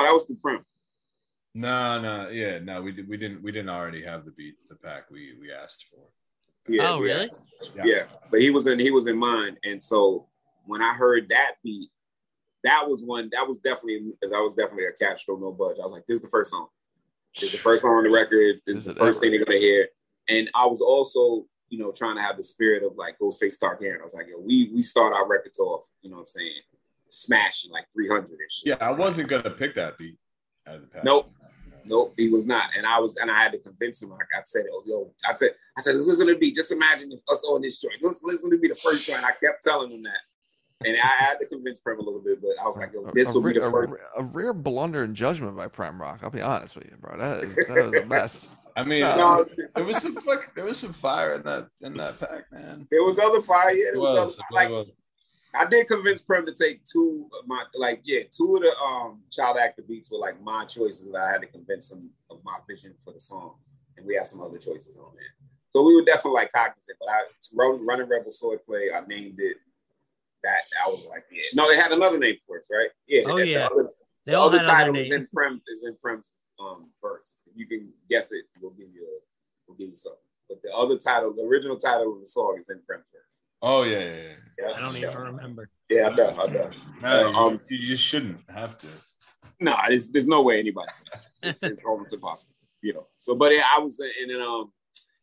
[0.03, 0.64] that was the prem
[1.55, 4.75] No, no, yeah, no, we did, we didn't, we didn't already have the beat, the
[4.75, 6.01] pack we we asked for.
[6.69, 7.27] Yeah, Oh, really?
[7.27, 7.45] asked.
[7.85, 8.05] Yeah.
[8.31, 10.29] but he was in he was in mine, and so
[10.67, 11.91] when I heard that beat,
[12.65, 15.77] that was one that was definitely that was definitely a Castro no budge.
[15.81, 16.67] I was like, this is the first song.
[17.35, 18.61] This is the first song on the record.
[18.67, 19.23] This is Is the first ever?
[19.23, 19.89] thing they're gonna hear.
[20.29, 24.01] And I was also, you know, trying to have the spirit of like Ghostface Targaryen.
[24.01, 26.61] I was like, yo, we we start our records off, you know what I'm saying,
[27.11, 28.67] smashing like 300 and shit.
[28.67, 30.17] Yeah, I wasn't gonna pick that beat
[30.67, 31.05] out of the pack.
[31.05, 31.31] Nope.
[31.87, 32.70] Nope, he was not.
[32.76, 34.11] And I was, and I had to convince him.
[34.11, 36.53] Like I said, oh, yo, I said, I said, listen to me.
[36.53, 37.95] Just imagine if us on this joint.
[38.03, 39.24] Listen, listen to me the first joint.
[39.24, 40.18] I kept telling him that.
[40.87, 43.30] And I had to convince Prem a little bit, but I was like, yo, this
[43.30, 43.95] a, will be the a first.
[44.18, 46.22] a rare blunder in judgment by Premrock.
[46.22, 47.16] I'll be honest with you, bro.
[47.16, 48.57] That, is, that was a mess.
[48.76, 52.18] I mean, No, there was some fuck, there was some fire in that in that
[52.18, 52.89] pack, man.
[52.91, 53.70] there was other fire.
[53.70, 54.89] Yeah, It was, was, other, it like was.
[55.55, 59.23] I did convince Prem to take two of my like yeah, two of the um
[59.31, 62.59] child actor beats were like my choices that I had to convince him of my
[62.69, 63.55] vision for the song.
[63.97, 65.35] And we had some other choices on there.
[65.71, 67.21] So we were definitely like cognizant, but I
[67.55, 69.57] run, running Rebel Swordplay, I named it
[70.43, 71.43] that I was like, yeah.
[71.55, 72.91] No, they had another name for it, right?
[73.07, 73.23] Yeah.
[73.27, 73.59] Oh, the- yeah.
[73.69, 73.91] The other,
[74.27, 75.27] They the all other had title is in.
[75.33, 76.27] Prem is in Prem's
[76.61, 77.39] um verse.
[77.47, 79.19] If you can guess it, we'll give you a,
[79.67, 80.19] we'll give you something.
[80.49, 83.34] But the other title, the original title of the song is in Prem's verse.
[83.67, 84.35] Oh yeah, yeah, yeah.
[84.59, 85.09] Yeah, I don't yeah.
[85.09, 85.71] even remember.
[85.89, 86.71] Yeah, I know, I know.
[87.01, 88.89] No, Uh, um, you, you just shouldn't have to.
[89.59, 90.93] No, there's, there's no way anybody.
[91.43, 92.53] It's almost impossible,
[92.83, 93.07] you know.
[93.17, 94.71] So, but yeah, I was, and then, um,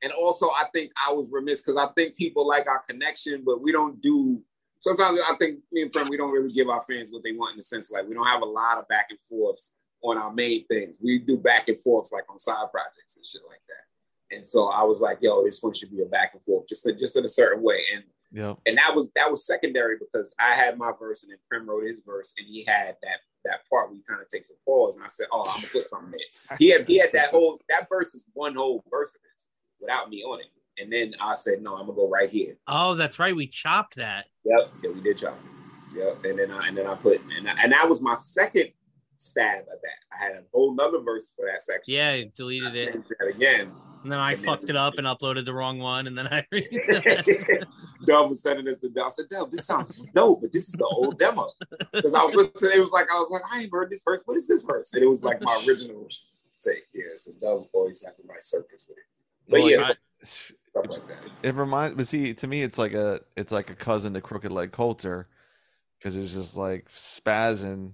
[0.01, 3.61] and also I think I was remiss because I think people like our connection, but
[3.61, 4.41] we don't do.
[4.79, 7.51] Sometimes I think me and Prem, we don't really give our fans what they want
[7.51, 9.71] in the sense like we don't have a lot of back and forths
[10.01, 10.97] on our main things.
[10.99, 14.35] We do back and forths like on side projects and shit like that.
[14.35, 16.87] And so I was like, yo, this one should be a back and forth, just
[16.97, 17.81] just in a certain way.
[17.93, 18.03] And
[18.33, 18.59] Yep.
[18.65, 21.83] and that was that was secondary because I had my verse and then Prem wrote
[21.83, 24.95] his verse and he had that that part where he kind of takes a pause
[24.95, 26.57] and I said, oh, I'm gonna put something there.
[26.59, 29.45] He had he had that whole that verse is one whole verse of his
[29.79, 30.45] without me on it.
[30.81, 32.57] And then I said, no, I'm gonna go right here.
[32.67, 33.35] Oh, that's right.
[33.35, 34.25] We chopped that.
[34.45, 35.33] Yep, yeah, we did chop.
[35.33, 35.97] it.
[35.97, 38.71] Yep, and then I and then I put and I, and that was my second
[39.17, 39.99] stab at that.
[40.13, 41.93] I had a whole nother verse for that section.
[41.93, 43.71] Yeah, you I deleted it, changed that again.
[44.03, 46.27] And then I And then- fucked it up and uploaded the wrong one, and then
[46.27, 46.45] I.
[48.05, 49.05] Dub was sending us the dub.
[49.05, 51.51] I said, Dub, this sounds dope, but this is the old demo.
[51.93, 54.21] Because I was listening, it was like I was like, I ain't heard this verse.
[54.25, 54.93] What is this verse?
[54.93, 56.07] And it was like my original
[56.61, 56.85] take.
[56.93, 59.03] Yeah, so Dub always has a nice circus with it.
[59.49, 61.17] But Well, yeah, like, so- stuff like that.
[61.43, 64.51] it reminds but see to me it's like a it's like a cousin to crooked
[64.51, 65.27] leg coulter
[65.99, 67.91] because it's just like spazzing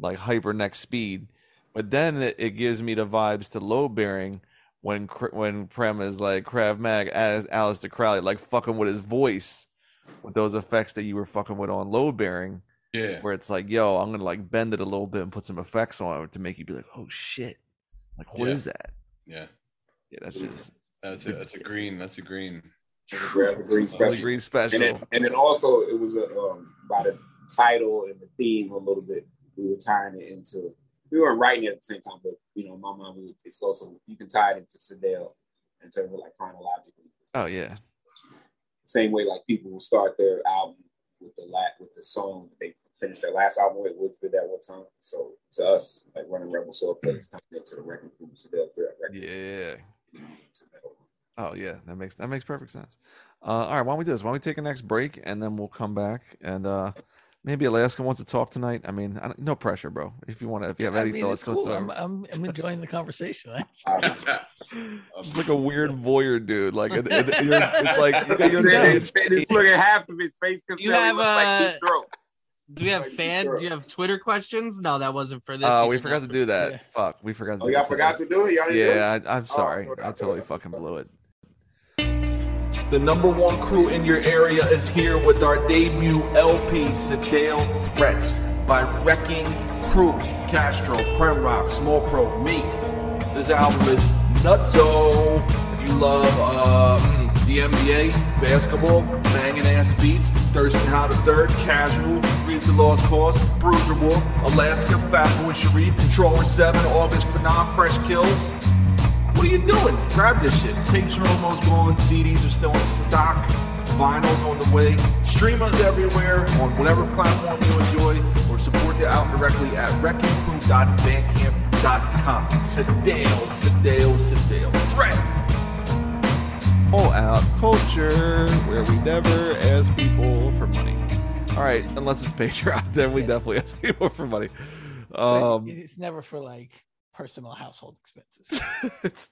[0.00, 1.26] like hyper next speed
[1.74, 4.40] but then it, it gives me the vibes to low bearing
[4.88, 9.66] when when prem is like krav mag as Aleister Crowley like fucking with his voice
[10.22, 12.62] with those effects that you were fucking with on load bearing
[12.94, 15.44] Yeah, where it's like yo i'm gonna like bend it a little bit and put
[15.44, 17.58] some effects on it to make you be like oh shit
[18.16, 18.72] like what is Yeah.
[18.72, 18.90] that
[19.26, 19.46] yeah.
[20.10, 21.98] yeah that's just That's a that's a green.
[21.98, 22.62] That's a green.
[23.12, 24.22] It was a graphic green special.
[24.22, 27.18] green And special then, and then also it was a um, by the
[27.56, 29.26] title and the theme a little bit.
[29.56, 30.74] We were tying it into
[31.10, 33.62] we weren't writing it at the same time, but you know, my mom we, it's
[33.62, 35.32] also you can tie it into Sedale
[35.82, 37.10] in terms of like chronologically.
[37.34, 37.76] Oh yeah.
[38.86, 40.76] Same way like people will start their album
[41.20, 44.46] with the lat with the song they finished their last album with with with that
[44.46, 44.86] one time.
[45.02, 48.34] So to us, like running Rebel Soul it's time to get to the record group
[48.34, 49.14] Sedale Threatt record.
[49.14, 49.74] Yeah.
[50.12, 50.96] you know, to metal.
[51.36, 52.98] Oh yeah, that makes that makes perfect sense.
[53.42, 54.24] Uh, all right, why don't we do this?
[54.24, 56.92] Why don't we take a next break and then we'll come back and uh,
[57.48, 58.82] maybe Alaska wants to talk tonight.
[58.84, 60.12] I mean, I no pressure, bro.
[60.28, 61.66] If you want to, if you have I any mean, thoughts it's cool.
[61.72, 61.90] I'm.
[61.90, 63.52] I'm, I'm enjoying the conversation.
[65.22, 66.74] Just like a weird voyeur dude.
[66.74, 69.26] Like it, it- you're, it's like you got your It's, nose.
[69.32, 72.04] it's looking at half of his face because You have, like uh, his throat.
[72.74, 73.46] Do we have Like, fan?
[73.46, 74.78] Do you have Twitter questions?
[74.82, 75.66] No, that wasn't for this.
[75.66, 76.72] Oh, You we forgot to do that.
[76.72, 76.78] Yeah.
[76.94, 77.60] Fuck, we forgot.
[77.60, 78.52] To Oh, do y'all forgot to do it.
[78.54, 78.96] Y'all didn't do it?
[78.96, 79.88] Yeah, I, I'm sorry.
[79.88, 81.08] okay, I okay, totally fucking blew it.
[82.90, 87.62] The number one crew in your area is here with our debut LP, Sedale
[87.94, 88.32] Threats,
[88.66, 89.44] by Wrecking
[89.90, 90.12] Crew,
[90.48, 92.62] Castro, Premrock, Small Pro, me.
[93.34, 94.02] This album is
[94.42, 95.44] nutso.
[95.74, 98.10] If you love uh, mm, the NBA,
[98.40, 99.02] basketball,
[99.34, 104.94] banging ass beats, Thurston How the Third, Casual, Read the Lost Cause, Bruiser Wolf, Alaska,
[104.94, 108.50] Fatboi Sharif, Controller 7, August Fanon-fresh kills.
[109.38, 109.94] What are you doing?
[110.08, 110.74] Grab this shit.
[110.86, 111.94] Tapes are almost gone.
[111.94, 113.46] CDs are still in stock.
[113.90, 114.96] Vinyl's on the way.
[115.22, 118.20] Stream us everywhere on whatever platform you enjoy
[118.50, 122.46] or support the album directly at wreckingcrew.bandcamp.com.
[122.64, 124.72] Sedale, Sedale, Sedale.
[124.90, 125.16] Threat.
[126.92, 130.96] All out culture where we never ask people for money.
[131.50, 134.48] All right, unless it's Patreon, then we definitely ask people for money.
[135.14, 136.82] Um, it's never for like
[137.18, 138.60] personal household expenses.
[139.02, 139.28] it's,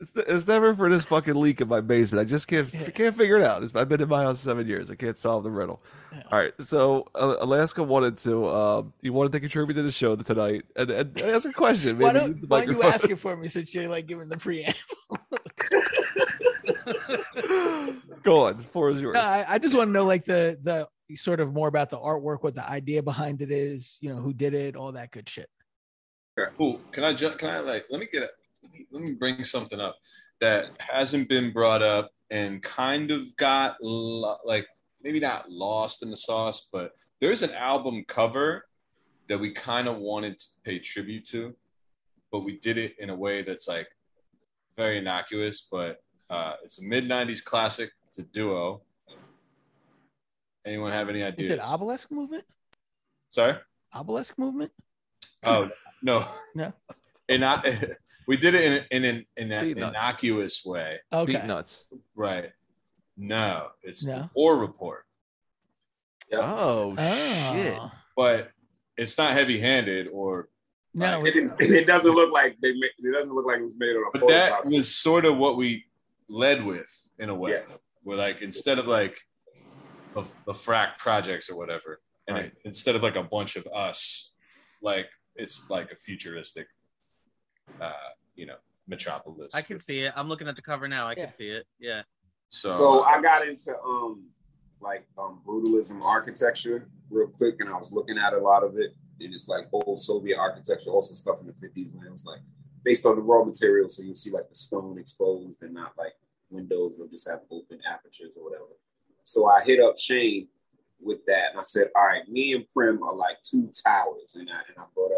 [0.00, 2.20] it's it's never for this fucking leak in my basement.
[2.20, 2.88] I just can't Yeah.
[2.90, 3.62] can't figure it out.
[3.62, 4.90] It's, I've been in my house seven years.
[4.90, 5.80] I can't solve the riddle.
[6.12, 6.22] Yeah.
[6.32, 10.16] All right, so uh, Alaska wanted to um, you wanted to contribute to the show
[10.16, 12.00] tonight and, and ask a question.
[12.00, 14.36] why Maybe don't, why don't you ask it for me since you're like giving the
[14.36, 14.74] preamble?
[18.24, 19.14] Go on, the floor is yours.
[19.14, 21.98] No, I, I just want to know like the the sort of more about the
[21.98, 25.28] artwork, what the idea behind it is, you know, who did it, all that good
[25.28, 25.48] shit.
[26.56, 26.80] Cool.
[26.92, 28.30] Can I ju- can I like let me get it.
[28.62, 29.96] Let me, let me bring something up
[30.40, 34.66] that hasn't been brought up and kind of got lo- like
[35.02, 38.64] maybe not lost in the sauce, but there's an album cover
[39.28, 41.54] that we kind of wanted to pay tribute to,
[42.32, 43.88] but we did it in a way that's like
[44.76, 47.90] very innocuous, but uh, it's a mid '90s classic.
[48.08, 48.82] It's a duo.
[50.66, 51.46] Anyone have any ideas?
[51.46, 52.44] Is it obelisk movement?
[53.28, 53.54] Sorry.
[53.92, 54.72] Obelisk movement?
[55.44, 55.70] Oh
[56.04, 56.72] no, No.
[57.28, 57.96] And I,
[58.28, 61.32] we did it in, in an, in an innocuous way, Okay.
[61.34, 61.84] Beatnuts.
[62.14, 62.52] right?
[63.16, 64.18] No, it's No.
[64.18, 65.04] the War Report,
[66.32, 67.52] Oh, Oh.
[67.52, 67.78] shit!
[68.16, 68.50] but
[68.96, 70.48] it's not heavy-handed or.
[70.96, 72.72] No, It, is, it doesn't look like they.
[72.72, 74.32] ma- It doesn't look like it was made on a But photo.
[74.34, 75.84] that was sort of what we
[76.28, 77.50] led with in a way.
[77.52, 77.78] Yes.
[78.04, 79.18] Where like instead of like
[80.14, 82.52] of the frack projects or whatever, and Right.
[82.64, 84.34] instead of like a bunch of us,
[84.82, 86.66] like it's like a futuristic,
[87.80, 87.92] uh,
[88.34, 88.56] you know,
[88.86, 89.54] metropolis.
[89.54, 90.12] I can see it.
[90.16, 91.06] I'm looking at the cover now.
[91.06, 91.24] I Yeah.
[91.26, 91.66] can see it.
[91.78, 92.02] Yeah.
[92.50, 94.28] So, So I got into um
[94.80, 98.94] like um brutalism architecture real quick, and I was looking at a lot of it.
[99.20, 102.40] And it's like old Soviet architecture, also stuff in the 50s when it was like
[102.84, 103.88] based on the raw material.
[103.88, 106.12] So you see like the stone exposed and not like
[106.50, 108.64] windows or just have open apertures or whatever.
[109.22, 110.48] So I hit up Shane
[111.00, 114.34] with that and I said, All right, me and Prem are like two towers.
[114.34, 115.13] And I and I brought up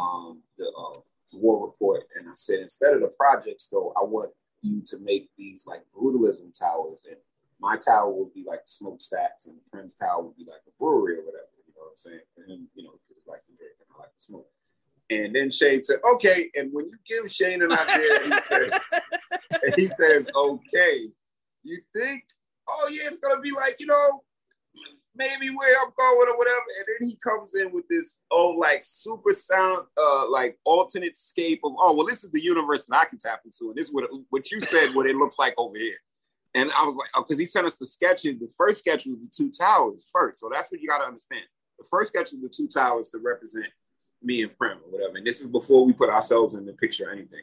[0.00, 1.00] um the uh,
[1.32, 4.30] war report and I said instead of the projects though, I want
[4.62, 7.16] you to make these like brutalism towers and
[7.60, 11.24] my tower would be like smokestacks and Prince tower would be like a brewery or
[11.24, 11.46] whatever.
[11.66, 12.20] You know what I'm saying?
[12.34, 14.48] For him, you know, because he likes to drink and I like to smoke.
[15.10, 16.50] And then Shane said, okay.
[16.54, 18.70] And when you give Shane an idea, he says,
[19.76, 21.10] he says, okay,
[21.62, 22.24] you think,
[22.68, 24.22] oh yeah, it's gonna be like, you know,
[25.14, 26.64] maybe where I'm going or whatever.
[26.78, 31.60] And then he comes in with this oh like super sound, uh, like alternate scape
[31.64, 33.94] of oh well, this is the universe that I can tap into, and this is
[33.94, 35.96] what what you said what it looks like over here.
[36.54, 38.38] And I was like, oh, because he sent us the sketches.
[38.40, 41.44] The first sketch was the two towers first, so that's what you got to understand.
[41.78, 43.68] The first sketch was the two towers to represent
[44.22, 45.16] me and Prem or whatever.
[45.16, 47.42] And this is before we put ourselves in the picture or anything.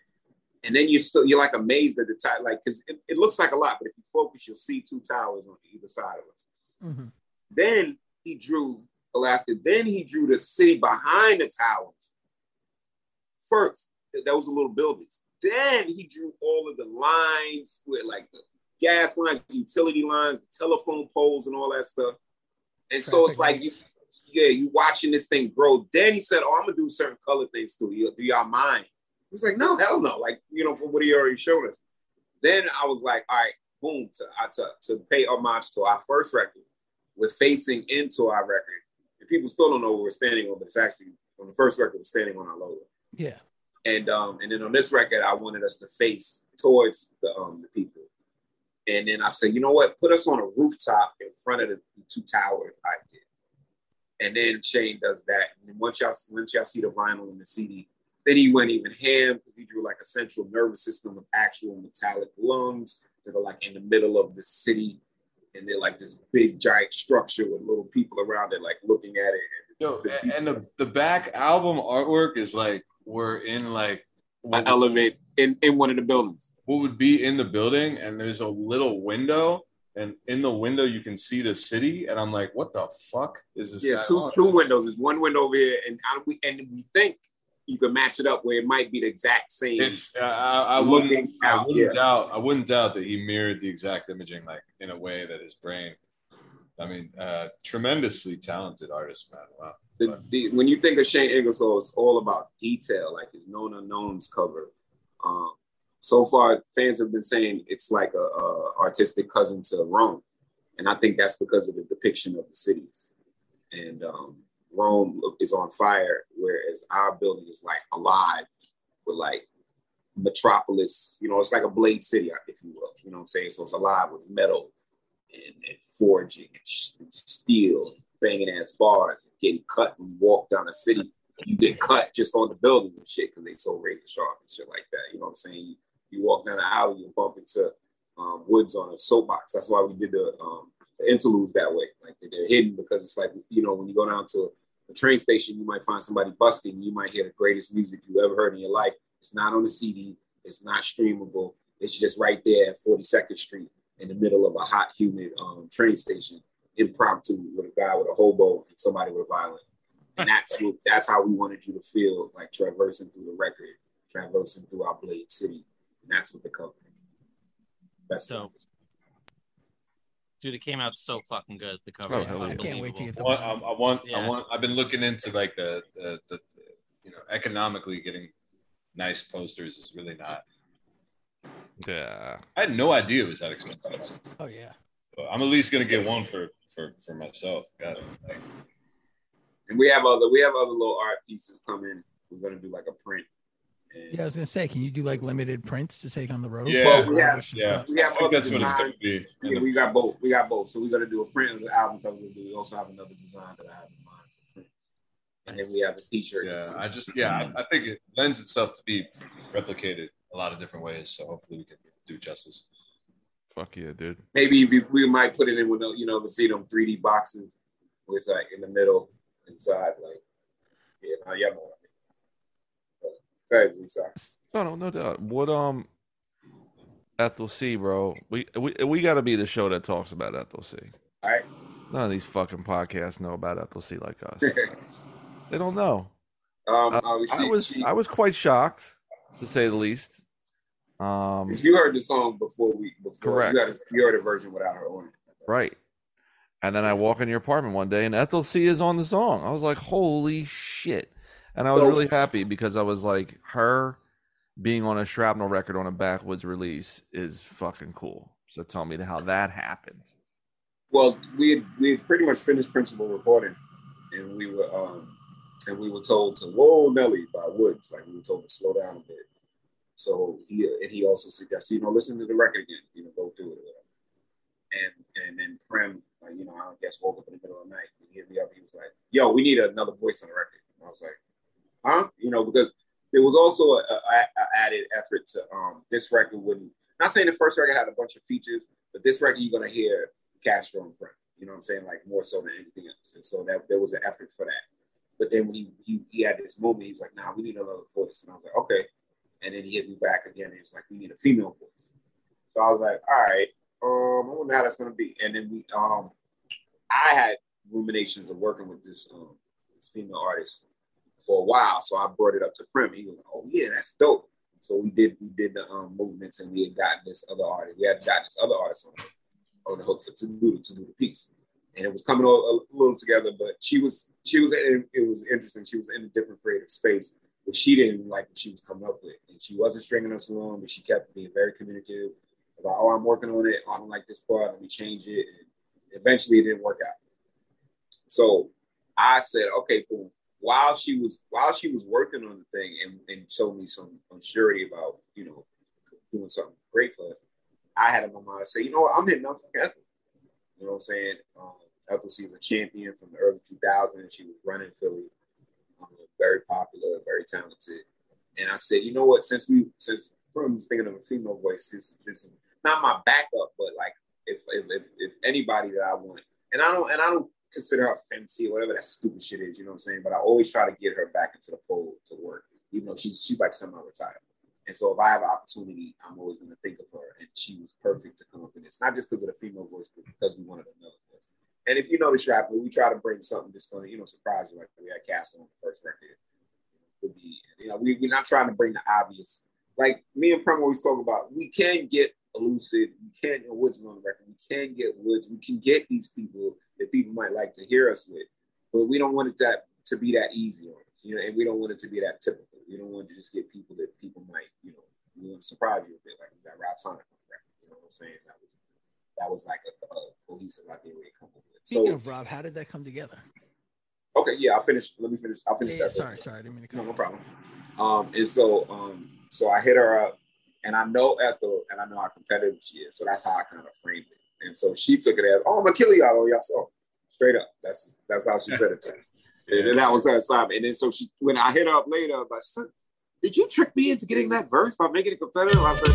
[0.63, 3.39] And then you're still you're like amazed at the time, like because it, it looks
[3.39, 6.25] like a lot, but if you focus, you'll see two towers on either side of
[6.33, 6.95] us.
[6.95, 7.11] Mhm.
[7.51, 8.83] Then he drew
[9.15, 9.53] Alaska.
[9.63, 12.11] Then he drew the city behind the towers.
[13.49, 15.21] First, that was the little buildings.
[15.41, 18.39] Then he drew all of the lines with like the
[18.81, 22.15] gas lines, utility lines, telephone poles, and all that stuff.
[22.91, 23.71] And so it's like you,
[24.27, 25.87] yeah, you watching this thing grow.
[25.93, 27.91] Then he said, "Oh, I'm gonna do certain color things too.
[27.93, 28.85] You, do y'all mind?"
[29.29, 31.77] He was like, "No, hell no." Like you know, from what he already showed us.
[32.41, 36.33] Then I was like, "All right, boom." To to, to pay homage to our first
[36.33, 36.63] record,
[37.17, 38.81] we're facing into our record,
[39.19, 41.07] and people still don't know what we're standing on, but it's actually
[41.39, 42.81] on the first record, we're standing on our logo.
[43.13, 43.37] Yeah.
[43.85, 47.61] And um, and then on this record, I wanted us to face towards the um
[47.61, 48.01] the people.
[48.87, 49.99] And then I said, you know what?
[49.99, 53.21] Put us on a rooftop in front of the, the two towers I did.
[54.19, 55.47] And then Shane does that.
[55.59, 57.89] And then once y'all once y'all see the vinyl and the CD,
[58.25, 61.81] then he went even ham because he drew like a central nervous system of actual
[61.81, 65.01] metallic lungs that are like in the middle of the city.
[65.57, 69.33] And they're like this big giant structure with little people around it, like looking at
[69.33, 69.41] it.
[69.57, 74.05] And, Yo, it's- a- and the, the back album artwork is like we're in like
[74.53, 76.51] an elevate in, in one of the buildings.
[76.65, 79.61] what would be in the building, and there's a little window,
[79.95, 83.37] and in the window you can see the city, and I'm like, what the fuck
[83.55, 83.83] is this?
[83.85, 84.31] Yeah, guy two, on?
[84.33, 84.83] two windows.
[84.85, 87.17] There's one window over here, and I, we and we think
[87.67, 89.81] you can match it up where it might be the exact same.
[89.81, 93.67] It's uh, I, I wouldn't I wouldn't doubt I wouldn't doubt that he mirrored the
[93.69, 95.93] exact imaging like in a way that his brain.
[96.79, 99.41] I mean, uh, tremendously talented artist, man.
[99.59, 99.73] Wow.
[99.97, 103.73] The, the, when you think of Shane Ingersoll, it's all about detail, like his known
[103.73, 104.71] unknowns cover.
[105.25, 105.53] Um,
[105.99, 110.21] so far, fans have been saying it's like a, a artistic cousin to Rome,
[110.77, 113.11] and I think that's because of the depiction of the cities.
[113.71, 114.37] And um,
[114.77, 118.45] Rome is on fire, whereas our building is like alive
[119.05, 119.47] with like
[120.15, 121.17] metropolis.
[121.19, 122.91] You know, it's like a blade city, if you will.
[123.03, 123.49] You know what I'm saying?
[123.51, 124.71] So it's alive with metal
[125.33, 126.61] and, and forging and,
[126.99, 131.11] and steel, and banging ass bars, and getting cut when you walk down the city.
[131.45, 134.49] You get cut just on the buildings and shit because they so razor sharp and
[134.49, 135.13] shit like that.
[135.13, 135.65] You know what I'm saying?
[135.65, 135.75] You,
[136.09, 137.71] you walk down the alley, you bump into
[138.17, 139.53] um, woods on a soapbox.
[139.53, 141.85] That's why we did the, um, the interludes that way.
[142.03, 144.51] Like they're hidden because it's like you know when you go down to
[144.89, 146.81] a train station, you might find somebody busking.
[146.81, 148.93] You might hear the greatest music you ever heard in your life.
[149.19, 150.15] It's not on the CD.
[150.45, 151.53] It's not streamable.
[151.79, 153.67] It's just right there at 42nd Street
[153.99, 156.41] in the middle of a hot, humid um, train station,
[156.77, 159.59] impromptu with a guy with a hobo and somebody with a violin.
[160.17, 163.67] And that's what, that's how we wanted you to feel like traversing through the record,
[164.09, 165.63] traversing through our Blade City.
[166.03, 166.71] And that's what the cover.
[168.09, 168.51] That's So-
[170.41, 171.77] Dude, it came out so fucking good.
[171.85, 172.15] The cover.
[172.15, 172.53] Oh, hell yeah.
[172.53, 174.45] I can't wait to get I the want, I, I want, I want.
[174.51, 176.39] I've been looking into like the, the, the,
[177.03, 178.29] you know, economically getting
[178.95, 180.43] nice posters is really not.
[181.87, 182.37] Yeah.
[182.55, 183.99] I had no idea it was that expensive.
[184.39, 184.73] Oh yeah.
[185.15, 187.65] But I'm at least gonna get one for for for myself.
[187.79, 188.03] Got it.
[188.27, 188.37] Like,
[189.69, 192.03] and we have other we have other little art pieces coming.
[192.29, 193.25] We're gonna do like a print.
[193.97, 196.41] And Yeah, I was gonna say, can you do like limited prints to take on
[196.41, 196.67] the road?
[196.69, 197.83] Yeah, Well, we have- yeah.
[197.89, 199.25] we have I think other that's what it's gonna be.
[199.43, 200.21] Yeah, we got both.
[200.21, 200.69] We got both.
[200.69, 202.17] So we're gonna do a print of the album cover.
[202.35, 204.69] We also have another design that I have in mind for prints.
[205.47, 206.45] And then we have a t-shirt.
[206.45, 209.05] Yeah, I just yeah, I, I think it lends itself to be
[209.53, 211.09] replicated a lot of different ways.
[211.11, 212.63] So hopefully we can do justice.
[213.55, 214.17] Fuck yeah, dude.
[214.35, 217.01] Maybe we, we might put it in with the- you know to see them 3D
[217.01, 217.55] boxes
[218.05, 219.09] where it's like in the middle
[219.47, 220.21] inside like
[221.01, 221.61] yeah, no, yeah, no.
[223.51, 224.11] Ahead, Lisa.
[224.53, 225.21] No, no, no doubt.
[225.21, 225.87] What um,
[227.19, 228.15] Ethel C, bro?
[228.29, 230.77] We we we got to be the show that talks about Ethel C.
[231.23, 231.41] All right.
[231.91, 234.41] None of these fucking podcasts know about Ethel C like us.
[235.49, 236.09] they don't know.
[236.67, 237.01] um, Uh,
[237.31, 238.83] I was she- I was quite shocked,
[239.39, 240.21] to say the least.
[240.99, 243.53] Um, you heard the song before we before Correct.
[243.53, 245.11] You, heard, you heard a version without her on it.
[245.47, 245.73] right.
[246.63, 249.05] And then I walk in your apartment one day, and Ethel C is on the
[249.05, 249.43] song.
[249.45, 251.13] I was like, "Holy shit!"
[251.57, 253.97] And I was So- really happy because I was like, her
[254.61, 258.31] being on a Shrapnel record on a Backwoodz release is fucking cool.
[258.47, 260.03] So tell me how that happened.
[260.91, 263.55] Well, we had, we had pretty much finished principal recording,
[264.13, 265.17] and we were um
[265.67, 268.73] and we were told to whoa Nelly by Woods, like we were told to slow
[268.73, 269.27] down a bit.
[269.95, 273.11] So he and he also suggested, you know, listen to the record again, you know,
[273.17, 273.57] go through it.
[273.59, 273.83] Whatever.
[274.73, 277.67] And and then Prem, like, you know, I guess woke up in the middle of
[277.67, 278.51] the night and he hit me up.
[278.55, 281.19] He was like, "Yo, we need another voice on the record." And I was like,
[281.85, 282.73] "Huh?" You know, because
[283.13, 284.01] there was also a,
[284.55, 286.71] added effort to um this record wouldn't.
[286.99, 289.71] Not saying the first record had a bunch of features, but this record you're gonna
[289.71, 290.09] hear
[290.43, 291.11] Castro and Prem.
[291.37, 291.85] You know what I'm saying?
[291.85, 293.13] Like more so than anything else.
[293.15, 294.65] And so that there was an effort for that.
[295.19, 297.77] But then when he he, he had this moment, he's like, "Nah, we need another
[297.95, 298.87] voice." And I was like, "Okay."
[299.41, 300.45] And then he hit me back again.
[300.45, 301.93] And he was like, "We need a female voice."
[302.49, 303.47] So I was like, "All right,
[303.83, 306.11] um, I wonder how that's gonna be." And then we um,
[306.89, 307.37] I had
[307.71, 309.35] ruminations of working with this um
[309.75, 310.63] this female artist
[311.27, 312.93] for a while, so I brought it up to Prem.
[312.93, 314.29] He was like, "Oh yeah, that's dope."
[314.61, 317.77] So we did we did the um movements, and we had gotten this other artist.
[317.79, 319.05] We had gotten this other artist on
[319.73, 321.29] on the hook for to do to do the piece.
[321.75, 323.31] and it was coming all a little together.
[323.37, 325.65] But she was she was it, it was interesting.
[325.65, 328.87] She was in a different creative space, but she didn't like what she was coming
[328.87, 330.61] up with, and she wasn't stringing us along.
[330.61, 332.11] But she kept being very communicative
[332.59, 333.61] about, oh, I'm working on it.
[333.71, 334.53] I don't like this part.
[334.53, 335.25] Let me change it.
[335.27, 336.95] And eventually, it didn't work out.
[338.07, 338.49] So
[338.97, 340.11] I said, okay, cool.
[340.39, 343.99] While she was while she was working on the thing and, and showed me some
[344.13, 345.45] unsurety about you know
[346.11, 347.21] doing something great for us,
[347.75, 349.81] I had in my mind to say, you know what, I'm hitting up Ethel.
[350.59, 351.15] You know what I'm saying?
[351.39, 351.53] Um,
[351.89, 354.13] Ethel, she was a champion from the early 2000s.
[354.15, 355.05] She was running Philly,
[355.81, 355.87] um,
[356.17, 357.81] very popular, very talented.
[358.37, 359.23] And I said, you know what?
[359.23, 361.97] Since we, since I was thinking of a female voice, this
[362.63, 363.93] not my backup, but like
[364.25, 367.87] if, if if if anybody that I want, and I don't and I don't consider
[367.87, 370.01] her fancy or whatever that stupid shit is, you know what I'm saying?
[370.03, 372.95] But I always try to get her back into the fold to work, even though
[372.95, 374.19] she's she's like semi-retired.
[374.67, 377.15] And so if I have an opportunity, I'm always going to think of her.
[377.19, 379.65] And she was perfect to come up in this, not just because of the female
[379.65, 381.29] voice, but because we wanted another voice.
[381.65, 383.97] And if you know the strap, we try to bring something that's going to, you
[383.97, 384.57] know, surprise you.
[384.59, 386.19] Like we had Castle on the first record.
[386.99, 389.43] Could be, you know, we, we're not trying to bring the obvious.
[389.77, 392.91] Like me and Prem always talk about, we can get Elucid.
[393.01, 394.25] We can get Woods on the record.
[394.27, 395.29] We can get Woods.
[395.29, 398.27] We can get these people that people might like to hear us with,
[398.73, 401.35] but we don't want it that to be that easy on us, you know, and
[401.35, 402.59] we don't want it to be that typical.
[402.69, 404.83] We don't want to just get people that people might, you know,
[405.15, 407.53] we want to surprise you a bit, like we got Rob Sonic on the record.
[407.63, 408.19] You know what I'm saying?
[408.27, 408.49] That was
[409.17, 409.99] that was like a, a
[410.29, 411.61] cohesive idea we come up with.
[411.63, 413.17] Speaking So of Rob, how did that come together?
[414.15, 414.91] okay, yeah, I'll finish.
[414.99, 415.39] Let me finish.
[415.47, 415.91] I'll finish yeah, that.
[415.93, 417.21] sorry, sorry, I didn't mean to No, cut no you problem.
[417.79, 420.19] Um, and so, um, so I hit her up,
[420.63, 422.97] and I know Ethel, and I know how competitive she is.
[422.97, 424.17] So that's how I kind of framed it.
[424.41, 426.69] And so she took it as, "Oh, I'm gonna kill y'all, on y'all." So
[427.09, 428.99] straight up, that's that's how she said it to me.
[429.49, 430.55] And then that was her assignment.
[430.55, 432.67] And then so she, when I hit her up later, I was like,
[433.23, 435.89] did you trick me into getting that verse by making it competitive?" I said,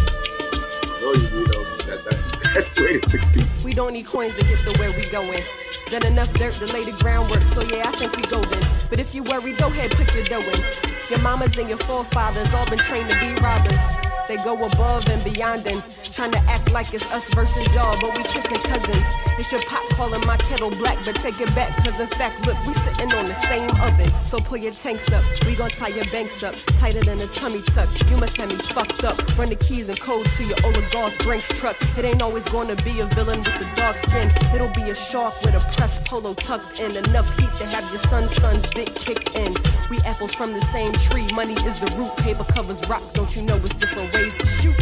[1.02, 1.69] "No, you do those.
[1.86, 4.90] That, that's the best way to succeed." We don't need coins to get to where
[4.90, 5.44] we going.
[5.90, 8.66] Done enough dirt to lay the groundwork, so yeah, I think we golden.
[8.89, 10.64] But if you worry, go ahead, put your dough in.
[11.10, 14.12] Your mamas and your forefathers all been trained to be robbers.
[14.33, 18.17] They go above and beyond and trying to act like it's us versus y'all, but
[18.17, 19.07] we kissing cousins.
[19.39, 22.57] It's your pot calling my kettle black, but take it back, cause in fact, look,
[22.67, 24.11] we sitting on the same oven.
[24.25, 27.61] So pull your tanks up, we gon' tie your banks up, tighter than a tummy
[27.61, 27.91] tuck.
[28.09, 29.19] You must have me fucked up.
[29.37, 31.77] Run the keys and codes to your oligarch's Brinks truck.
[31.99, 34.33] It ain't always gonna be a villain with the dark skin.
[34.55, 36.97] It'll be a shark with a pressed polo tucked in.
[36.97, 39.59] Enough heat to have your son's son's dick kicked in.
[39.91, 41.31] We apples from the same tree.
[41.35, 42.17] Money is the root.
[42.17, 43.03] Paper covers rock.
[43.13, 44.77] Don't you know it's different ways to shoot?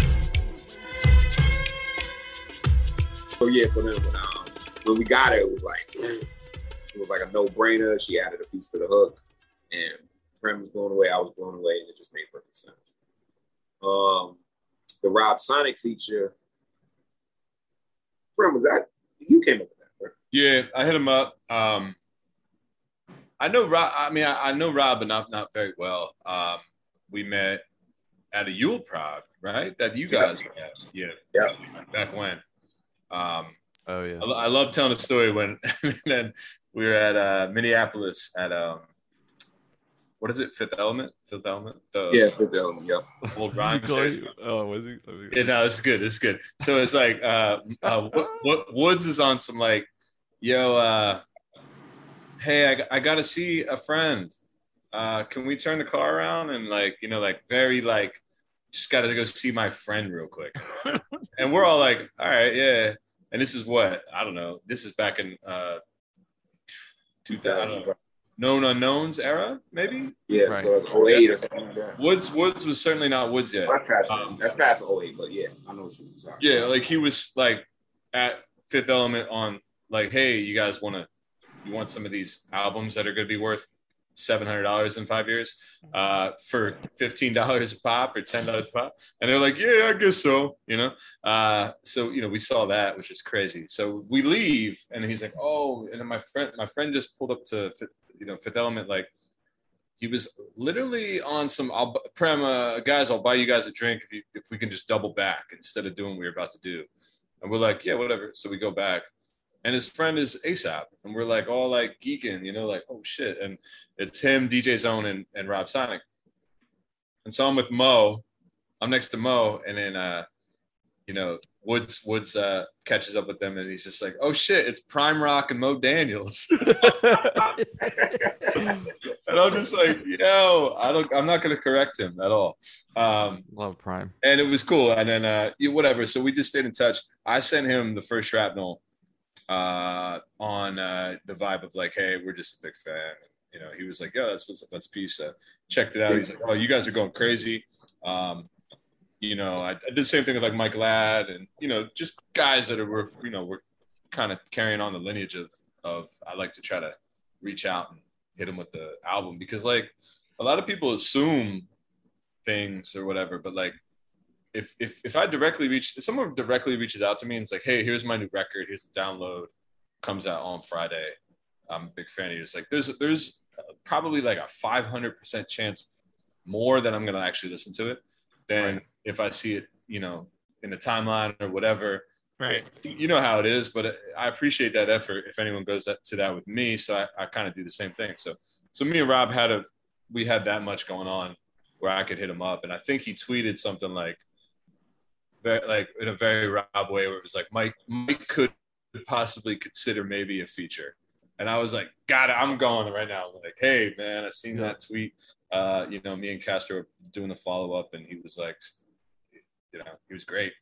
[3.38, 4.46] So yeah, so then when, um,
[4.84, 7.98] when we got it, it was like it was like a no brainer.
[8.00, 9.18] She added a piece to the hook,
[9.72, 9.94] and
[10.42, 11.08] Prem was blown away.
[11.08, 12.96] I was blown away, and it just made perfect sense.
[13.82, 14.36] Um,
[15.02, 16.34] the Rob Sonic feature,
[18.36, 18.88] Prem was that
[19.18, 20.12] you came up with that, right?
[20.30, 21.38] Yeah, I hit him up.
[21.48, 21.96] Um,
[23.40, 23.92] I know Rob.
[23.96, 26.14] I mean, I, I know Rob, but not not very well.
[26.26, 26.58] Um,
[27.10, 27.62] we met
[28.32, 29.76] at a Yule Prod, right?
[29.78, 30.52] That you guys were.
[30.92, 31.54] Yeah, Yeah.
[31.92, 32.38] back when.
[33.10, 33.46] Um,
[33.86, 34.20] Oh yeah.
[34.22, 35.58] I, I love telling the story when
[36.06, 36.32] then
[36.72, 38.80] we were at uh, Minneapolis at um,
[40.20, 40.54] what is it?
[40.54, 41.12] Fifth Element.
[41.24, 41.76] Fifth Element.
[41.92, 42.86] The Yeah, Fifth Element.
[42.86, 43.04] Yep.
[43.36, 43.88] old What's he rhyme.
[43.88, 44.28] calling shit.
[44.42, 44.98] Oh, was he?
[45.34, 46.02] Yeah, no, it's good.
[46.02, 46.40] It's good.
[46.60, 49.86] So it's like uh, uh what, what Woods is on some like,
[50.40, 51.20] yo, uh,
[52.40, 54.32] hey, I, I got to see a friend.
[54.92, 58.12] Uh, can we turn the car around and like, you know, like very like,
[58.72, 60.54] just got to go see my friend real quick.
[61.38, 62.94] and we're all like, all right, yeah.
[63.32, 64.60] And this is what I don't know.
[64.66, 65.78] This is back in uh,
[67.24, 67.94] 2000
[68.38, 70.10] known unknowns era, maybe.
[70.28, 70.62] Yeah, Right.
[70.62, 71.98] so it's 08 or something like that.
[72.00, 73.68] Woods Woods was certainly not Woods yet.
[73.68, 76.18] That's past, Um, that's past 08, but yeah, I know what you mean.
[76.18, 76.36] Sorry.
[76.40, 77.64] Yeah, like he was like
[78.14, 78.38] at
[78.68, 79.60] Fifth Element on
[79.90, 81.06] like, hey, you guys want to,
[81.64, 83.68] you want some of these albums that are going to be worth
[84.14, 85.54] seven hundred dollars in five years,
[85.94, 89.90] uh, for fifteen dollars a pop or ten dollars a pop, and they're like, yeah,
[89.90, 90.92] I guess so, you know.
[91.24, 93.66] Uh, so you know, we saw that, which is crazy.
[93.68, 97.30] So we leave, and he's like, oh, and then my friend, my friend just pulled
[97.30, 97.70] up to,
[98.18, 99.08] you know, Fifth Element, like.
[100.02, 103.10] He was literally on some I'll, prem uh, guys.
[103.10, 105.84] I'll buy you guys a drink if you if we can just double back instead
[105.84, 106.84] of doing what we are about to do.
[107.42, 108.30] And we're like, yeah, whatever.
[108.32, 109.02] So we go back,
[109.62, 113.02] and his friend is Aesop, and we're like all like geeking, you know, like oh
[113.02, 113.36] shit.
[113.42, 113.58] And
[114.00, 116.00] it's him, DJ Zone, and, and Rob Sonic.
[117.24, 118.24] And so I'm with Mo.
[118.80, 120.24] I'm next to Mo, and then uh,
[121.06, 124.66] you know, Woods Woods uh, catches up with them, and he's just like, oh shit,
[124.66, 126.46] it's Prime Rock and Mo Daniels.
[126.62, 126.70] and
[129.28, 132.56] I'm just like, yo, I don't, I'm not gonna correct him at all.
[132.96, 134.12] Um, Love Prime.
[134.24, 134.92] and it was cool.
[134.92, 136.06] And then uh, whatever.
[136.06, 136.98] So we just stayed in touch.
[137.26, 138.80] I sent him the first shrapnel
[139.50, 143.12] uh, on uh, the vibe of like, hey, we're just a big fan.
[143.52, 145.34] You know, he was like, yo, that's what's that's pizza.
[145.68, 146.14] Checked it out.
[146.14, 147.64] He's like, oh, you guys are going crazy.
[148.04, 148.48] Um,
[149.18, 151.88] you know, I, I did the same thing with like Mike Ladd and you know,
[151.94, 153.62] just guys that are were you know were
[154.10, 155.52] kind of carrying on the lineage of
[155.84, 156.92] of I like to try to
[157.42, 158.00] reach out and
[158.36, 159.90] hit them with the album because like
[160.38, 161.66] a lot of people assume
[162.46, 163.74] things or whatever, but like
[164.54, 167.52] if if if I directly reach if someone directly reaches out to me and it's
[167.52, 169.46] like, hey, here's my new record, here's the download,
[170.02, 171.08] comes out on Friday.
[171.70, 172.54] I'm a big fan of yours.
[172.54, 175.88] Like there's there's uh, probably like a 500 percent chance
[176.46, 177.98] more that I'm gonna actually listen to it
[178.48, 178.82] than Right.
[179.04, 180.26] if I see it, you know,
[180.62, 182.04] in the timeline or whatever.
[182.38, 182.64] Right.
[182.82, 185.24] You know how it is, but uh, I appreciate that effort.
[185.28, 187.70] If anyone goes that, to that with me, so I, I kind of do the
[187.70, 188.14] same thing.
[188.16, 188.34] So
[188.72, 189.64] so me and Rob had a
[190.12, 191.36] we had that much going on
[191.78, 194.16] where I could hit him up, and I think he tweeted something like
[195.42, 198.52] very like in a very Rob way where it was like Mike Mike could
[199.06, 200.96] possibly consider maybe a feature.
[201.40, 203.30] And I was like, got it, I'm going right now.
[203.42, 205.14] like, hey man, I seen that tweet.
[205.50, 208.56] Uh, you know, me and Castro were doing the follow up and he was like,
[209.72, 210.52] you know, he was great.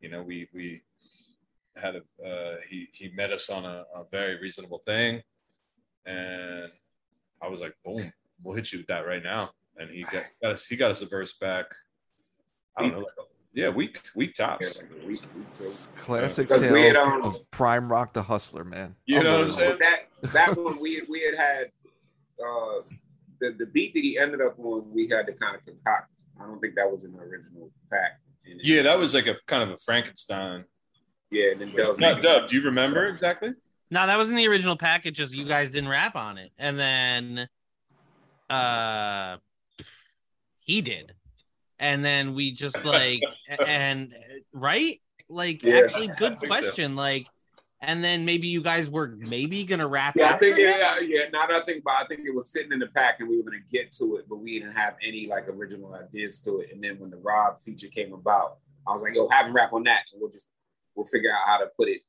[0.00, 0.82] You know, we we
[1.76, 5.20] had a uh, he he met us on a, a very reasonable thing,
[6.06, 6.70] and
[7.42, 8.10] I was like, boom,
[8.42, 9.50] we'll hit you with that right now.
[9.76, 11.66] And he got, got us he got us a verse back.
[12.76, 14.82] I don't know, like, yeah, week week tops.
[15.98, 18.96] Classic Because tale we had, um, of prime rock the hustler, man.
[19.04, 19.76] You know what I'm saying?
[19.80, 21.64] That that one we had, we had had
[22.40, 22.82] uh,
[23.40, 24.90] the the beat that he ended up on.
[24.92, 26.10] We had to kind of concoct.
[26.40, 28.20] I don't think that was in the original pack.
[28.44, 30.64] Yeah, that was like a kind of a Frankenstein.
[31.30, 31.98] Yeah, and then Dub.
[31.98, 33.50] Now, Dub, do you remember exactly?
[33.90, 35.16] No, that was in the original package.
[35.16, 37.48] Just you guys didn't rap on it, and then,
[38.50, 39.36] uh,
[40.60, 41.14] he did,
[41.78, 43.22] and then we just like
[43.66, 44.14] and
[44.52, 46.46] right, like Yeah, actually, good think so.
[46.48, 46.96] question.
[46.96, 47.26] Like,
[47.82, 50.14] and then maybe you guys were maybe gonna rap.
[50.16, 50.62] Yeah, I think that?
[50.62, 51.24] yeah, yeah.
[51.32, 53.42] That I think it, I think it was sitting in the pack, and we were
[53.42, 56.70] gonna get to it, but we didn't have any like original ideas to it.
[56.72, 59.72] And then when the Rob feature came about, I was like, "Yo, have him rap
[59.72, 60.46] on that, and we'll just
[60.94, 62.02] we'll figure out how to put it."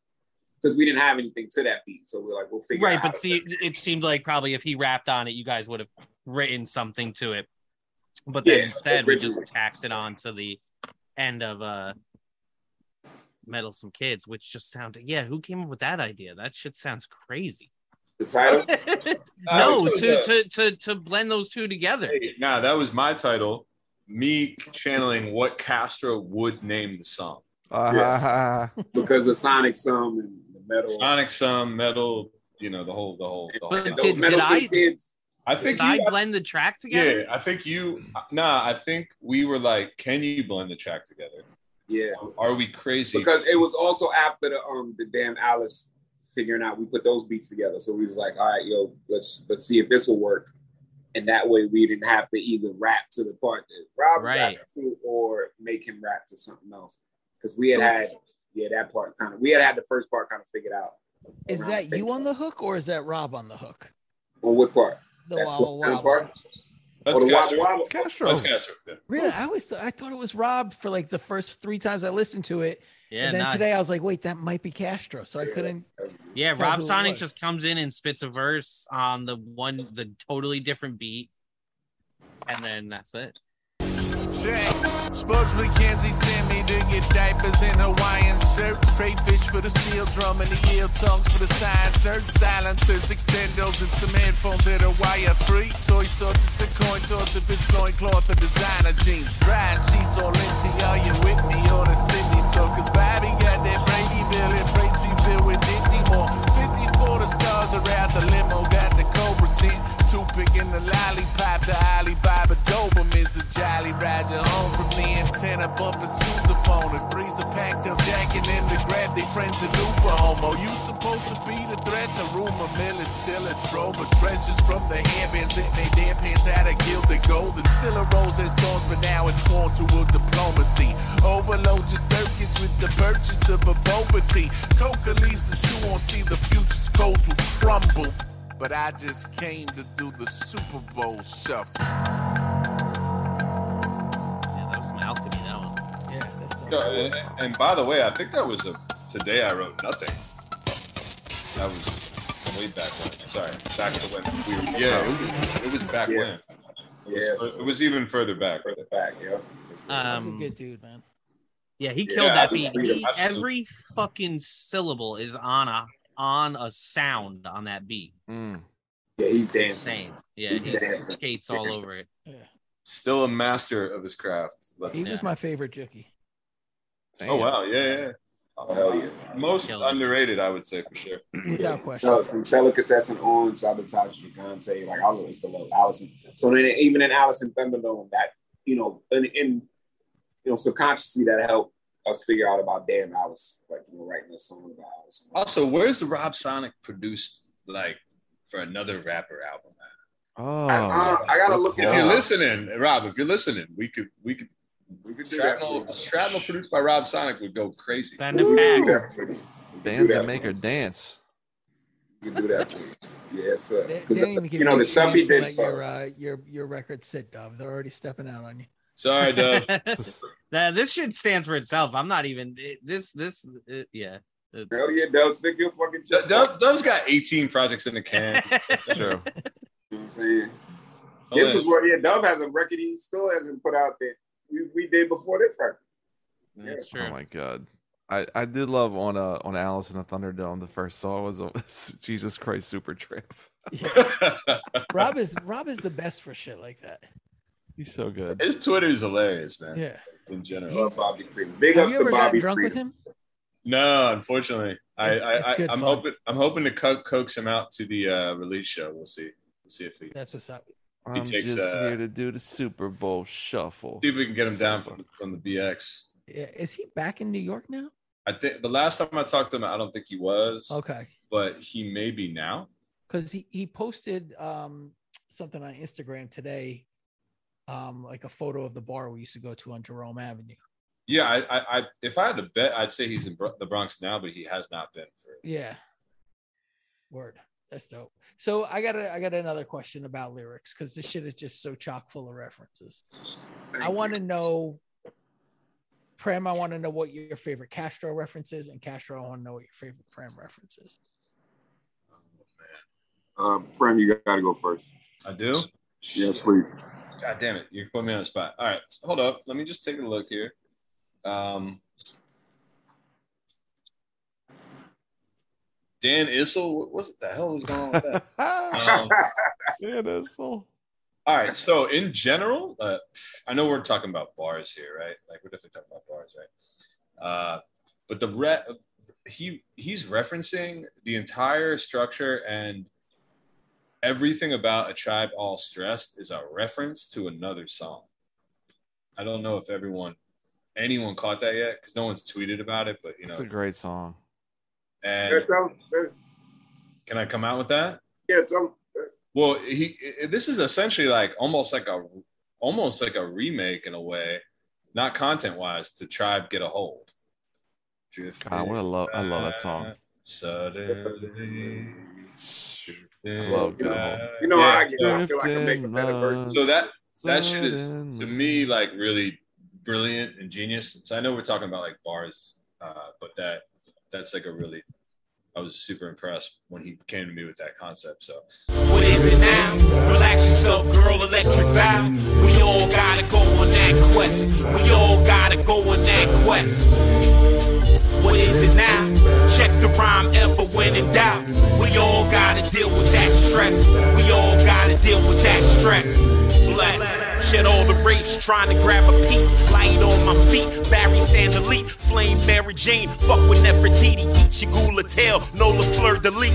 [0.62, 3.02] Because we didn't have anything to that beat, so we're like, "We'll figure right, out."
[3.02, 5.68] how but to the, it seemed like probably if he rapped on it, you guys
[5.68, 5.90] would have
[6.28, 7.48] written something to it.
[8.28, 10.60] But then Yeah, instead, we just taxed it on to the
[11.18, 11.94] end of uh,
[13.46, 15.24] Meddlesome Kids, which just sounded yeah.
[15.24, 16.36] Who came up with that idea?
[16.36, 17.70] That shit sounds crazy.
[18.20, 18.66] The title?
[19.52, 22.12] no, to, to to to blend those two together.
[22.40, 23.68] Nah, that was my title.
[24.08, 27.40] Me channeling what Castro would name the song.
[27.72, 31.00] Uh, because the Sonic Sum and the metal.
[31.00, 33.70] Sonic Some metal, you know, the whole, the whole, the whole.
[33.72, 35.06] But did, those did Metal I kids.
[35.46, 37.22] I think did I blend the track together?
[37.22, 41.06] yeah, I think you, nah, I think we were like, can you blend the track
[41.06, 41.44] together?
[41.94, 43.20] Yeah, Are we crazy?
[43.20, 45.90] because it was also after the um the damn Alice
[46.34, 47.80] figuring out we put those beats together.
[47.80, 50.48] So we was like, all right, yo, let's let's see if this will work.
[51.14, 54.58] And that way we didn't have to either rap to the part that Rob Right.
[54.58, 56.98] rapped to or make him rap to something else.
[57.38, 58.10] Because we had had
[58.56, 60.94] yeah that part kind of we had had the first part kind of figured out.
[61.48, 63.94] Is that you on the hook or is that Rob on the hook?
[64.42, 64.98] On what part?
[65.30, 66.02] The That wobble slow down wobble.
[66.04, 66.32] part?
[67.06, 67.58] That's Or Castro.
[67.58, 67.86] wobble wobble?
[67.88, 68.40] Castro.
[68.40, 68.76] That's Castro.
[68.88, 68.94] yeah.
[69.08, 69.30] Really?
[69.32, 72.10] I always th- I thought it was Rob for like the first three times I
[72.10, 72.82] listened to it.
[73.10, 75.24] Yeah, and then nah, today I was like, wait, that might be Castro.
[75.24, 75.86] So I couldn't.
[76.34, 76.54] yeah.
[76.54, 77.20] tell Rob who it Sonic was.
[77.20, 81.30] just comes in and spits a verse on the one, the totally different beat,
[82.48, 83.38] and then that's it.
[84.44, 84.76] Check.
[85.16, 88.92] Spuds MacKenzie sent me to get diapers and Hawaiian shirts.
[89.00, 92.28] Crayfish for the steel drum and the eel tongues for the science nerds.
[92.28, 95.72] Silencers, extendos, and some headphones that are wire free.
[95.72, 99.32] Soy sauce, it's a coin toss if it's loincloth or designer jeans.
[99.40, 103.80] Dry sheets all into y'all, you with me on a Sydney Cause Bobby got that
[103.88, 106.28] Brady Bill and praise we fill with Dinty Moore.
[107.00, 110.03] 54 the stars around the limo, got the Cobra 10.
[110.14, 116.06] Toothpick in the lollipop, the Alibaba Dobermans, the Jolly Roger home from the antenna, bumping
[116.06, 120.54] sousaphone and freezer pack till jacking in the grab they friends in Uber homo.
[120.54, 124.06] Oh, you supposed to be the threat, the rumor mill is still a trove of
[124.22, 128.06] treasures from the hairbands that made their pants out of gilded gold and still a
[128.14, 130.94] rose as thorns, but now it's sworn to a diplomacy.
[131.26, 134.54] Overload your circuits with the purchase of a boba tea.
[134.78, 138.14] Coca leaves that you won't see the future's codes will crumble.
[138.64, 141.74] But I just came to do the Super Bowl shuffle.
[141.84, 142.06] Yeah,
[144.72, 145.32] that was some alchemy.
[145.32, 145.76] That one.
[146.10, 146.72] Yeah, that's dope.
[146.72, 148.80] No, and, and by the way, I think that was a
[149.12, 150.08] today I wrote nothing.
[151.58, 151.86] That was
[152.58, 153.12] way back when.
[153.28, 154.80] Sorry, back to when we were.
[154.80, 156.18] Yeah, it was, it was back Yeah.
[156.18, 156.30] when.
[156.30, 156.42] It
[157.08, 158.64] Yeah, was, it was even further back.
[158.64, 159.40] further back, yeah.
[159.68, 161.04] He's a Um, good dude, man.
[161.80, 162.96] Yeah, he Yeah, killed that absolutely, beat.
[163.00, 165.86] He, every fucking syllable is on a
[166.18, 168.14] on a sound on that beat.
[168.30, 168.62] Mm.
[169.18, 169.70] Yeah, he's dancing.
[169.94, 170.12] Insane.
[170.36, 171.16] Yeah, He's he dancing.
[171.16, 172.08] skates all over it.
[172.26, 172.36] Yeah.
[172.86, 174.70] Still a master of his craft.
[174.78, 176.08] Let's He was my favorite Jookie.
[177.22, 178.12] Oh wow, yeah, yeah.
[178.58, 179.10] Oh, hell yeah.
[179.36, 179.88] Most Killer.
[179.90, 181.20] underrated, I would say for sure.
[181.50, 182.08] Without question.
[182.10, 186.12] So from Telicatessen on, Sabotage Gigante, like I always the love Allison.
[186.38, 188.32] So then even in Alice in Thunderdome, that
[188.66, 189.62] you know, in, in
[190.44, 191.73] you know, subconsciously that helped
[192.08, 195.26] us figure out about damn Alice, like you know, writing a song about Alice.
[195.34, 197.98] Also, where's the Rob Sonic produced like
[198.48, 199.72] for another rapper album?
[200.36, 202.16] Oh, I, I, I gotta look If at you're it.
[202.16, 204.50] listening, Rob, if you're listening, we could we could
[205.04, 205.60] We could do that.
[205.60, 208.16] Shrapnel, Shrapnel produced by Rob Sonic would go crazy.
[208.18, 208.88] Fan the pack.
[209.16, 209.26] Definitely.
[209.26, 211.20] We could bands do that that make her dance.
[212.22, 212.72] We could do that.
[212.72, 212.96] for him.
[213.32, 213.86] Yes, sir.
[213.86, 215.58] They, they 'Cause, didn't even give you know the stuff he chance to did.
[215.58, 217.58] your uh, your your record sit, Dove.
[217.60, 218.66] They're already stepping out on you.
[218.96, 219.64] Sorry, Dub.
[220.52, 221.96] Nah, this shit stands for itself.
[221.96, 223.12] I'm not even this.
[223.12, 224.20] This, uh, yeah.
[224.54, 226.32] Hell yeah, Dub, stick your fucking chest.
[226.32, 226.48] out.
[226.48, 228.44] Dub, Dub's got 18 projects in the can.
[228.70, 228.96] That's true.
[228.96, 229.22] You know
[229.90, 230.50] what I'm saying?
[231.32, 231.60] Oh, this yeah.
[231.60, 234.14] is what yeah, Dub has a record he still hasn't put out that
[234.52, 235.78] we, we did before this record.
[236.56, 237.08] That's Oh true.
[237.08, 237.66] Oh my god.
[238.10, 240.60] I, I did love on uh on Alice in the Thunderdome.
[240.60, 243.34] The first song was, was Jesus Christ Super Tramp.
[244.94, 247.04] Rob is Rob is the best for shit like that.
[247.76, 248.40] He's so good.
[248.42, 249.78] His Twitter is hilarious, man.
[249.78, 249.98] Yeah.
[250.30, 250.74] In general.
[250.76, 251.56] Love Bobby Freedom.
[251.60, 252.94] Big Have ups you to ever gotten Bobby drunk with him?
[253.66, 255.88] No, unfortunately, I, It's- I, it's I good I'm fun.
[255.96, 258.92] hoping I'm hoping to co- coax him out to the uh, release show.
[258.94, 259.30] We'll see.
[259.64, 260.12] We'll see if he.
[260.14, 260.66] That's what's up.
[261.14, 264.00] He I'm takes, just uh, here to do the Super Bowl shuffle.
[264.02, 266.06] see if we can get him down from, from the BX.
[266.28, 266.46] Yeah.
[266.56, 267.90] Is he back in New York now?
[268.26, 271.08] I think the last time I talked to him, I don't think he was, Okay.
[271.30, 272.70] but he may be now.
[273.08, 274.92] Because he, he posted um
[275.30, 276.86] something on Instagram today,
[277.68, 280.56] um, like a photo of the bar we used to go to on Jerome Avenue.
[281.08, 283.66] Yeah, I, I, I if I had to bet, I'd say he's in Bro- the
[283.66, 285.32] Bronx now, but he has not been for.
[285.44, 285.76] Yeah.
[287.12, 287.40] Word.
[287.70, 288.12] That's dope.
[288.38, 291.62] So I got a, I got another question about lyrics because this shit is just
[291.62, 293.04] so chock full of references.
[293.82, 294.80] I want to know,
[296.18, 296.46] Prem.
[296.46, 299.44] I want to know what your favorite Castro reference is, and Castro, I want to
[299.44, 301.00] know what your favorite Prem reference is.
[303.38, 304.92] Um, Prem, you got to go first.
[305.26, 305.56] I do.
[306.02, 306.66] Yes, please.
[307.24, 307.68] God damn it!
[307.72, 308.54] You put me on the spot.
[308.60, 309.44] All right, hold up.
[309.48, 310.52] Let me just take a look here.
[311.24, 311.80] Um,
[316.02, 318.26] Dan Issel, what, what the hell is going on with that?
[318.74, 319.08] Um,
[319.80, 320.68] yeah, that's all.
[321.26, 321.56] All right.
[321.56, 322.98] So in general, uh,
[323.48, 325.16] I know we're talking about bars here, right?
[325.30, 327.26] Like we're definitely talking about bars, right?
[327.26, 327.60] Uh,
[328.10, 328.64] but the re-
[329.26, 332.86] he he's referencing the entire structure and
[334.04, 338.02] everything about a tribe all stressed is a reference to another song.
[339.18, 340.16] I don't know if everyone
[340.76, 343.46] anyone caught that yet because no one's tweeted about it, but you know, It's a
[343.46, 344.16] great song.
[345.04, 346.12] And tell him.
[347.06, 348.02] can I come out with that?
[348.28, 348.76] Yeah, tell.
[349.34, 349.98] Well, he
[350.28, 352.06] this is essentially like almost like a
[352.60, 354.40] almost like a remake in a way,
[354.94, 357.14] not content wise, to Tribe Get a Hold.
[358.48, 359.10] God, what a love!
[359.12, 359.94] I love that song.
[360.22, 361.88] Suddenly,
[363.26, 364.66] I love Get a You know Yeah.
[364.66, 365.02] I get.
[365.02, 366.56] I feel like I make a better version.
[366.56, 366.90] So that
[367.24, 367.80] that shit is
[368.20, 369.40] to me like really
[369.84, 371.02] brilliant and genius.
[371.04, 373.62] So I know we're talking about like bars, uh, but that
[374.12, 374.84] that's like a really
[375.56, 378.24] I was super impressed when he came to me with that concept.
[378.24, 378.42] So
[378.94, 379.74] What is it now?
[380.14, 382.10] Relax yourself, girl, electric vow.
[382.46, 384.48] We all gotta go on that quest.
[384.62, 386.94] We all gotta go on that quest.
[388.24, 389.10] What is it now?
[389.50, 391.44] Check the rhyme ever when in doubt.
[391.82, 393.88] We all gotta deal with that stress.
[394.16, 396.53] We all gotta deal with that stress.
[397.54, 399.72] Shed all the rage, trying to grab a piece.
[399.72, 403.10] Light on my feet, Barry Sandalite, Flame Mary Jane.
[403.10, 406.52] Fuck with Nefertiti, eat your gula tail, Nola Fleur-de-lis.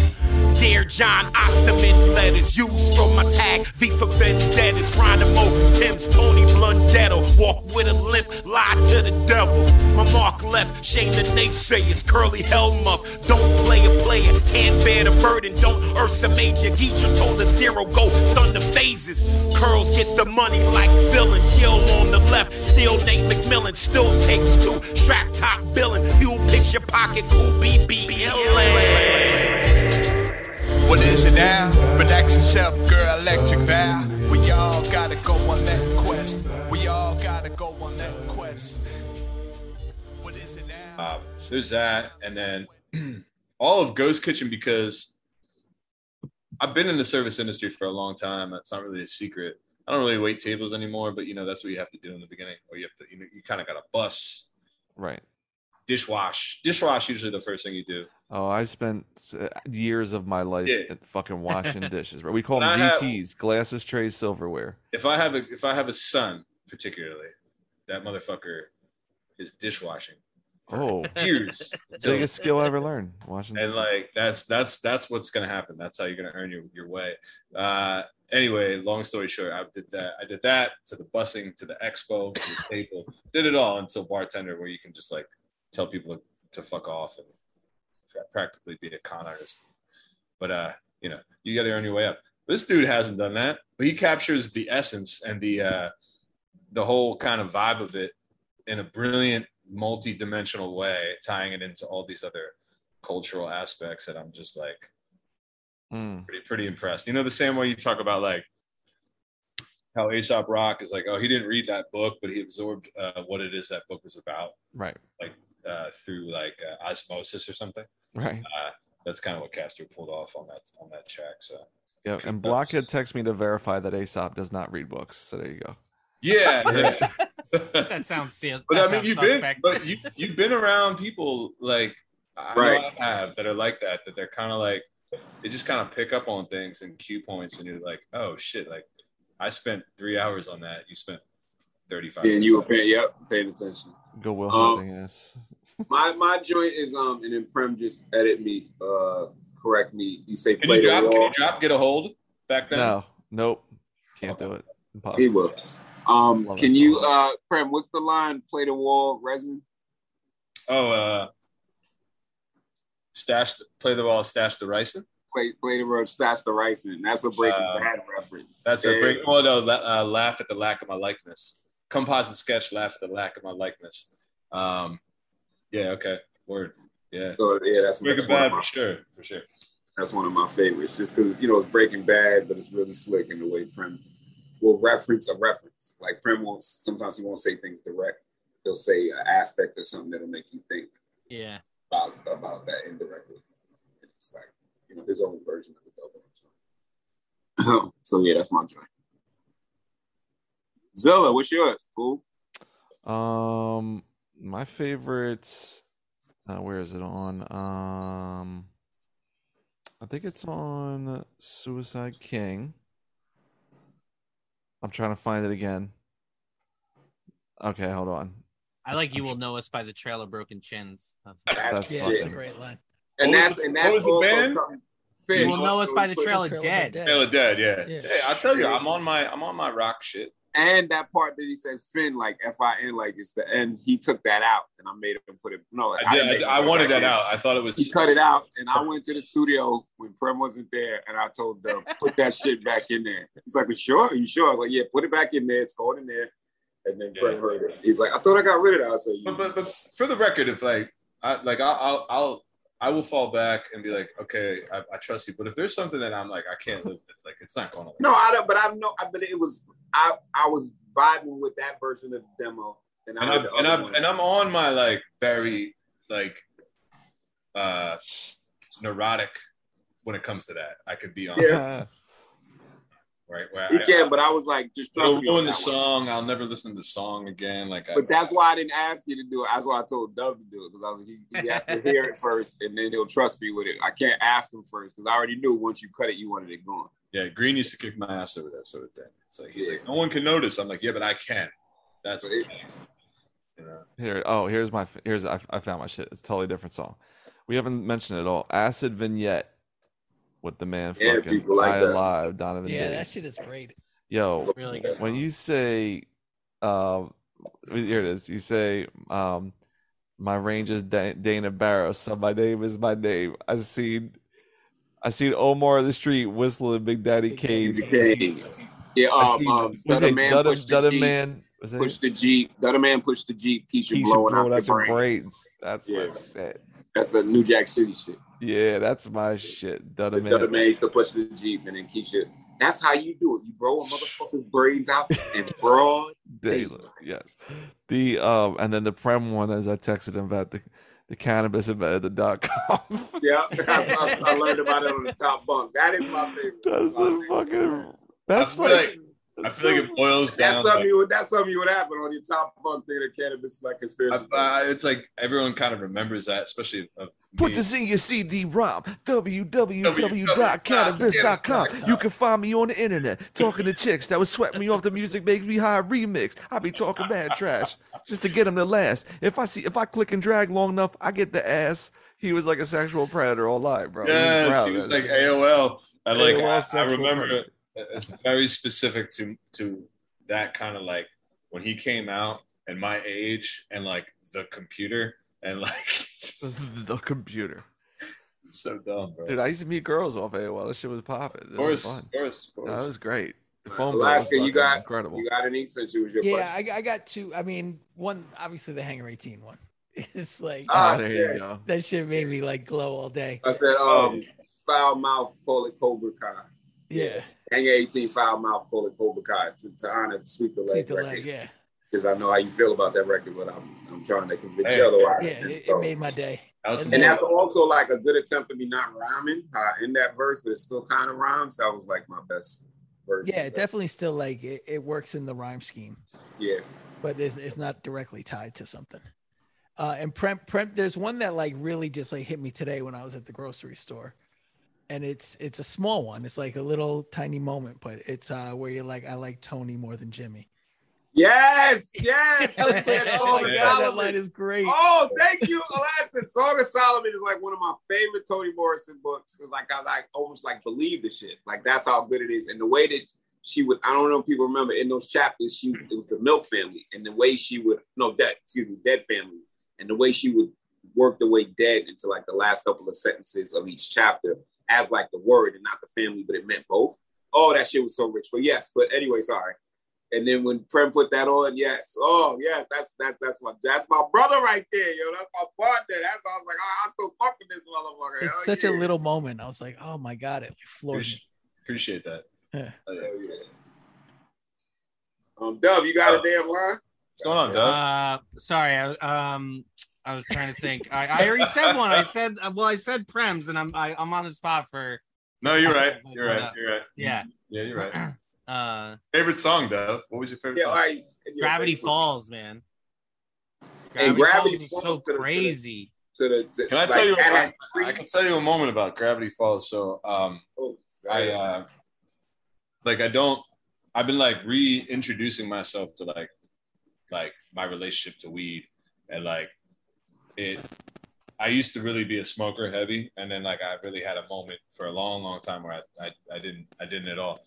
[0.59, 3.65] Dear John Osterman letters used from my tag.
[3.79, 5.47] V for Vendettas, Geronimo,
[5.79, 7.23] Tim's, Tony Blundetto.
[7.39, 9.55] Walk with a limp, lie to the devil.
[9.95, 12.05] My mark left, shame the naysayers.
[12.05, 14.35] Curly Hellmuff, don't play a player.
[14.51, 16.70] Can't bear the burden, don't Ursa Major.
[16.75, 19.23] Geecher told a zero, go stun the phases.
[19.55, 21.40] Curls get the money like villain.
[21.59, 23.74] Kill on the left, still Nate McMillan.
[23.77, 26.05] Still takes two, strap top billing.
[26.19, 28.28] Fuel picture pocket, cool BB.
[30.89, 31.69] What is it now?
[31.98, 34.06] Relax yourself, girl, electric vow.
[34.31, 36.47] We all gotta go on that quest.
[36.70, 38.86] We all gotta go on that quest.
[40.23, 40.94] What is it now?
[40.98, 41.19] uh,
[41.51, 42.66] there's that, and then
[43.59, 45.15] all of Ghost Kitchen because
[46.60, 48.52] I've been in the service industry for a long time.
[48.55, 49.60] It's not really a secret.
[49.89, 52.15] I don't really wait tables anymore, but you know that's what you have to do
[52.15, 54.48] in the beginning, or you have to you know you kind of got to bus
[54.97, 55.20] Right.
[55.89, 56.60] dishwash.
[56.65, 58.05] Dishwash usually the first thing you do.
[58.31, 59.06] Oh, I spent
[59.40, 60.82] uh, years of my life Yeah.
[60.90, 62.23] at fucking washing dishes.
[62.23, 62.35] Right?
[62.35, 64.77] We call them I have- GTs, glasses, trays, silverware.
[64.93, 67.28] If I have a if I have a son, particularly,
[67.86, 68.65] that motherfucker
[69.39, 70.16] is dishwashing
[70.70, 71.73] Oh, years.
[72.02, 73.56] biggest skill I ever learned washing.
[73.56, 73.77] and dishes.
[73.77, 75.77] like that's that's that's what's gonna happen.
[75.78, 77.12] That's how you're gonna earn your, your way.
[77.56, 78.02] Uh
[78.33, 80.13] anyway, long story short, I did that.
[80.21, 83.79] I did that to the busing, to the expo, to the table, did it all
[83.79, 85.27] until bartender, where you can just like
[85.73, 86.19] tell people
[86.53, 87.27] to fuck off and
[88.33, 89.67] practically be a con artist.
[90.41, 92.19] But uh, you know, you got to earn your way up.
[92.47, 95.89] This dude hasn't done that, but he captures the essence and the uh,
[96.73, 98.13] the whole kind of vibe of it
[98.67, 102.53] in a brilliant, multi-dimensional way, tying it into all these other
[103.03, 104.91] cultural aspects that I'm just like
[105.93, 106.27] Mm.
[106.27, 107.06] pretty pretty impressed.
[107.06, 108.44] You know, the same way you talk about like
[109.97, 113.23] how Aesop Rock is like, oh, he didn't read that book, but he absorbed uh,
[113.27, 115.32] what it is that book was about, Right, like
[115.69, 117.85] uh, through like uh, osmosis or something.
[118.15, 118.40] right.
[118.40, 118.70] Uh,
[119.06, 121.36] that's kind of what Castro pulled off on that on that track.
[121.40, 121.56] So
[122.05, 125.16] Yeah, and Blockhead texted me to verify that Aesop does not read books.
[125.16, 125.77] So there you go.
[126.20, 126.62] yeah,
[127.01, 127.09] yeah.
[127.73, 128.60] That sounds seal.
[128.69, 129.62] but I mean, you've suspect.
[129.62, 131.94] been, but you you've been around people like
[132.36, 132.93] I know Right.
[133.01, 134.01] I have that are like that.
[134.05, 134.82] That they're kind of like
[135.43, 138.37] they just kind of pick up on things and cue points, and you're like, oh
[138.37, 138.85] shit, like
[139.41, 140.81] I spent three hours on that.
[140.89, 141.21] You spent
[141.89, 142.25] thirty five.
[142.25, 143.93] And you were paying, yep, paying attention.
[144.21, 145.37] Go Will Um, Hunting, yes.
[145.89, 149.27] My my joint is um, and then Prem just edit me, uh,
[149.63, 150.23] correct me.
[150.27, 151.05] You say Can play you the drop?
[151.13, 151.61] Can you drop?
[151.61, 152.15] Get a hold
[152.49, 152.79] back then.
[152.81, 153.65] No, nope,
[154.19, 154.65] can't do it.
[154.93, 155.35] He Impossible.
[155.35, 155.55] will.
[156.13, 157.31] Um, Love can you, song.
[157.33, 157.71] uh, Prem?
[157.71, 158.43] What's the line?
[158.51, 159.61] Play the wall, resin.
[160.69, 161.29] Oh, uh,
[163.19, 163.55] stash.
[163.81, 164.24] Play the ball.
[164.24, 165.05] Stash the ricin.
[165.35, 167.03] Play play the road, stash the rice in.
[167.03, 168.62] That's a Breaking Uh, Bad reference.
[168.65, 169.19] That's a And- break.
[169.27, 169.59] Oh no!
[169.59, 171.61] la- Uh, laugh at the lack of my likeness.
[171.90, 172.73] Composite sketch.
[172.73, 174.15] Laugh at the lack of my likeness.
[174.53, 175.01] Um,
[175.70, 175.90] yeah.
[175.90, 176.19] Okay.
[176.47, 176.73] Word.
[177.11, 177.32] Yeah.
[177.32, 178.99] So yeah, that's, Breaking that's one Bad my for sure.
[179.16, 179.43] For sure.
[179.99, 182.93] That's one of my favorites, just because you know it's Breaking Bad, but it's really
[182.95, 183.99] slick in the way Prem
[184.62, 185.97] will reference a reference.
[186.01, 188.20] Like Prem won't sometimes he won't say things direct.
[188.65, 190.89] He'll say an aspect of something that'll make you think
[191.28, 191.59] yeah.
[191.90, 193.43] About about that indirectly.
[194.02, 194.52] It's like
[194.89, 196.19] you know his own version of the double.
[198.02, 198.86] so yeah, that's my joint.
[200.97, 202.24] Zilla, what's yours, fool?
[203.06, 204.02] Um,
[204.40, 205.82] my favorite.
[206.48, 207.43] Uh, where is it on?
[207.51, 208.65] Um,
[210.01, 212.73] I think it's on Suicide King.
[214.82, 215.90] I'm trying to find it again.
[217.62, 218.35] Okay, hold on.
[218.89, 221.15] I like you will know us by the trail of broken chins.
[221.24, 222.78] That's That's yeah, that's a great line.
[223.19, 224.55] And What that's the- and that's was the also band?
[224.55, 224.81] something.
[225.28, 226.60] you Finn, will know us by the trail of dead.
[226.60, 226.93] Trail of dead.
[226.93, 227.06] Dead.
[227.06, 227.59] Taylor dead.
[227.59, 227.85] Yeah.
[227.86, 228.01] Yeah.
[228.01, 230.32] Hey, I tell you, I'm on my I'm on my rock shit.
[230.55, 233.78] And that part that he says Finn, like F I N, like it's the end.
[233.85, 235.60] He took that out, and I made him put it.
[235.70, 237.27] No, I, didn't did, make I, I wanted that out.
[237.27, 237.77] I thought it was.
[237.77, 241.19] He cut it out, and I went to the studio when Prem wasn't there, and
[241.19, 243.28] I told them put that shit back in there.
[243.44, 244.09] He's like, sure?
[244.09, 245.60] Are you sure?" I was like, "Yeah, put it back in there.
[245.62, 246.31] It's going in there."
[246.85, 247.41] And then Prem Yeah.
[247.41, 247.79] heard it.
[247.83, 250.07] He's like, "I thought I got rid of it." I said, But, but, but for
[250.07, 250.93] the record, if like
[251.23, 252.45] I like I'll, I'll I'll
[252.81, 255.35] I will fall back and be like, okay, I, I trust you.
[255.37, 257.87] But if there's something that I'm like, I can't live with, like it's not going
[257.87, 257.93] to.
[258.01, 258.95] "No, I don't." But I know.
[259.01, 259.65] I but it was.
[259.93, 263.43] I I was vibing with that version of the demo, and I And heard I'm
[263.43, 265.75] the and I'm and I'm on my like very
[266.09, 266.41] like
[267.55, 267.97] uh
[268.83, 269.31] neurotic
[270.05, 270.77] when it comes to that.
[270.87, 271.87] I could be on Yeah.
[273.31, 275.29] Right where He I, can, but I was like, just trust me.
[275.29, 275.75] on ruin the that one.
[275.75, 276.09] song.
[276.09, 277.69] I'll never listen to the song again.
[277.69, 279.49] Like, I, But that's why I didn't ask you to do it.
[279.53, 281.65] That's why I told Dub to do it because I was like, he, he has
[281.67, 283.77] to hear it first, and then he'll trust me with it.
[283.83, 286.51] I can't ask him first because I already knew once you cut it, you wanted
[286.51, 286.89] it gone.
[287.13, 289.05] yeah, Green used to kick my ass over that sort of thing.
[289.27, 289.75] It's like he's Yeah.
[289.75, 290.59] like, no one can notice.
[290.59, 291.49] I'm like, yeah, but I can.
[292.05, 292.47] That's it-
[293.59, 293.81] you know.
[293.99, 296.09] Here, oh, here's my here's I, I found my shit.
[296.13, 296.95] It's a totally different song.
[297.49, 298.47] We haven't mentioned it at all.
[298.51, 299.51] Acid vignette
[300.43, 301.90] with the man Yeah, fucking people like I that.
[301.93, 303.73] alive Donovan Yeah, that shit is great.
[304.09, 304.98] Yo, Really good.
[305.01, 305.20] when song.
[305.20, 306.02] you say,
[306.62, 307.12] um,
[307.70, 308.28] here it is.
[308.28, 309.52] You say, um,
[310.19, 313.36] my range is Dana Barros, so my name is my name.
[313.47, 314.15] I seen,
[315.02, 317.74] I seen Omar the street whistling Big Daddy Big Kane.
[317.74, 318.44] Daddy
[318.97, 321.01] Yeah, I um, seen, um, was Dutta it Man Dutta, the Dutta Jeep.
[321.01, 321.44] Man?
[321.60, 321.78] Was it?
[321.78, 322.60] Push the Jeep.
[322.60, 323.66] Dutta Man pushed the Jeep.
[323.73, 324.90] Keisha, Keisha blowing, out, out your your brain.
[324.90, 325.44] brains.
[325.60, 326.06] That's Yeah.
[326.35, 326.56] my.
[326.94, 328.19] That's the New Jack City shit.
[328.40, 329.94] Yeah, that's my shit.
[329.97, 330.32] Dutta The Man.
[330.32, 332.24] Dutta Man used to push the Jeep, and then Keisha.
[332.60, 333.43] That's how you do it.
[333.47, 336.12] You blow a motherfucker's brains out in broad.
[336.40, 337.23] Daily, yes.
[337.89, 340.60] The um and then the prem one as I texted him about the
[341.09, 342.81] the cannabis about the dot com.
[343.23, 345.73] Yeah, I, I, I learned about it on the top bunk.
[345.74, 346.55] That is my favorite.
[346.65, 347.28] That's My the favorite.
[347.28, 347.93] fucking
[348.27, 348.98] that's I feel like
[349.44, 350.65] I feel like it boils That's down.
[350.65, 351.06] something like- you.
[351.09, 354.27] That's something you would happen on your top bunk thing of cannabis like conspiracy.
[354.32, 357.99] I- I- it's like everyone kind of remembers that, especially of Put this in your
[357.99, 361.67] CD-ROM, www.cannabis.com.
[361.87, 364.81] You can find me on the internet talking to chicks that was sweating me off
[364.81, 366.37] the music makes me high remix.
[366.51, 367.77] I be talking mad trash
[368.07, 369.05] just to get them to last.
[369.21, 371.93] If I see if I click and drag long enough, I get the ass.
[372.17, 374.05] He was like a sexual predator all night, bro.
[374.05, 375.05] Was Yeah, she was like.
[375.05, 375.81] AOL.
[376.07, 376.37] I like.
[376.37, 377.51] AOL I, I remember predator.
[377.77, 379.85] It's very specific to to
[380.29, 381.07] that kind of like
[381.51, 385.85] when he came out and my age and like the computer and like
[386.86, 387.65] the computer.
[388.51, 389.27] so dumb, bro.
[389.27, 390.69] Dude, I used to meet girls off AOL.
[390.69, 391.48] That shit was popping.
[391.52, 391.98] It of was fun.
[391.98, 392.81] of course, of No, course.
[392.82, 393.35] that was great.
[393.65, 395.19] The phone bill was Alaska, you got incredible.
[395.19, 396.51] You got any since you was your Yeah.
[396.55, 397.35] I, I got two.
[397.35, 399.59] I mean, one obviously the Hangar 18 one.
[400.15, 401.32] It's like Ah, there yeah.
[401.35, 401.59] you go.
[401.66, 403.40] that shit made me like glow all day.
[403.44, 404.23] I said, um,
[404.65, 406.35] foul mouth, call it Cobra Kai.
[406.89, 407.20] Yeah,
[407.52, 410.86] Hangar 18, foul mouth, call it Cobra Kai to, to honor Sweep the sweep Leg
[410.86, 411.24] the leg.
[411.27, 411.48] Yeah,
[411.90, 414.74] Because I know how you feel about that record, but I'm, I'm trying to convince
[414.74, 414.81] Hey.
[414.81, 415.19] you otherwise.
[415.23, 416.40] yeah, And it, so- it made my day.
[416.65, 419.93] That And and that's also like a good attempt at me not rhyming uh, in
[419.94, 421.56] that verse, but it still kind of rhymes.
[421.56, 422.65] That was like my best
[423.06, 423.27] verse.
[423.28, 425.97] Yeah, it definitely still like it, it works in the rhyme scheme,
[426.39, 426.59] Yeah.
[427.01, 429.01] but it's, it's not directly tied to something.
[429.78, 432.94] Uh, and Prem, Prem, there's one that like really just like hit me today when
[432.97, 434.12] I was at the grocery store,
[434.90, 436.24] and it's it's a small one.
[436.24, 439.77] It's like a little tiny moment, but it's uh where you're like, I like Tony
[439.77, 440.48] more than Jimmy.
[441.13, 442.53] Yes, yes.
[442.59, 442.87] I like,
[443.21, 444.67] oh my god, that line is great.
[444.69, 446.27] Oh, thank you, Alaska.
[446.29, 449.39] Song of Solomon is like one of my favorite Toni Morrison books.
[449.41, 451.39] It's like I like almost like believe the shit.
[451.47, 452.49] Like that's how good it is.
[452.49, 453.13] And the way that
[453.43, 456.19] she would, I don't know if people remember in those chapters, she it was the
[456.19, 459.41] Milk family, and the way she would no dead, excuse me, dead family,
[459.79, 460.51] and the way she would
[460.95, 464.37] work the way dead into like the last couple of sentences of each chapter
[464.69, 466.97] as like the word and not the family, but it meant both.
[467.33, 468.29] Oh, that shit was so rich.
[468.33, 469.55] But yes, but anyway, sorry.
[470.11, 473.87] And then when Prem put that on, yes, oh yes, that's that, that's my that's
[473.91, 475.13] my brother right there, yo.
[475.13, 475.97] That's my partner.
[476.03, 478.23] That's I was like, oh, I still fuck with this motherfucker.
[478.23, 478.71] It's Hell such yeah.
[478.71, 479.41] a little moment.
[479.41, 481.21] I was like, oh my god, it floored me.
[481.63, 482.23] Appreciate, appreciate that.
[482.55, 482.71] Yeah.
[482.87, 483.01] Oh, yeah.
[483.01, 483.37] Hell yeah.
[485.47, 486.79] Um, Dub, you got a damn line?
[486.79, 487.57] What's going on, Doug?
[487.57, 489.65] Uh, sorry, I, um,
[490.05, 490.89] I was trying to think.
[490.91, 491.91] I, I already said one.
[491.91, 494.99] I said, uh, well, I said Prems, and I'm I, I'm on the spot for
[495.43, 495.95] no, you're right.
[496.13, 496.51] You're right.
[496.57, 496.83] You're right.
[496.97, 497.23] yeah.
[497.49, 497.93] Yeah, you're right.
[498.49, 500.01] Uh, Favorite song, Dev?
[500.09, 500.73] What was your favorite Yeah, song?
[500.73, 501.09] all right.
[501.39, 502.62] Gravity Falls, man.
[503.95, 505.93] Hey, Gravity Falls is Falls so to the- to the- crazy.
[506.16, 507.15] To the, to, Can I like, tell you?
[507.16, 509.69] that- I, I can tell you a moment about Gravity Falls.
[509.69, 511.66] So, um, Oh, I uh,
[512.85, 513.41] like I don't.
[513.95, 516.31] I've been like reintroducing myself to like,
[517.11, 518.65] like my relationship to weed,
[519.11, 519.49] and like
[520.37, 520.59] it.
[521.41, 524.27] I used to really be a smoker heavy, and then like I really had a
[524.29, 527.41] moment for a long, long time where I, I, I didn't, I didn't at all.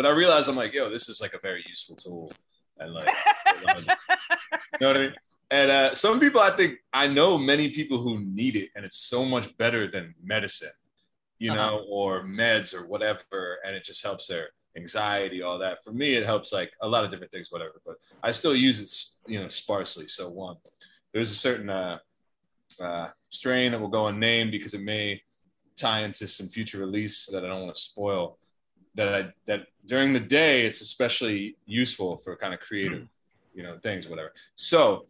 [0.00, 2.32] But I realized I'm like, yo, this is like a very useful tool,
[2.78, 3.10] and like,
[3.60, 3.66] you
[4.80, 5.14] know what I mean?
[5.50, 8.96] And uh, some people, I think, I know many people who need it, and it's
[8.96, 10.70] so much better than medicine,
[11.38, 15.84] you know, or meds or whatever, and it just helps their anxiety, all that.
[15.84, 17.82] For me, it helps like a lot of different things, whatever.
[17.84, 20.06] But I still use it, you know, sparsely.
[20.06, 20.56] So one,
[21.12, 21.98] there's a certain uh,
[22.82, 25.20] uh, strain that will go unnamed because it may
[25.76, 28.38] tie into some future release that I don't want to spoil.
[28.94, 33.08] That I that during the day, it's especially useful for kind of creative, mm.
[33.54, 34.32] you know, things, whatever.
[34.54, 35.06] So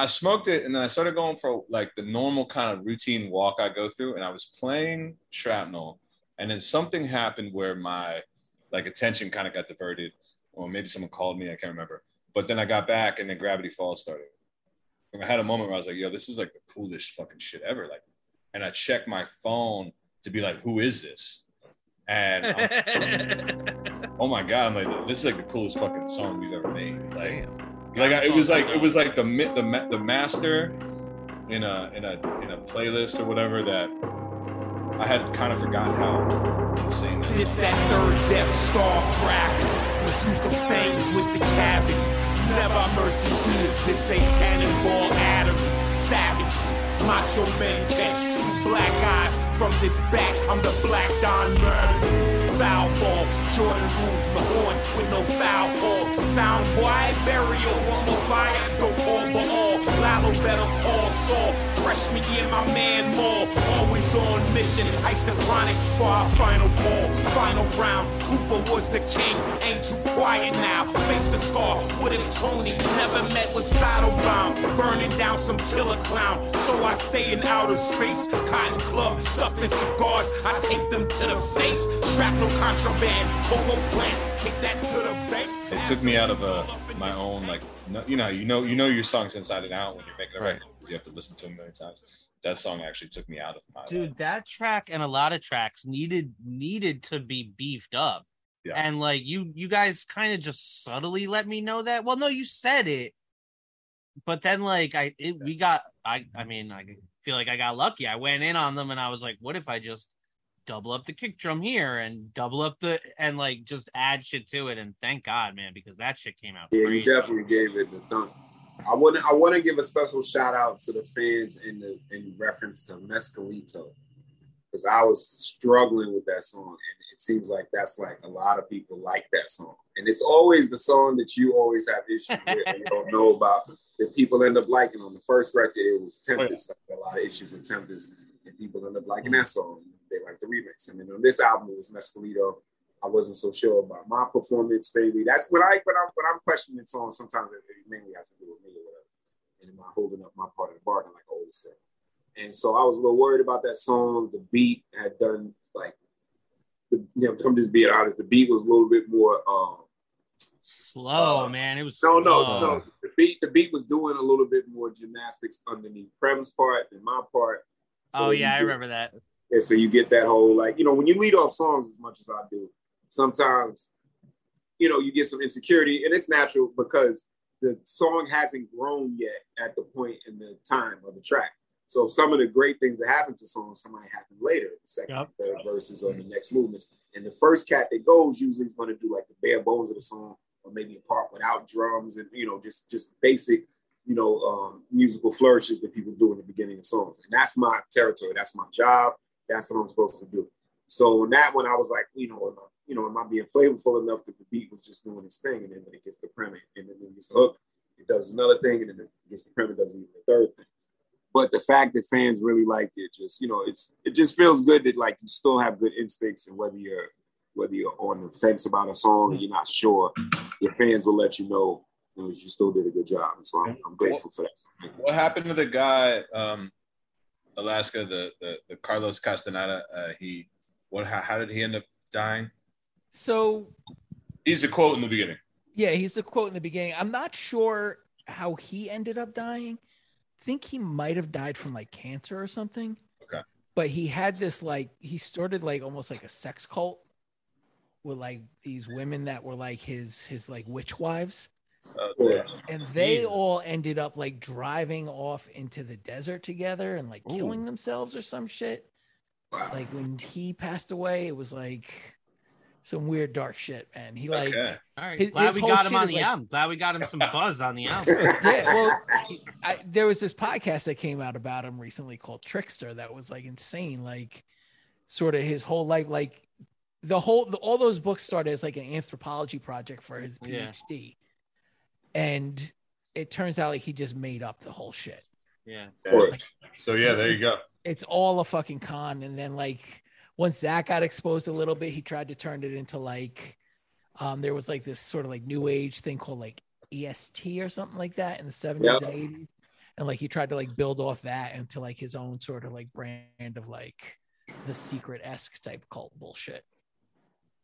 [0.00, 3.30] I smoked it and then I started going for like the normal kind of routine
[3.30, 4.14] walk I go through.
[4.14, 6.00] And I was playing shrapnel.
[6.38, 8.20] And then something happened where my
[8.72, 10.12] like attention kind of got diverted.
[10.54, 12.02] Or maybe someone called me, I can't remember.
[12.34, 14.28] But then I got back and then Gravity Falls started.
[15.12, 17.12] And I had a moment where I was like, yo, this is like the coolest
[17.12, 17.86] fucking shit ever.
[17.86, 18.02] Like,
[18.54, 19.92] and I checked my phone
[20.22, 21.44] to be like, who is this?
[22.10, 26.52] And I'm- oh my god, I'm like, this is like the coolest fucking song we've
[26.52, 26.98] ever made.
[27.14, 27.48] Like,
[27.96, 30.74] like I, it was like it was like the the the master
[31.48, 32.12] in a in a
[32.42, 33.88] in a playlist or whatever that
[35.00, 37.62] I had kind of forgotten how insane that This song.
[37.62, 39.76] that third Death Star crack.
[40.04, 41.94] Bazooka fangs with the cavity.
[42.50, 43.34] Never mercy.
[43.86, 45.12] This ain't cannonball
[46.12, 46.50] Adam.
[46.50, 47.06] Savage.
[47.06, 50.34] Macho man catch two black eyes from this back.
[50.48, 52.52] I'm the black Don murder.
[52.58, 53.26] Foul ball.
[53.54, 56.24] Jordan rules my horn with no foul call.
[56.24, 58.78] Sound boy, burial, rumble fire.
[58.78, 59.69] Go call but
[60.10, 60.20] all.
[60.20, 61.52] follow, better call Saul.
[61.82, 63.46] Freshman year, my man Maul.
[63.78, 64.86] Always on mission.
[65.04, 67.08] Ice the chronic for our final call.
[67.32, 68.06] Final round.
[68.22, 69.36] Cooper was the king.
[69.62, 70.84] Ain't too quiet now.
[71.08, 71.76] Face the scar.
[72.00, 74.54] What if Tony never met with Bound?
[74.76, 76.42] Burning down some killer clown.
[76.54, 78.28] So I stay in outer space.
[78.30, 80.28] Cotton club stuffed in cigars.
[80.44, 81.82] I take them to the face.
[82.14, 83.26] Shrapnel contraband.
[83.46, 84.38] Cocoa plant.
[84.38, 85.48] Take that to the bank.
[85.72, 86.64] It took me out of uh,
[87.00, 89.96] my own like no, you know you know you know your songs inside and out
[89.96, 90.52] when you're making a Right.
[90.54, 92.28] record 'cause you have to listen to them a million times.
[92.42, 95.40] That song actually took me out of my dude that track and a lot of
[95.40, 98.26] tracks needed needed to be beefed up
[98.64, 98.74] Yeah.
[98.76, 102.26] and like you you guys kind of just subtly let me know that well no
[102.28, 103.14] you said it
[104.26, 106.84] but then like i it, we got i i mean i
[107.24, 109.56] feel like i got lucky i went in on them and i was like what
[109.56, 110.08] if i just
[110.66, 114.48] double up the kick drum here and double up the and like just add shit
[114.48, 116.98] to it and thank god man because that shit came out Yeah, crazy.
[116.98, 118.32] you definitely gave it the thump.
[118.88, 121.80] I want to I want to give a special shout out to the fans in
[121.80, 123.88] the in reference to Mescalito
[124.70, 128.58] because I was struggling with that song and it seems like that's like a lot
[128.58, 129.74] of people like that song.
[129.96, 133.34] And it's always the song that you always have issues with and you don't know
[133.36, 133.70] about.
[133.98, 136.70] That people end up liking on the first record it was oh, Tempest.
[136.70, 138.12] I had a lot of issues with Tempest.
[138.46, 139.38] And people end up liking mm.
[139.38, 139.80] that song
[140.10, 142.56] they like the remix and then on this album it was Mescalito
[143.02, 145.22] I wasn't so sure about my performance, baby.
[145.24, 147.16] That's when I when I'm when I'm questioning songs.
[147.16, 149.06] Sometimes it, it mainly has to do with me or whatever.
[149.62, 151.70] And am I holding up my part of the bargain, like I always say?
[152.36, 154.28] And so I was a little worried about that song.
[154.30, 155.94] The beat had done like,
[156.90, 158.18] the, you know, I'm just being honest.
[158.18, 159.40] The beat was a little bit more.
[159.48, 159.76] Um,
[160.60, 162.60] slow Uh, man it was no, no, slow.
[162.60, 162.82] no.
[163.02, 167.02] The beat, the beat was doing a little bit more gymnastics underneath Prem's part than
[167.02, 167.64] my part.
[168.14, 169.14] So oh yeah i remember that
[169.50, 171.98] and so you get that whole like, you know, when you lead off songs as
[171.98, 172.68] much as I do,
[173.08, 173.88] sometimes,
[174.78, 177.26] you know, you get some insecurity, and it's natural because
[177.60, 181.52] the song hasn't grown yet at the point in the time of the track.
[181.86, 184.88] So some of the great things that happen to songs, some might happen later, the
[184.88, 185.28] second, Yep.
[185.38, 186.88] third verses, or the next movements.
[187.14, 189.90] And the first cat that goes usually is going to do like the bare bones
[189.90, 193.64] of the song, or maybe a part without drums, and you know, just just basic,
[194.06, 197.16] you know, um, musical flourishes that people do in the beginning of songs.
[197.24, 198.32] And that's my territory.
[198.36, 199.14] That's my job.
[199.50, 200.48] That's what I'm supposed to do.
[200.88, 203.24] So on that one, I was like, you know, am I, you know, am I
[203.28, 206.04] being flavorful enough because the beat was just doing its thing, and then when it
[206.04, 207.58] gets the premise, and then the hook,
[207.98, 210.66] it does another thing, and then it gets the premise, does even the third thing.
[211.32, 214.60] But the fact that fans really liked it, just you know, it's it just feels
[214.60, 217.08] good that like you still have good instincts, and whether you're
[217.54, 220.12] whether you're on the fence about a song, and you're not sure,
[220.60, 221.84] your fans will let you know,
[222.16, 224.90] you know, you still did a good job, and so I'm, I'm grateful for that.
[224.96, 226.72] What happened to the guy, um,
[227.56, 229.82] Alaska, the, the the Carlos Castaneda?
[229.94, 230.48] Uh, he,
[230.90, 231.06] what?
[231.06, 232.50] How, how did he end up dying?
[233.10, 233.68] So
[234.44, 235.36] He's a quote in the beginning.
[235.74, 236.94] yeah, he's the quote in the beginning.
[236.96, 239.78] I'm not sure how he ended up dying.
[240.40, 242.96] think he might have died from like cancer or something.
[243.24, 243.42] Okay.
[243.74, 247.04] But he had this like he started like almost like a sex cult
[248.02, 251.48] with like these women that were like his his like witch wives.
[251.98, 252.42] Uh.
[252.68, 253.26] And they Jesus.
[253.30, 258.22] all ended up like driving off into the desert together and like killing themselves or
[258.22, 258.86] some shit.
[259.52, 261.92] Like when he passed away, it was like
[262.82, 264.14] some weird dark shit, man.
[264.14, 264.76] He like Okay.
[264.98, 266.96] all right his- glad his we got him on the like- album glad we got
[266.96, 269.00] him some buzz on the album yeah, well,
[269.62, 273.30] I, there was this podcast that came out about him recently called Trickster that was
[273.30, 274.04] like insane.
[274.04, 274.44] Like,
[275.06, 276.46] sort of his whole life, like
[277.02, 280.70] the whole, the, all those books started as like an anthropology project for his Yeah.
[282.14, 282.72] PhD, and
[283.14, 285.24] it turns out like he just made up the whole shit.
[285.66, 286.46] yeah Of course.
[286.78, 287.56] So yeah, there you go.
[287.84, 289.22] It's all a fucking con.
[289.22, 290.02] And then like
[290.36, 293.58] once that got exposed a little bit, he tried to turn it into like,
[294.18, 296.62] um, there was like this sort of like new age thing called like
[296.92, 299.02] EST or something like that in the 70s Yep.
[299.02, 299.48] and 80s.
[299.98, 302.72] And like he tried to like build off that into like his own sort of
[302.72, 304.18] like brand of like
[304.66, 306.64] the secret esque type cult bullshit.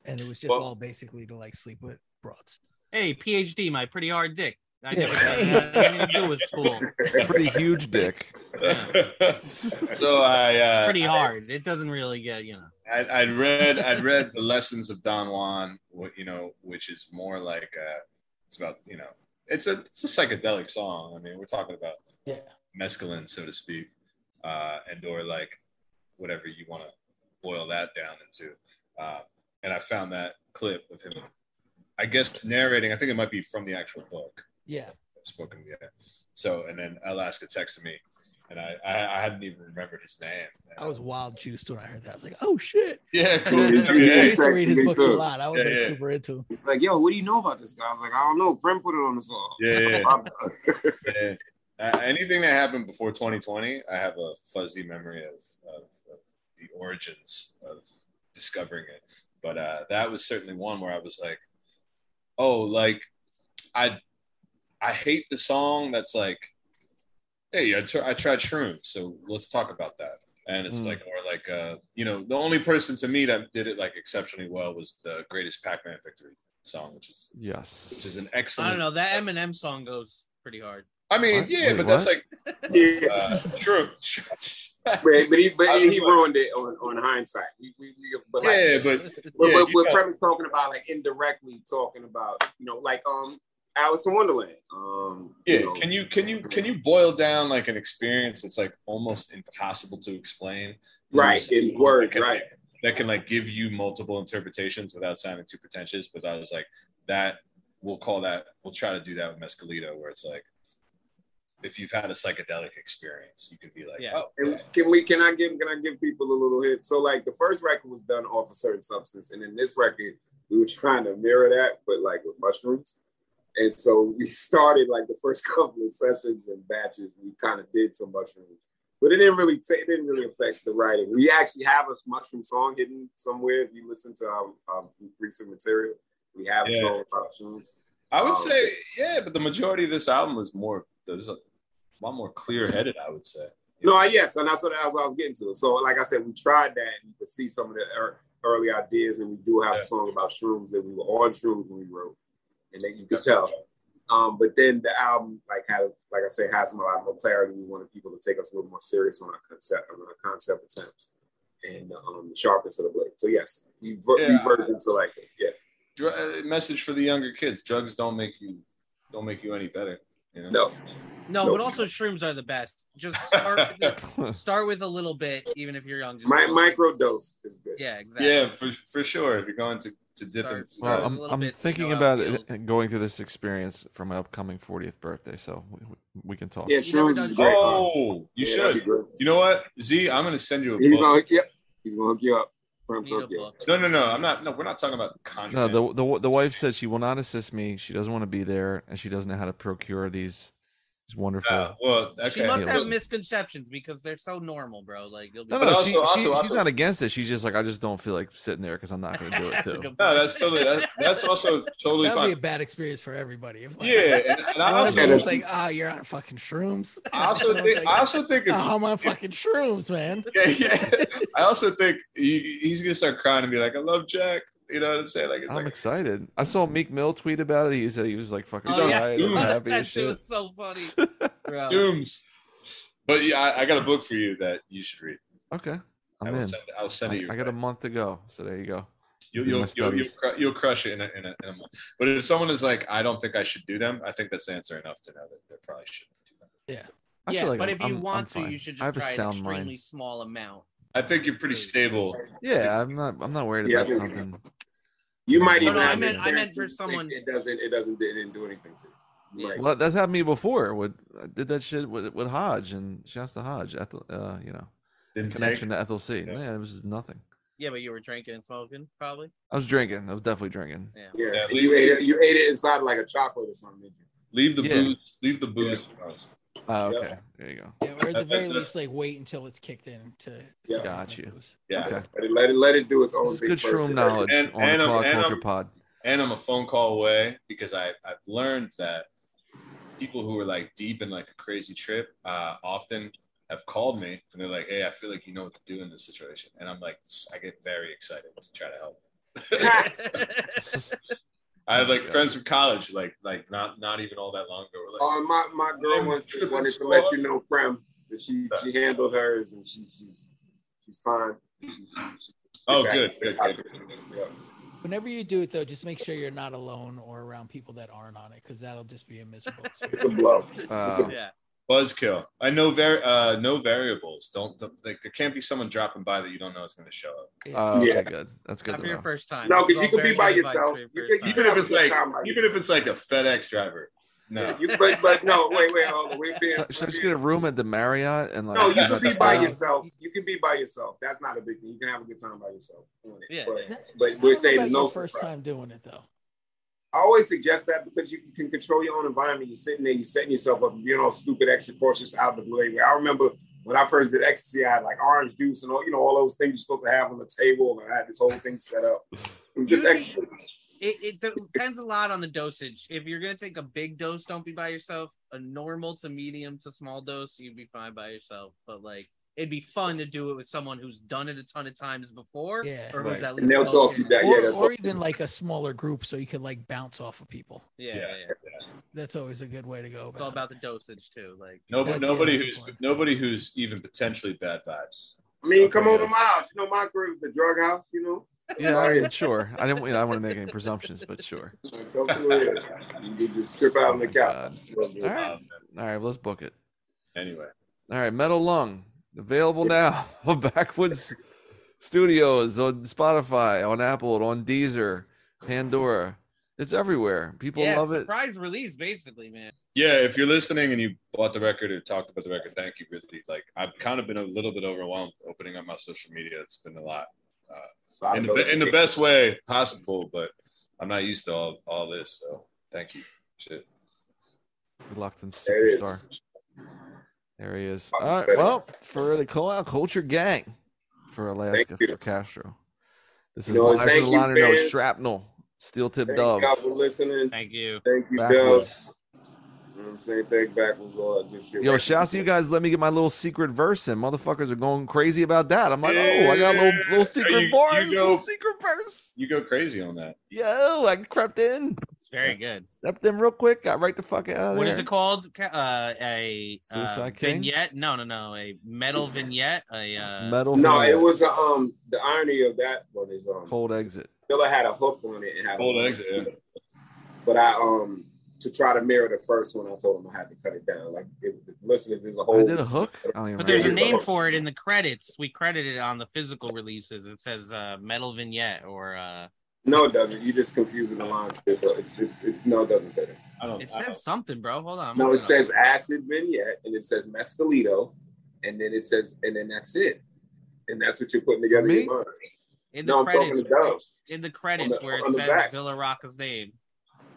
[0.05, 2.61] And it was just Well- all basically to like sleep with broads.
[2.93, 4.99] Hey phd my pretty hard dick I Yeah.
[5.07, 5.39] never had
[5.77, 6.79] anything to do with school.
[7.27, 8.33] Pretty huge dick.
[9.35, 11.51] so I uh, Pretty hard.
[11.51, 12.67] It doesn't really get, you know.
[12.93, 17.07] I, I'd read I'd read the lessons of Don Juan, wh- you know, which is
[17.11, 17.99] more like uh,
[18.47, 19.09] it's about you know
[19.49, 21.17] it's a it's a psychedelic song.
[21.17, 21.95] I mean, we're talking about
[22.25, 22.41] Yeah.
[22.81, 23.89] mescaline, so to speak,
[24.45, 25.51] uh, and or like
[26.19, 26.89] whatever you want to
[27.43, 28.53] boil that down into.
[29.01, 29.21] Uh,
[29.65, 31.15] and I found that clip of him,
[31.99, 32.93] I guess narrating.
[32.93, 34.91] I think it might be from the actual book Yeah.
[35.25, 35.91] spoken yet.
[36.35, 37.95] So and then Alaska texted me,
[38.51, 40.47] and I I, I hadn't even remembered his name.
[40.79, 42.11] I was wild juiced when I heard that.
[42.11, 43.01] I was like, oh shit.
[43.13, 43.61] Yeah, cool.
[43.65, 45.13] I Yeah, used to read his books too.
[45.13, 45.41] a lot.
[45.41, 45.87] I was Yeah, like yeah.
[45.87, 46.45] super into him.
[46.51, 47.85] He's like, yo, what do you know about this guy?
[47.89, 48.55] I was like, I don't know.
[48.55, 49.55] Brent put it on the song.
[49.61, 50.91] Yeah, yeah, yeah.
[51.15, 51.35] Yeah.
[51.79, 55.35] Uh, anything that happened before 2020, I have a fuzzy memory of,
[55.75, 56.19] of, of
[56.59, 57.79] the origins of
[58.33, 59.03] discovering it.
[59.43, 61.39] But uh, that was certainly one where I was like,
[62.39, 63.01] oh, like
[63.75, 63.99] I
[64.81, 66.39] I hate the song that's like,
[67.53, 70.19] hey, I, tr- I tried shrooms, so let's talk about that.
[70.49, 70.87] And it's Mm.
[70.87, 73.95] like, or like, uh, you know, the only person to me that did it like
[73.97, 76.33] exceptionally well was the Greatest Pac-Man Victory
[76.63, 77.93] song, which is Yes.
[77.97, 78.69] which is an excellent.
[78.69, 78.91] I don't know.
[78.93, 80.85] That Eminem song goes pretty hard.
[81.11, 81.51] I mean, What?
[81.51, 82.25] yeah, Wait, but that's like
[82.73, 83.09] Yeah.
[83.13, 83.89] uh, true.
[84.87, 87.43] But, but he but he like- ruined it on, on hindsight.
[87.61, 89.03] We, we, we, but like, yeah, but
[89.37, 92.77] But, yeah, but, you but got- Premise talking about like indirectly talking about you know
[92.79, 93.39] like um
[93.77, 94.55] Alice in Wonderland.
[94.73, 95.59] Um, yeah.
[95.59, 98.73] you know, Can you can you can you boil down like an experience that's like
[98.87, 100.77] almost impossible to explain?
[101.13, 102.43] right in words That can- right?
[102.85, 106.09] That can like give you multiple interpretations without sounding too pretentious.
[106.15, 106.67] But I was like,
[107.09, 107.39] that
[107.83, 108.45] we'll call that.
[108.63, 110.45] We'll try to do that with Mescalito, where it's like,
[111.63, 114.13] if you've had a psychedelic experience, you could be like, Yeah.
[114.17, 114.59] oh, And yeah.
[114.73, 116.85] can we can I give can I give people a little hit?
[116.85, 120.15] So like the first record was done off a certain substance, and in this record
[120.51, 122.97] we were trying to mirror that, but like with mushrooms.
[123.57, 127.15] And so we started like the first couple of sessions and batches.
[127.23, 128.61] We kind of did some mushrooms,
[129.01, 131.13] but it didn't really ta- it didn't really affect the writing.
[131.13, 133.63] We actually have a mushroom song hidden somewhere.
[133.63, 134.85] If you listen to our, our
[135.19, 135.95] recent material,
[136.35, 136.77] we have Yeah.
[136.77, 137.71] a song about mushrooms.
[138.13, 140.85] I would Um, say, yeah, but the majority of this album was more.
[141.07, 141.37] There's a
[142.03, 142.97] lot more clear-headed.
[143.07, 143.47] I would say.
[143.83, 145.55] No, I, yes, and that's what, that's what I was getting to.
[145.55, 148.17] So, like I said, we tried that, and you could see some of the ear-
[148.43, 149.79] early ideas, and we do have Yeah.
[149.81, 152.17] a song about shrooms that we were on shrooms when we wrote,
[152.73, 153.51] and that you could tell.
[154.09, 157.55] Um, but then the album, like had, like I say, has a lot more clarity.
[157.55, 160.15] We wanted people to take us a little more serious on our concept, on our
[160.25, 161.11] concept attempts,
[161.65, 163.11] and um, the sharpness of the blade.
[163.17, 164.39] So yes, we ver- Yeah.
[164.39, 165.11] reverted into like.
[165.39, 165.51] Yeah,
[165.97, 168.59] Dr- uh, message for the younger kids: drugs don't make you
[169.13, 169.99] don't make you any better.
[170.37, 170.49] You know?
[170.51, 170.69] no,
[171.29, 171.59] No, Nope.
[171.59, 172.75] but also shrooms are the best.
[172.97, 173.79] Just start with,
[174.17, 176.19] the, start with a little bit, even if you're young.
[176.19, 177.75] Just my micro dose is good.
[177.79, 178.27] Yeah, exactly.
[178.29, 179.39] Yeah, for for sure.
[179.39, 181.93] If you're going to to dip Start- into start Well, with a I'm, I'm thinking
[181.93, 185.81] about it, going through this experience for my upcoming 40th birthday, so we,
[186.25, 186.71] we can talk.
[186.71, 187.55] Yeah, You shrooms is great.
[187.55, 188.87] Oh, you Yeah, should.
[188.87, 190.09] You know what, Z?
[190.09, 191.01] I'm gonna send you a He's book.
[191.01, 191.47] gonna hook you up.
[191.85, 192.51] He's gonna hook you up.
[192.51, 192.56] Put him Need a hook you up.
[192.87, 193.31] Book.
[193.67, 194.07] No, no, no.
[194.07, 194.45] I'm not.
[194.45, 195.19] No, we're not talking about
[195.53, 197.77] No, the, the the wife said she will not assist me.
[197.77, 200.53] She doesn't want to be there, and she doesn't know how to procure these.
[201.09, 201.55] These wonderful.
[201.57, 202.31] Uh, well, okay.
[202.31, 202.73] She must Yeah.
[202.73, 205.07] have misconceptions because they're so normal, bro.
[205.07, 205.51] Like you'll be.
[205.53, 207.11] no, no, also- she, also- she, also- she's not against it.
[207.11, 209.39] She's just like, I just don't feel like sitting there because I'm not going to
[209.39, 209.83] do it That's too.
[209.83, 210.65] no, that's totally.
[210.65, 213.61] That's, that's also totally That'd be a bad experience for everybody.
[213.65, 216.39] If like, Yeah, and, and I also, them Yeah, was like, ah, you're on fucking
[216.39, 216.99] shrooms.
[217.13, 220.25] I also think, like, I also think if "Oh, I'm on fucking shrooms, man.
[220.35, 221.05] yeah, yeah.
[221.37, 224.81] I also think he, he's gonna start crying and be like, "I love Jack." You
[224.81, 225.29] know what I'm saying?
[225.31, 226.27] Like, it's I'm like, excited.
[226.37, 227.77] I saw Meek Mill tweet about it.
[227.77, 228.99] He said he was like fucking Oh, yeah.
[229.01, 230.09] tired and happy that as shit shit.
[230.09, 231.69] was so funny.
[231.71, 232.25] Dooms.
[233.07, 235.19] But yeah, I, I got a book for you that you should read.
[235.55, 235.79] Okay,
[236.21, 236.49] I I'm will in.
[236.49, 238.67] send, I'll send it I, your I got a month to go, so there you
[238.67, 238.87] go.
[239.33, 240.07] You'll, you'll, you'll, you'll,
[240.39, 241.71] you'll crush it in a, in, a, in a month.
[241.99, 244.49] But if someone is like, I don't think I should do them, I think that's
[244.49, 246.49] answer enough to know that they probably shouldn't do them.
[246.67, 246.87] Yeah.
[247.29, 248.51] I yeah, like but I'm- if you I'm- I'm want to, fine.
[248.51, 249.81] you should I just have a try an extremely mind.
[249.81, 250.63] small amount.
[250.97, 252.17] I think you're pretty stable.
[252.41, 253.17] Yeah, I'm not.
[253.21, 254.35] I'm not worried Yeah, about I something.
[255.27, 257.59] You might even no, I meant- I meant for someone- It doesn't.
[257.61, 258.01] It doesn't.
[258.01, 259.43] It didn't do anything to you.
[259.43, 260.75] You might- Well, that's happened to me before.
[260.75, 263.75] With I did that shit with, with Hodge and shouts to Hodge.
[263.75, 264.67] Ethel, uh, you know,
[265.15, 265.77] Didn't connection take.
[265.77, 266.21] to Ethel C.
[266.21, 266.35] Yeah.
[266.37, 267.21] Man, it was nothing.
[267.59, 269.31] Yeah, but you were drinking and smoking, probably.
[269.51, 270.09] I was drinking.
[270.09, 270.93] I was definitely drinking.
[270.97, 271.09] Yeah.
[271.15, 272.03] Yeah, Yeah, you ate it.
[272.03, 273.91] You ate it inside like a chocolate or something.
[274.33, 274.75] Leave the Yeah.
[274.75, 275.19] booze.
[275.23, 275.89] Leave the booze.
[276.61, 276.93] In the house.
[276.95, 277.07] Oh, Yeah.
[277.07, 277.19] okay.
[277.39, 277.73] There you go.
[277.83, 280.43] Yeah, or at the very least, like wait until it's kicked in to.
[280.67, 280.83] Yeah.
[280.83, 281.31] Got you.
[281.69, 281.85] Yeah.
[281.85, 282.03] Okay.
[282.15, 282.31] Let it.
[282.33, 282.57] Let it.
[282.57, 283.75] Let it do its own This thing good first.
[283.75, 285.69] shroom knowledge And- on and the I'm- Call Out Culture I'm- Pod.
[286.05, 289.07] and I'm a phone call away because I I've learned that
[289.99, 293.11] people who are like deep in like a crazy trip uh, often
[293.51, 295.83] have called me and they're like, "Hey, I feel like you know what to do
[295.83, 296.99] in this situation," and I'm like,
[297.35, 299.01] I get very excited to try to help.
[301.69, 304.79] I have like friends from college, like like not not even all that long ago.
[304.85, 308.21] Were like, Uh, my my girl wants wanted to so let you know, Prem, that
[308.21, 310.27] she she handled hers and she she's
[310.87, 311.35] she's fine.
[311.63, 311.85] She, she,
[312.21, 312.33] she,
[312.69, 312.95] Oh, back.
[312.95, 313.65] good, good, good.
[314.83, 317.91] Whenever you do it, though, just make sure you're not alone or around people that
[317.93, 320.21] aren't on it, because that'll just be a miserable It's a experience.
[320.21, 320.47] blow.
[320.57, 321.29] It's a- Uh, yeah.
[321.69, 322.25] Buzzkill.
[322.41, 324.31] I know very uh, no variables.
[324.33, 326.93] Don't like there can't be someone dropping by that you don't know is going to
[326.97, 327.31] show up.
[327.55, 328.03] uh, okay, Yeah.
[328.03, 328.29] good.
[328.47, 329.49] That's good Not for your first time.
[329.49, 330.79] No, because you all could be by yourself.
[330.79, 331.31] You first could- time.
[331.31, 331.93] Even if it's like
[332.27, 333.91] even if it's like a FedEx driver.
[334.29, 334.57] No.
[334.59, 336.19] You, but but no, wait, wait, hold on.
[336.19, 338.59] We're being, Should, should I just get a room at the Marriott and like?
[338.59, 339.87] no, you can be by yourself.
[340.01, 340.97] You can be by yourself.
[341.01, 341.71] That's not a big thing.
[341.71, 342.85] You can have a good time by yourself.
[343.05, 343.35] doing it.
[343.35, 343.45] Yeah.
[343.47, 345.33] But, but we're saying no first surprise.
[345.35, 346.03] time doing it though.
[346.93, 349.49] I always suggest that because you can control your own environment.
[349.49, 352.43] You're sitting there, you're setting yourself up, you're all stupid, extra cautious out of the
[352.43, 352.61] blue.
[352.61, 353.31] Anyway, I remember
[353.65, 356.17] when I first did ecstasy, I had like orange juice and all, you know, all
[356.17, 357.81] those things you're supposed to have on the table.
[357.81, 359.05] And I had this whole thing set up.
[359.57, 360.27] And just ecstasy.
[360.81, 362.87] It, it depends a lot on the dosage.
[362.91, 365.11] If you're gonna take a big dose, don't be by yourself.
[365.33, 368.53] A normal to medium to small dose, you'd be fine by yourself.
[368.67, 371.67] But like, it'd be fun to do it with someone who's done it a ton
[371.67, 372.91] of times before, Yeah.
[372.95, 373.25] or who's Right.
[373.25, 374.09] at least And they'll talk you trained.
[374.09, 374.23] back.
[374.25, 377.21] Yeah, or, that's or even like a smaller group so you could like bounce off
[377.21, 377.63] of people.
[377.77, 378.01] Yeah, Yeah.
[378.01, 378.67] yeah, yeah.
[378.95, 381.37] That's always a good way to go It's all about, about the dosage too.
[381.39, 382.81] Like, Nobody, nobody, who's, important.
[382.81, 385.17] nobody who's even potentially bad vibes.
[385.45, 386.11] I mean, come over yeah.
[386.11, 386.49] my house.
[386.55, 388.27] You know, my crib is the drug house, you know?
[388.59, 389.51] Yeah, I mean, sure.
[389.59, 389.85] I didn't.
[389.85, 391.53] You know, I don't want to make any presumptions, but sure.
[391.93, 392.63] Come to it.
[393.03, 394.53] You just trip out on the oh, couch.
[394.77, 395.39] All right,
[395.77, 395.97] all right.
[396.01, 396.55] Let's book it.
[397.17, 397.49] anyway,
[397.91, 398.85] All right, Metal Lung
[399.17, 401.15] available now on Backwoodz
[401.79, 405.05] Studios on Spotify, on Apple, on Deezer,
[405.47, 406.17] Pandora.
[406.59, 407.35] It's everywhere.
[407.39, 408.01] People yeah, love it.
[408.01, 409.53] surprise release, basically, man.
[409.75, 409.93] yeah.
[409.93, 412.87] If you're listening and you bought the record or talked about the record, thank you,
[412.91, 413.23] really.
[413.29, 416.41] Like I've kind of been a little bit overwhelmed opening up my social media.
[416.41, 417.09] It's been a lot
[417.51, 420.31] uh, in the in the best way possible, but
[420.81, 422.23] I'm not used to all all this.
[422.25, 423.03] So thank you.
[423.37, 423.67] Shit.
[424.95, 426.01] Reluctant There it superstar.
[427.39, 427.45] Is.
[427.47, 427.93] There he is.
[428.01, 428.29] All right.
[428.37, 430.55] Well, for the call out culture gang
[431.13, 432.57] for Alaska for Castro.
[433.35, 434.69] This You is know, live for the liner notes.
[434.71, 435.25] Shrapnel,
[435.57, 436.43] steel tip Thank dove.
[436.43, 437.29] y'all for listening.
[437.31, 437.81] Thank you.
[437.85, 438.33] Thank you, Dubs.
[438.33, 438.91] Backwoodz.
[439.77, 440.25] You know I'm saying?
[440.31, 440.97] Thank Backwoodz.
[440.97, 441.63] All that good shit.
[441.63, 442.49] Yo, shout out to you guys.
[442.49, 443.99] Let me get my little secret verse in.
[443.99, 445.71] Motherfuckers are going crazy about that.
[445.73, 448.55] I'm like, oh, I got a little little secret You- you bars, go- little secret
[448.63, 449.13] verse.
[449.17, 450.17] You go crazy on that.
[450.31, 452.71] Yo, I crept in, It's very That's- good.
[452.71, 454.73] stepped in real quick, got right the fuck out of What there.
[454.73, 455.29] is it called?
[455.39, 457.43] Uh, a uh, Suicide King?
[457.43, 457.75] vignette?
[457.75, 458.35] No, no, no.
[458.35, 459.65] A metal vignette.
[459.73, 460.57] A uh, Metal.
[460.57, 464.09] No, Fingers, it was um the irony of that one is um cold exit.
[464.29, 466.25] Miller had a hook on it and had a Cold exit, yeah.
[467.25, 468.05] But I um
[468.41, 470.67] to try to mirror the first one, I told him I had to cut it
[470.67, 470.93] down.
[470.93, 472.41] Like if the listeners, there's a whole.
[472.41, 472.93] I did a hook.
[473.15, 475.17] I don't even But there's a name for it in the credits.
[475.19, 477.07] We credited it on the physical releases.
[477.07, 479.29] It says uh, metal vignette or uh,
[479.69, 480.23] No, it doesn't.
[480.23, 481.43] You're just confusing the lines.
[481.45, 483.17] It's, it's, it's, it's no, it doesn't say that.
[483.43, 483.61] I don't.
[483.61, 484.63] it I don't- says something, bro.
[484.63, 484.91] Hold on.
[484.91, 485.27] I'm No, looking it up.
[485.29, 487.93] says acid vignette, and it says mescalito,
[488.45, 490.03] and then it says, and then that's it,
[490.69, 492.07] and that's what you're putting together in your mind.
[492.75, 493.43] in the no, I'm talking credits.
[493.43, 493.81] to Dub.
[494.09, 495.51] in the credits the- where it says back.
[495.51, 496.53] Zilla Rocca's name.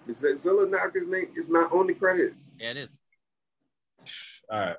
[0.08, 2.36] It says Zilla Rocca's name is not on the credits.
[2.60, 2.98] Yeah, it is.
[4.52, 4.76] All right.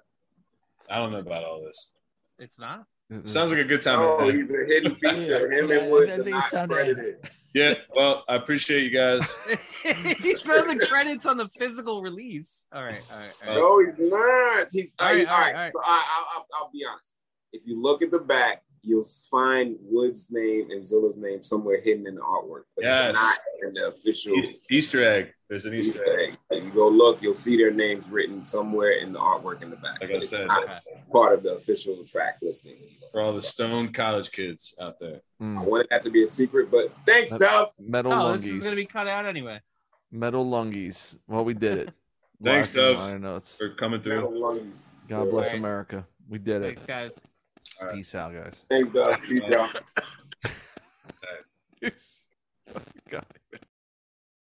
[0.91, 1.95] I don't know about all this.
[2.41, 2.85] It's not.
[3.23, 4.01] Sounds like a good time.
[4.01, 5.53] Oh, to he's a hidden feature.
[5.53, 7.17] Yeah, Him yeah, and Woods are not credited.
[7.55, 7.75] Yeah.
[7.95, 9.37] Well, I appreciate you guys.
[9.83, 12.67] he said the credits on the physical release.
[12.73, 13.57] All right, all right, all right.
[13.57, 14.67] No, he's not.
[14.73, 15.33] He's All all right, right.
[15.33, 15.73] all right, all right.
[15.73, 17.15] So I, I, I'll, I'll be honest.
[17.53, 22.07] If you look at the back, you'll find Wood's name and Zilla's name somewhere hidden
[22.07, 23.11] in the artwork, but Yes.
[23.11, 24.35] it's not in the official
[24.71, 25.33] Easter egg.
[25.51, 26.29] There's an Easter Easter egg.
[26.31, 26.39] egg.
[26.59, 29.77] If you go look, you'll see their names written somewhere in the artwork in the
[29.77, 30.01] back.
[30.01, 30.47] Like but I it's said.
[30.47, 32.77] not part of the official track listing.
[33.11, 35.21] For all the stone college kids out there.
[35.41, 35.65] I Mm.
[35.65, 37.73] wanted that to be a secret, but thanks, That- Dub.
[37.81, 39.61] Metal No, this is gonna be cut out anyway.
[40.13, 41.19] Metal lungies.
[41.27, 41.91] Well, we did it.
[42.45, 43.59] Thanks, Live from the Dubs, liner notes.
[43.59, 44.39] For coming Metal through.
[44.39, 44.87] lungs.
[45.09, 45.59] God bless Right.
[45.59, 46.07] America.
[46.29, 46.79] We did it.
[46.79, 47.21] Thanks, guys.
[47.81, 47.97] All right.
[47.97, 48.65] Peace out, guys.
[48.71, 49.21] Thanks, Dub.
[49.23, 49.83] Peace out.
[51.81, 52.25] Peace.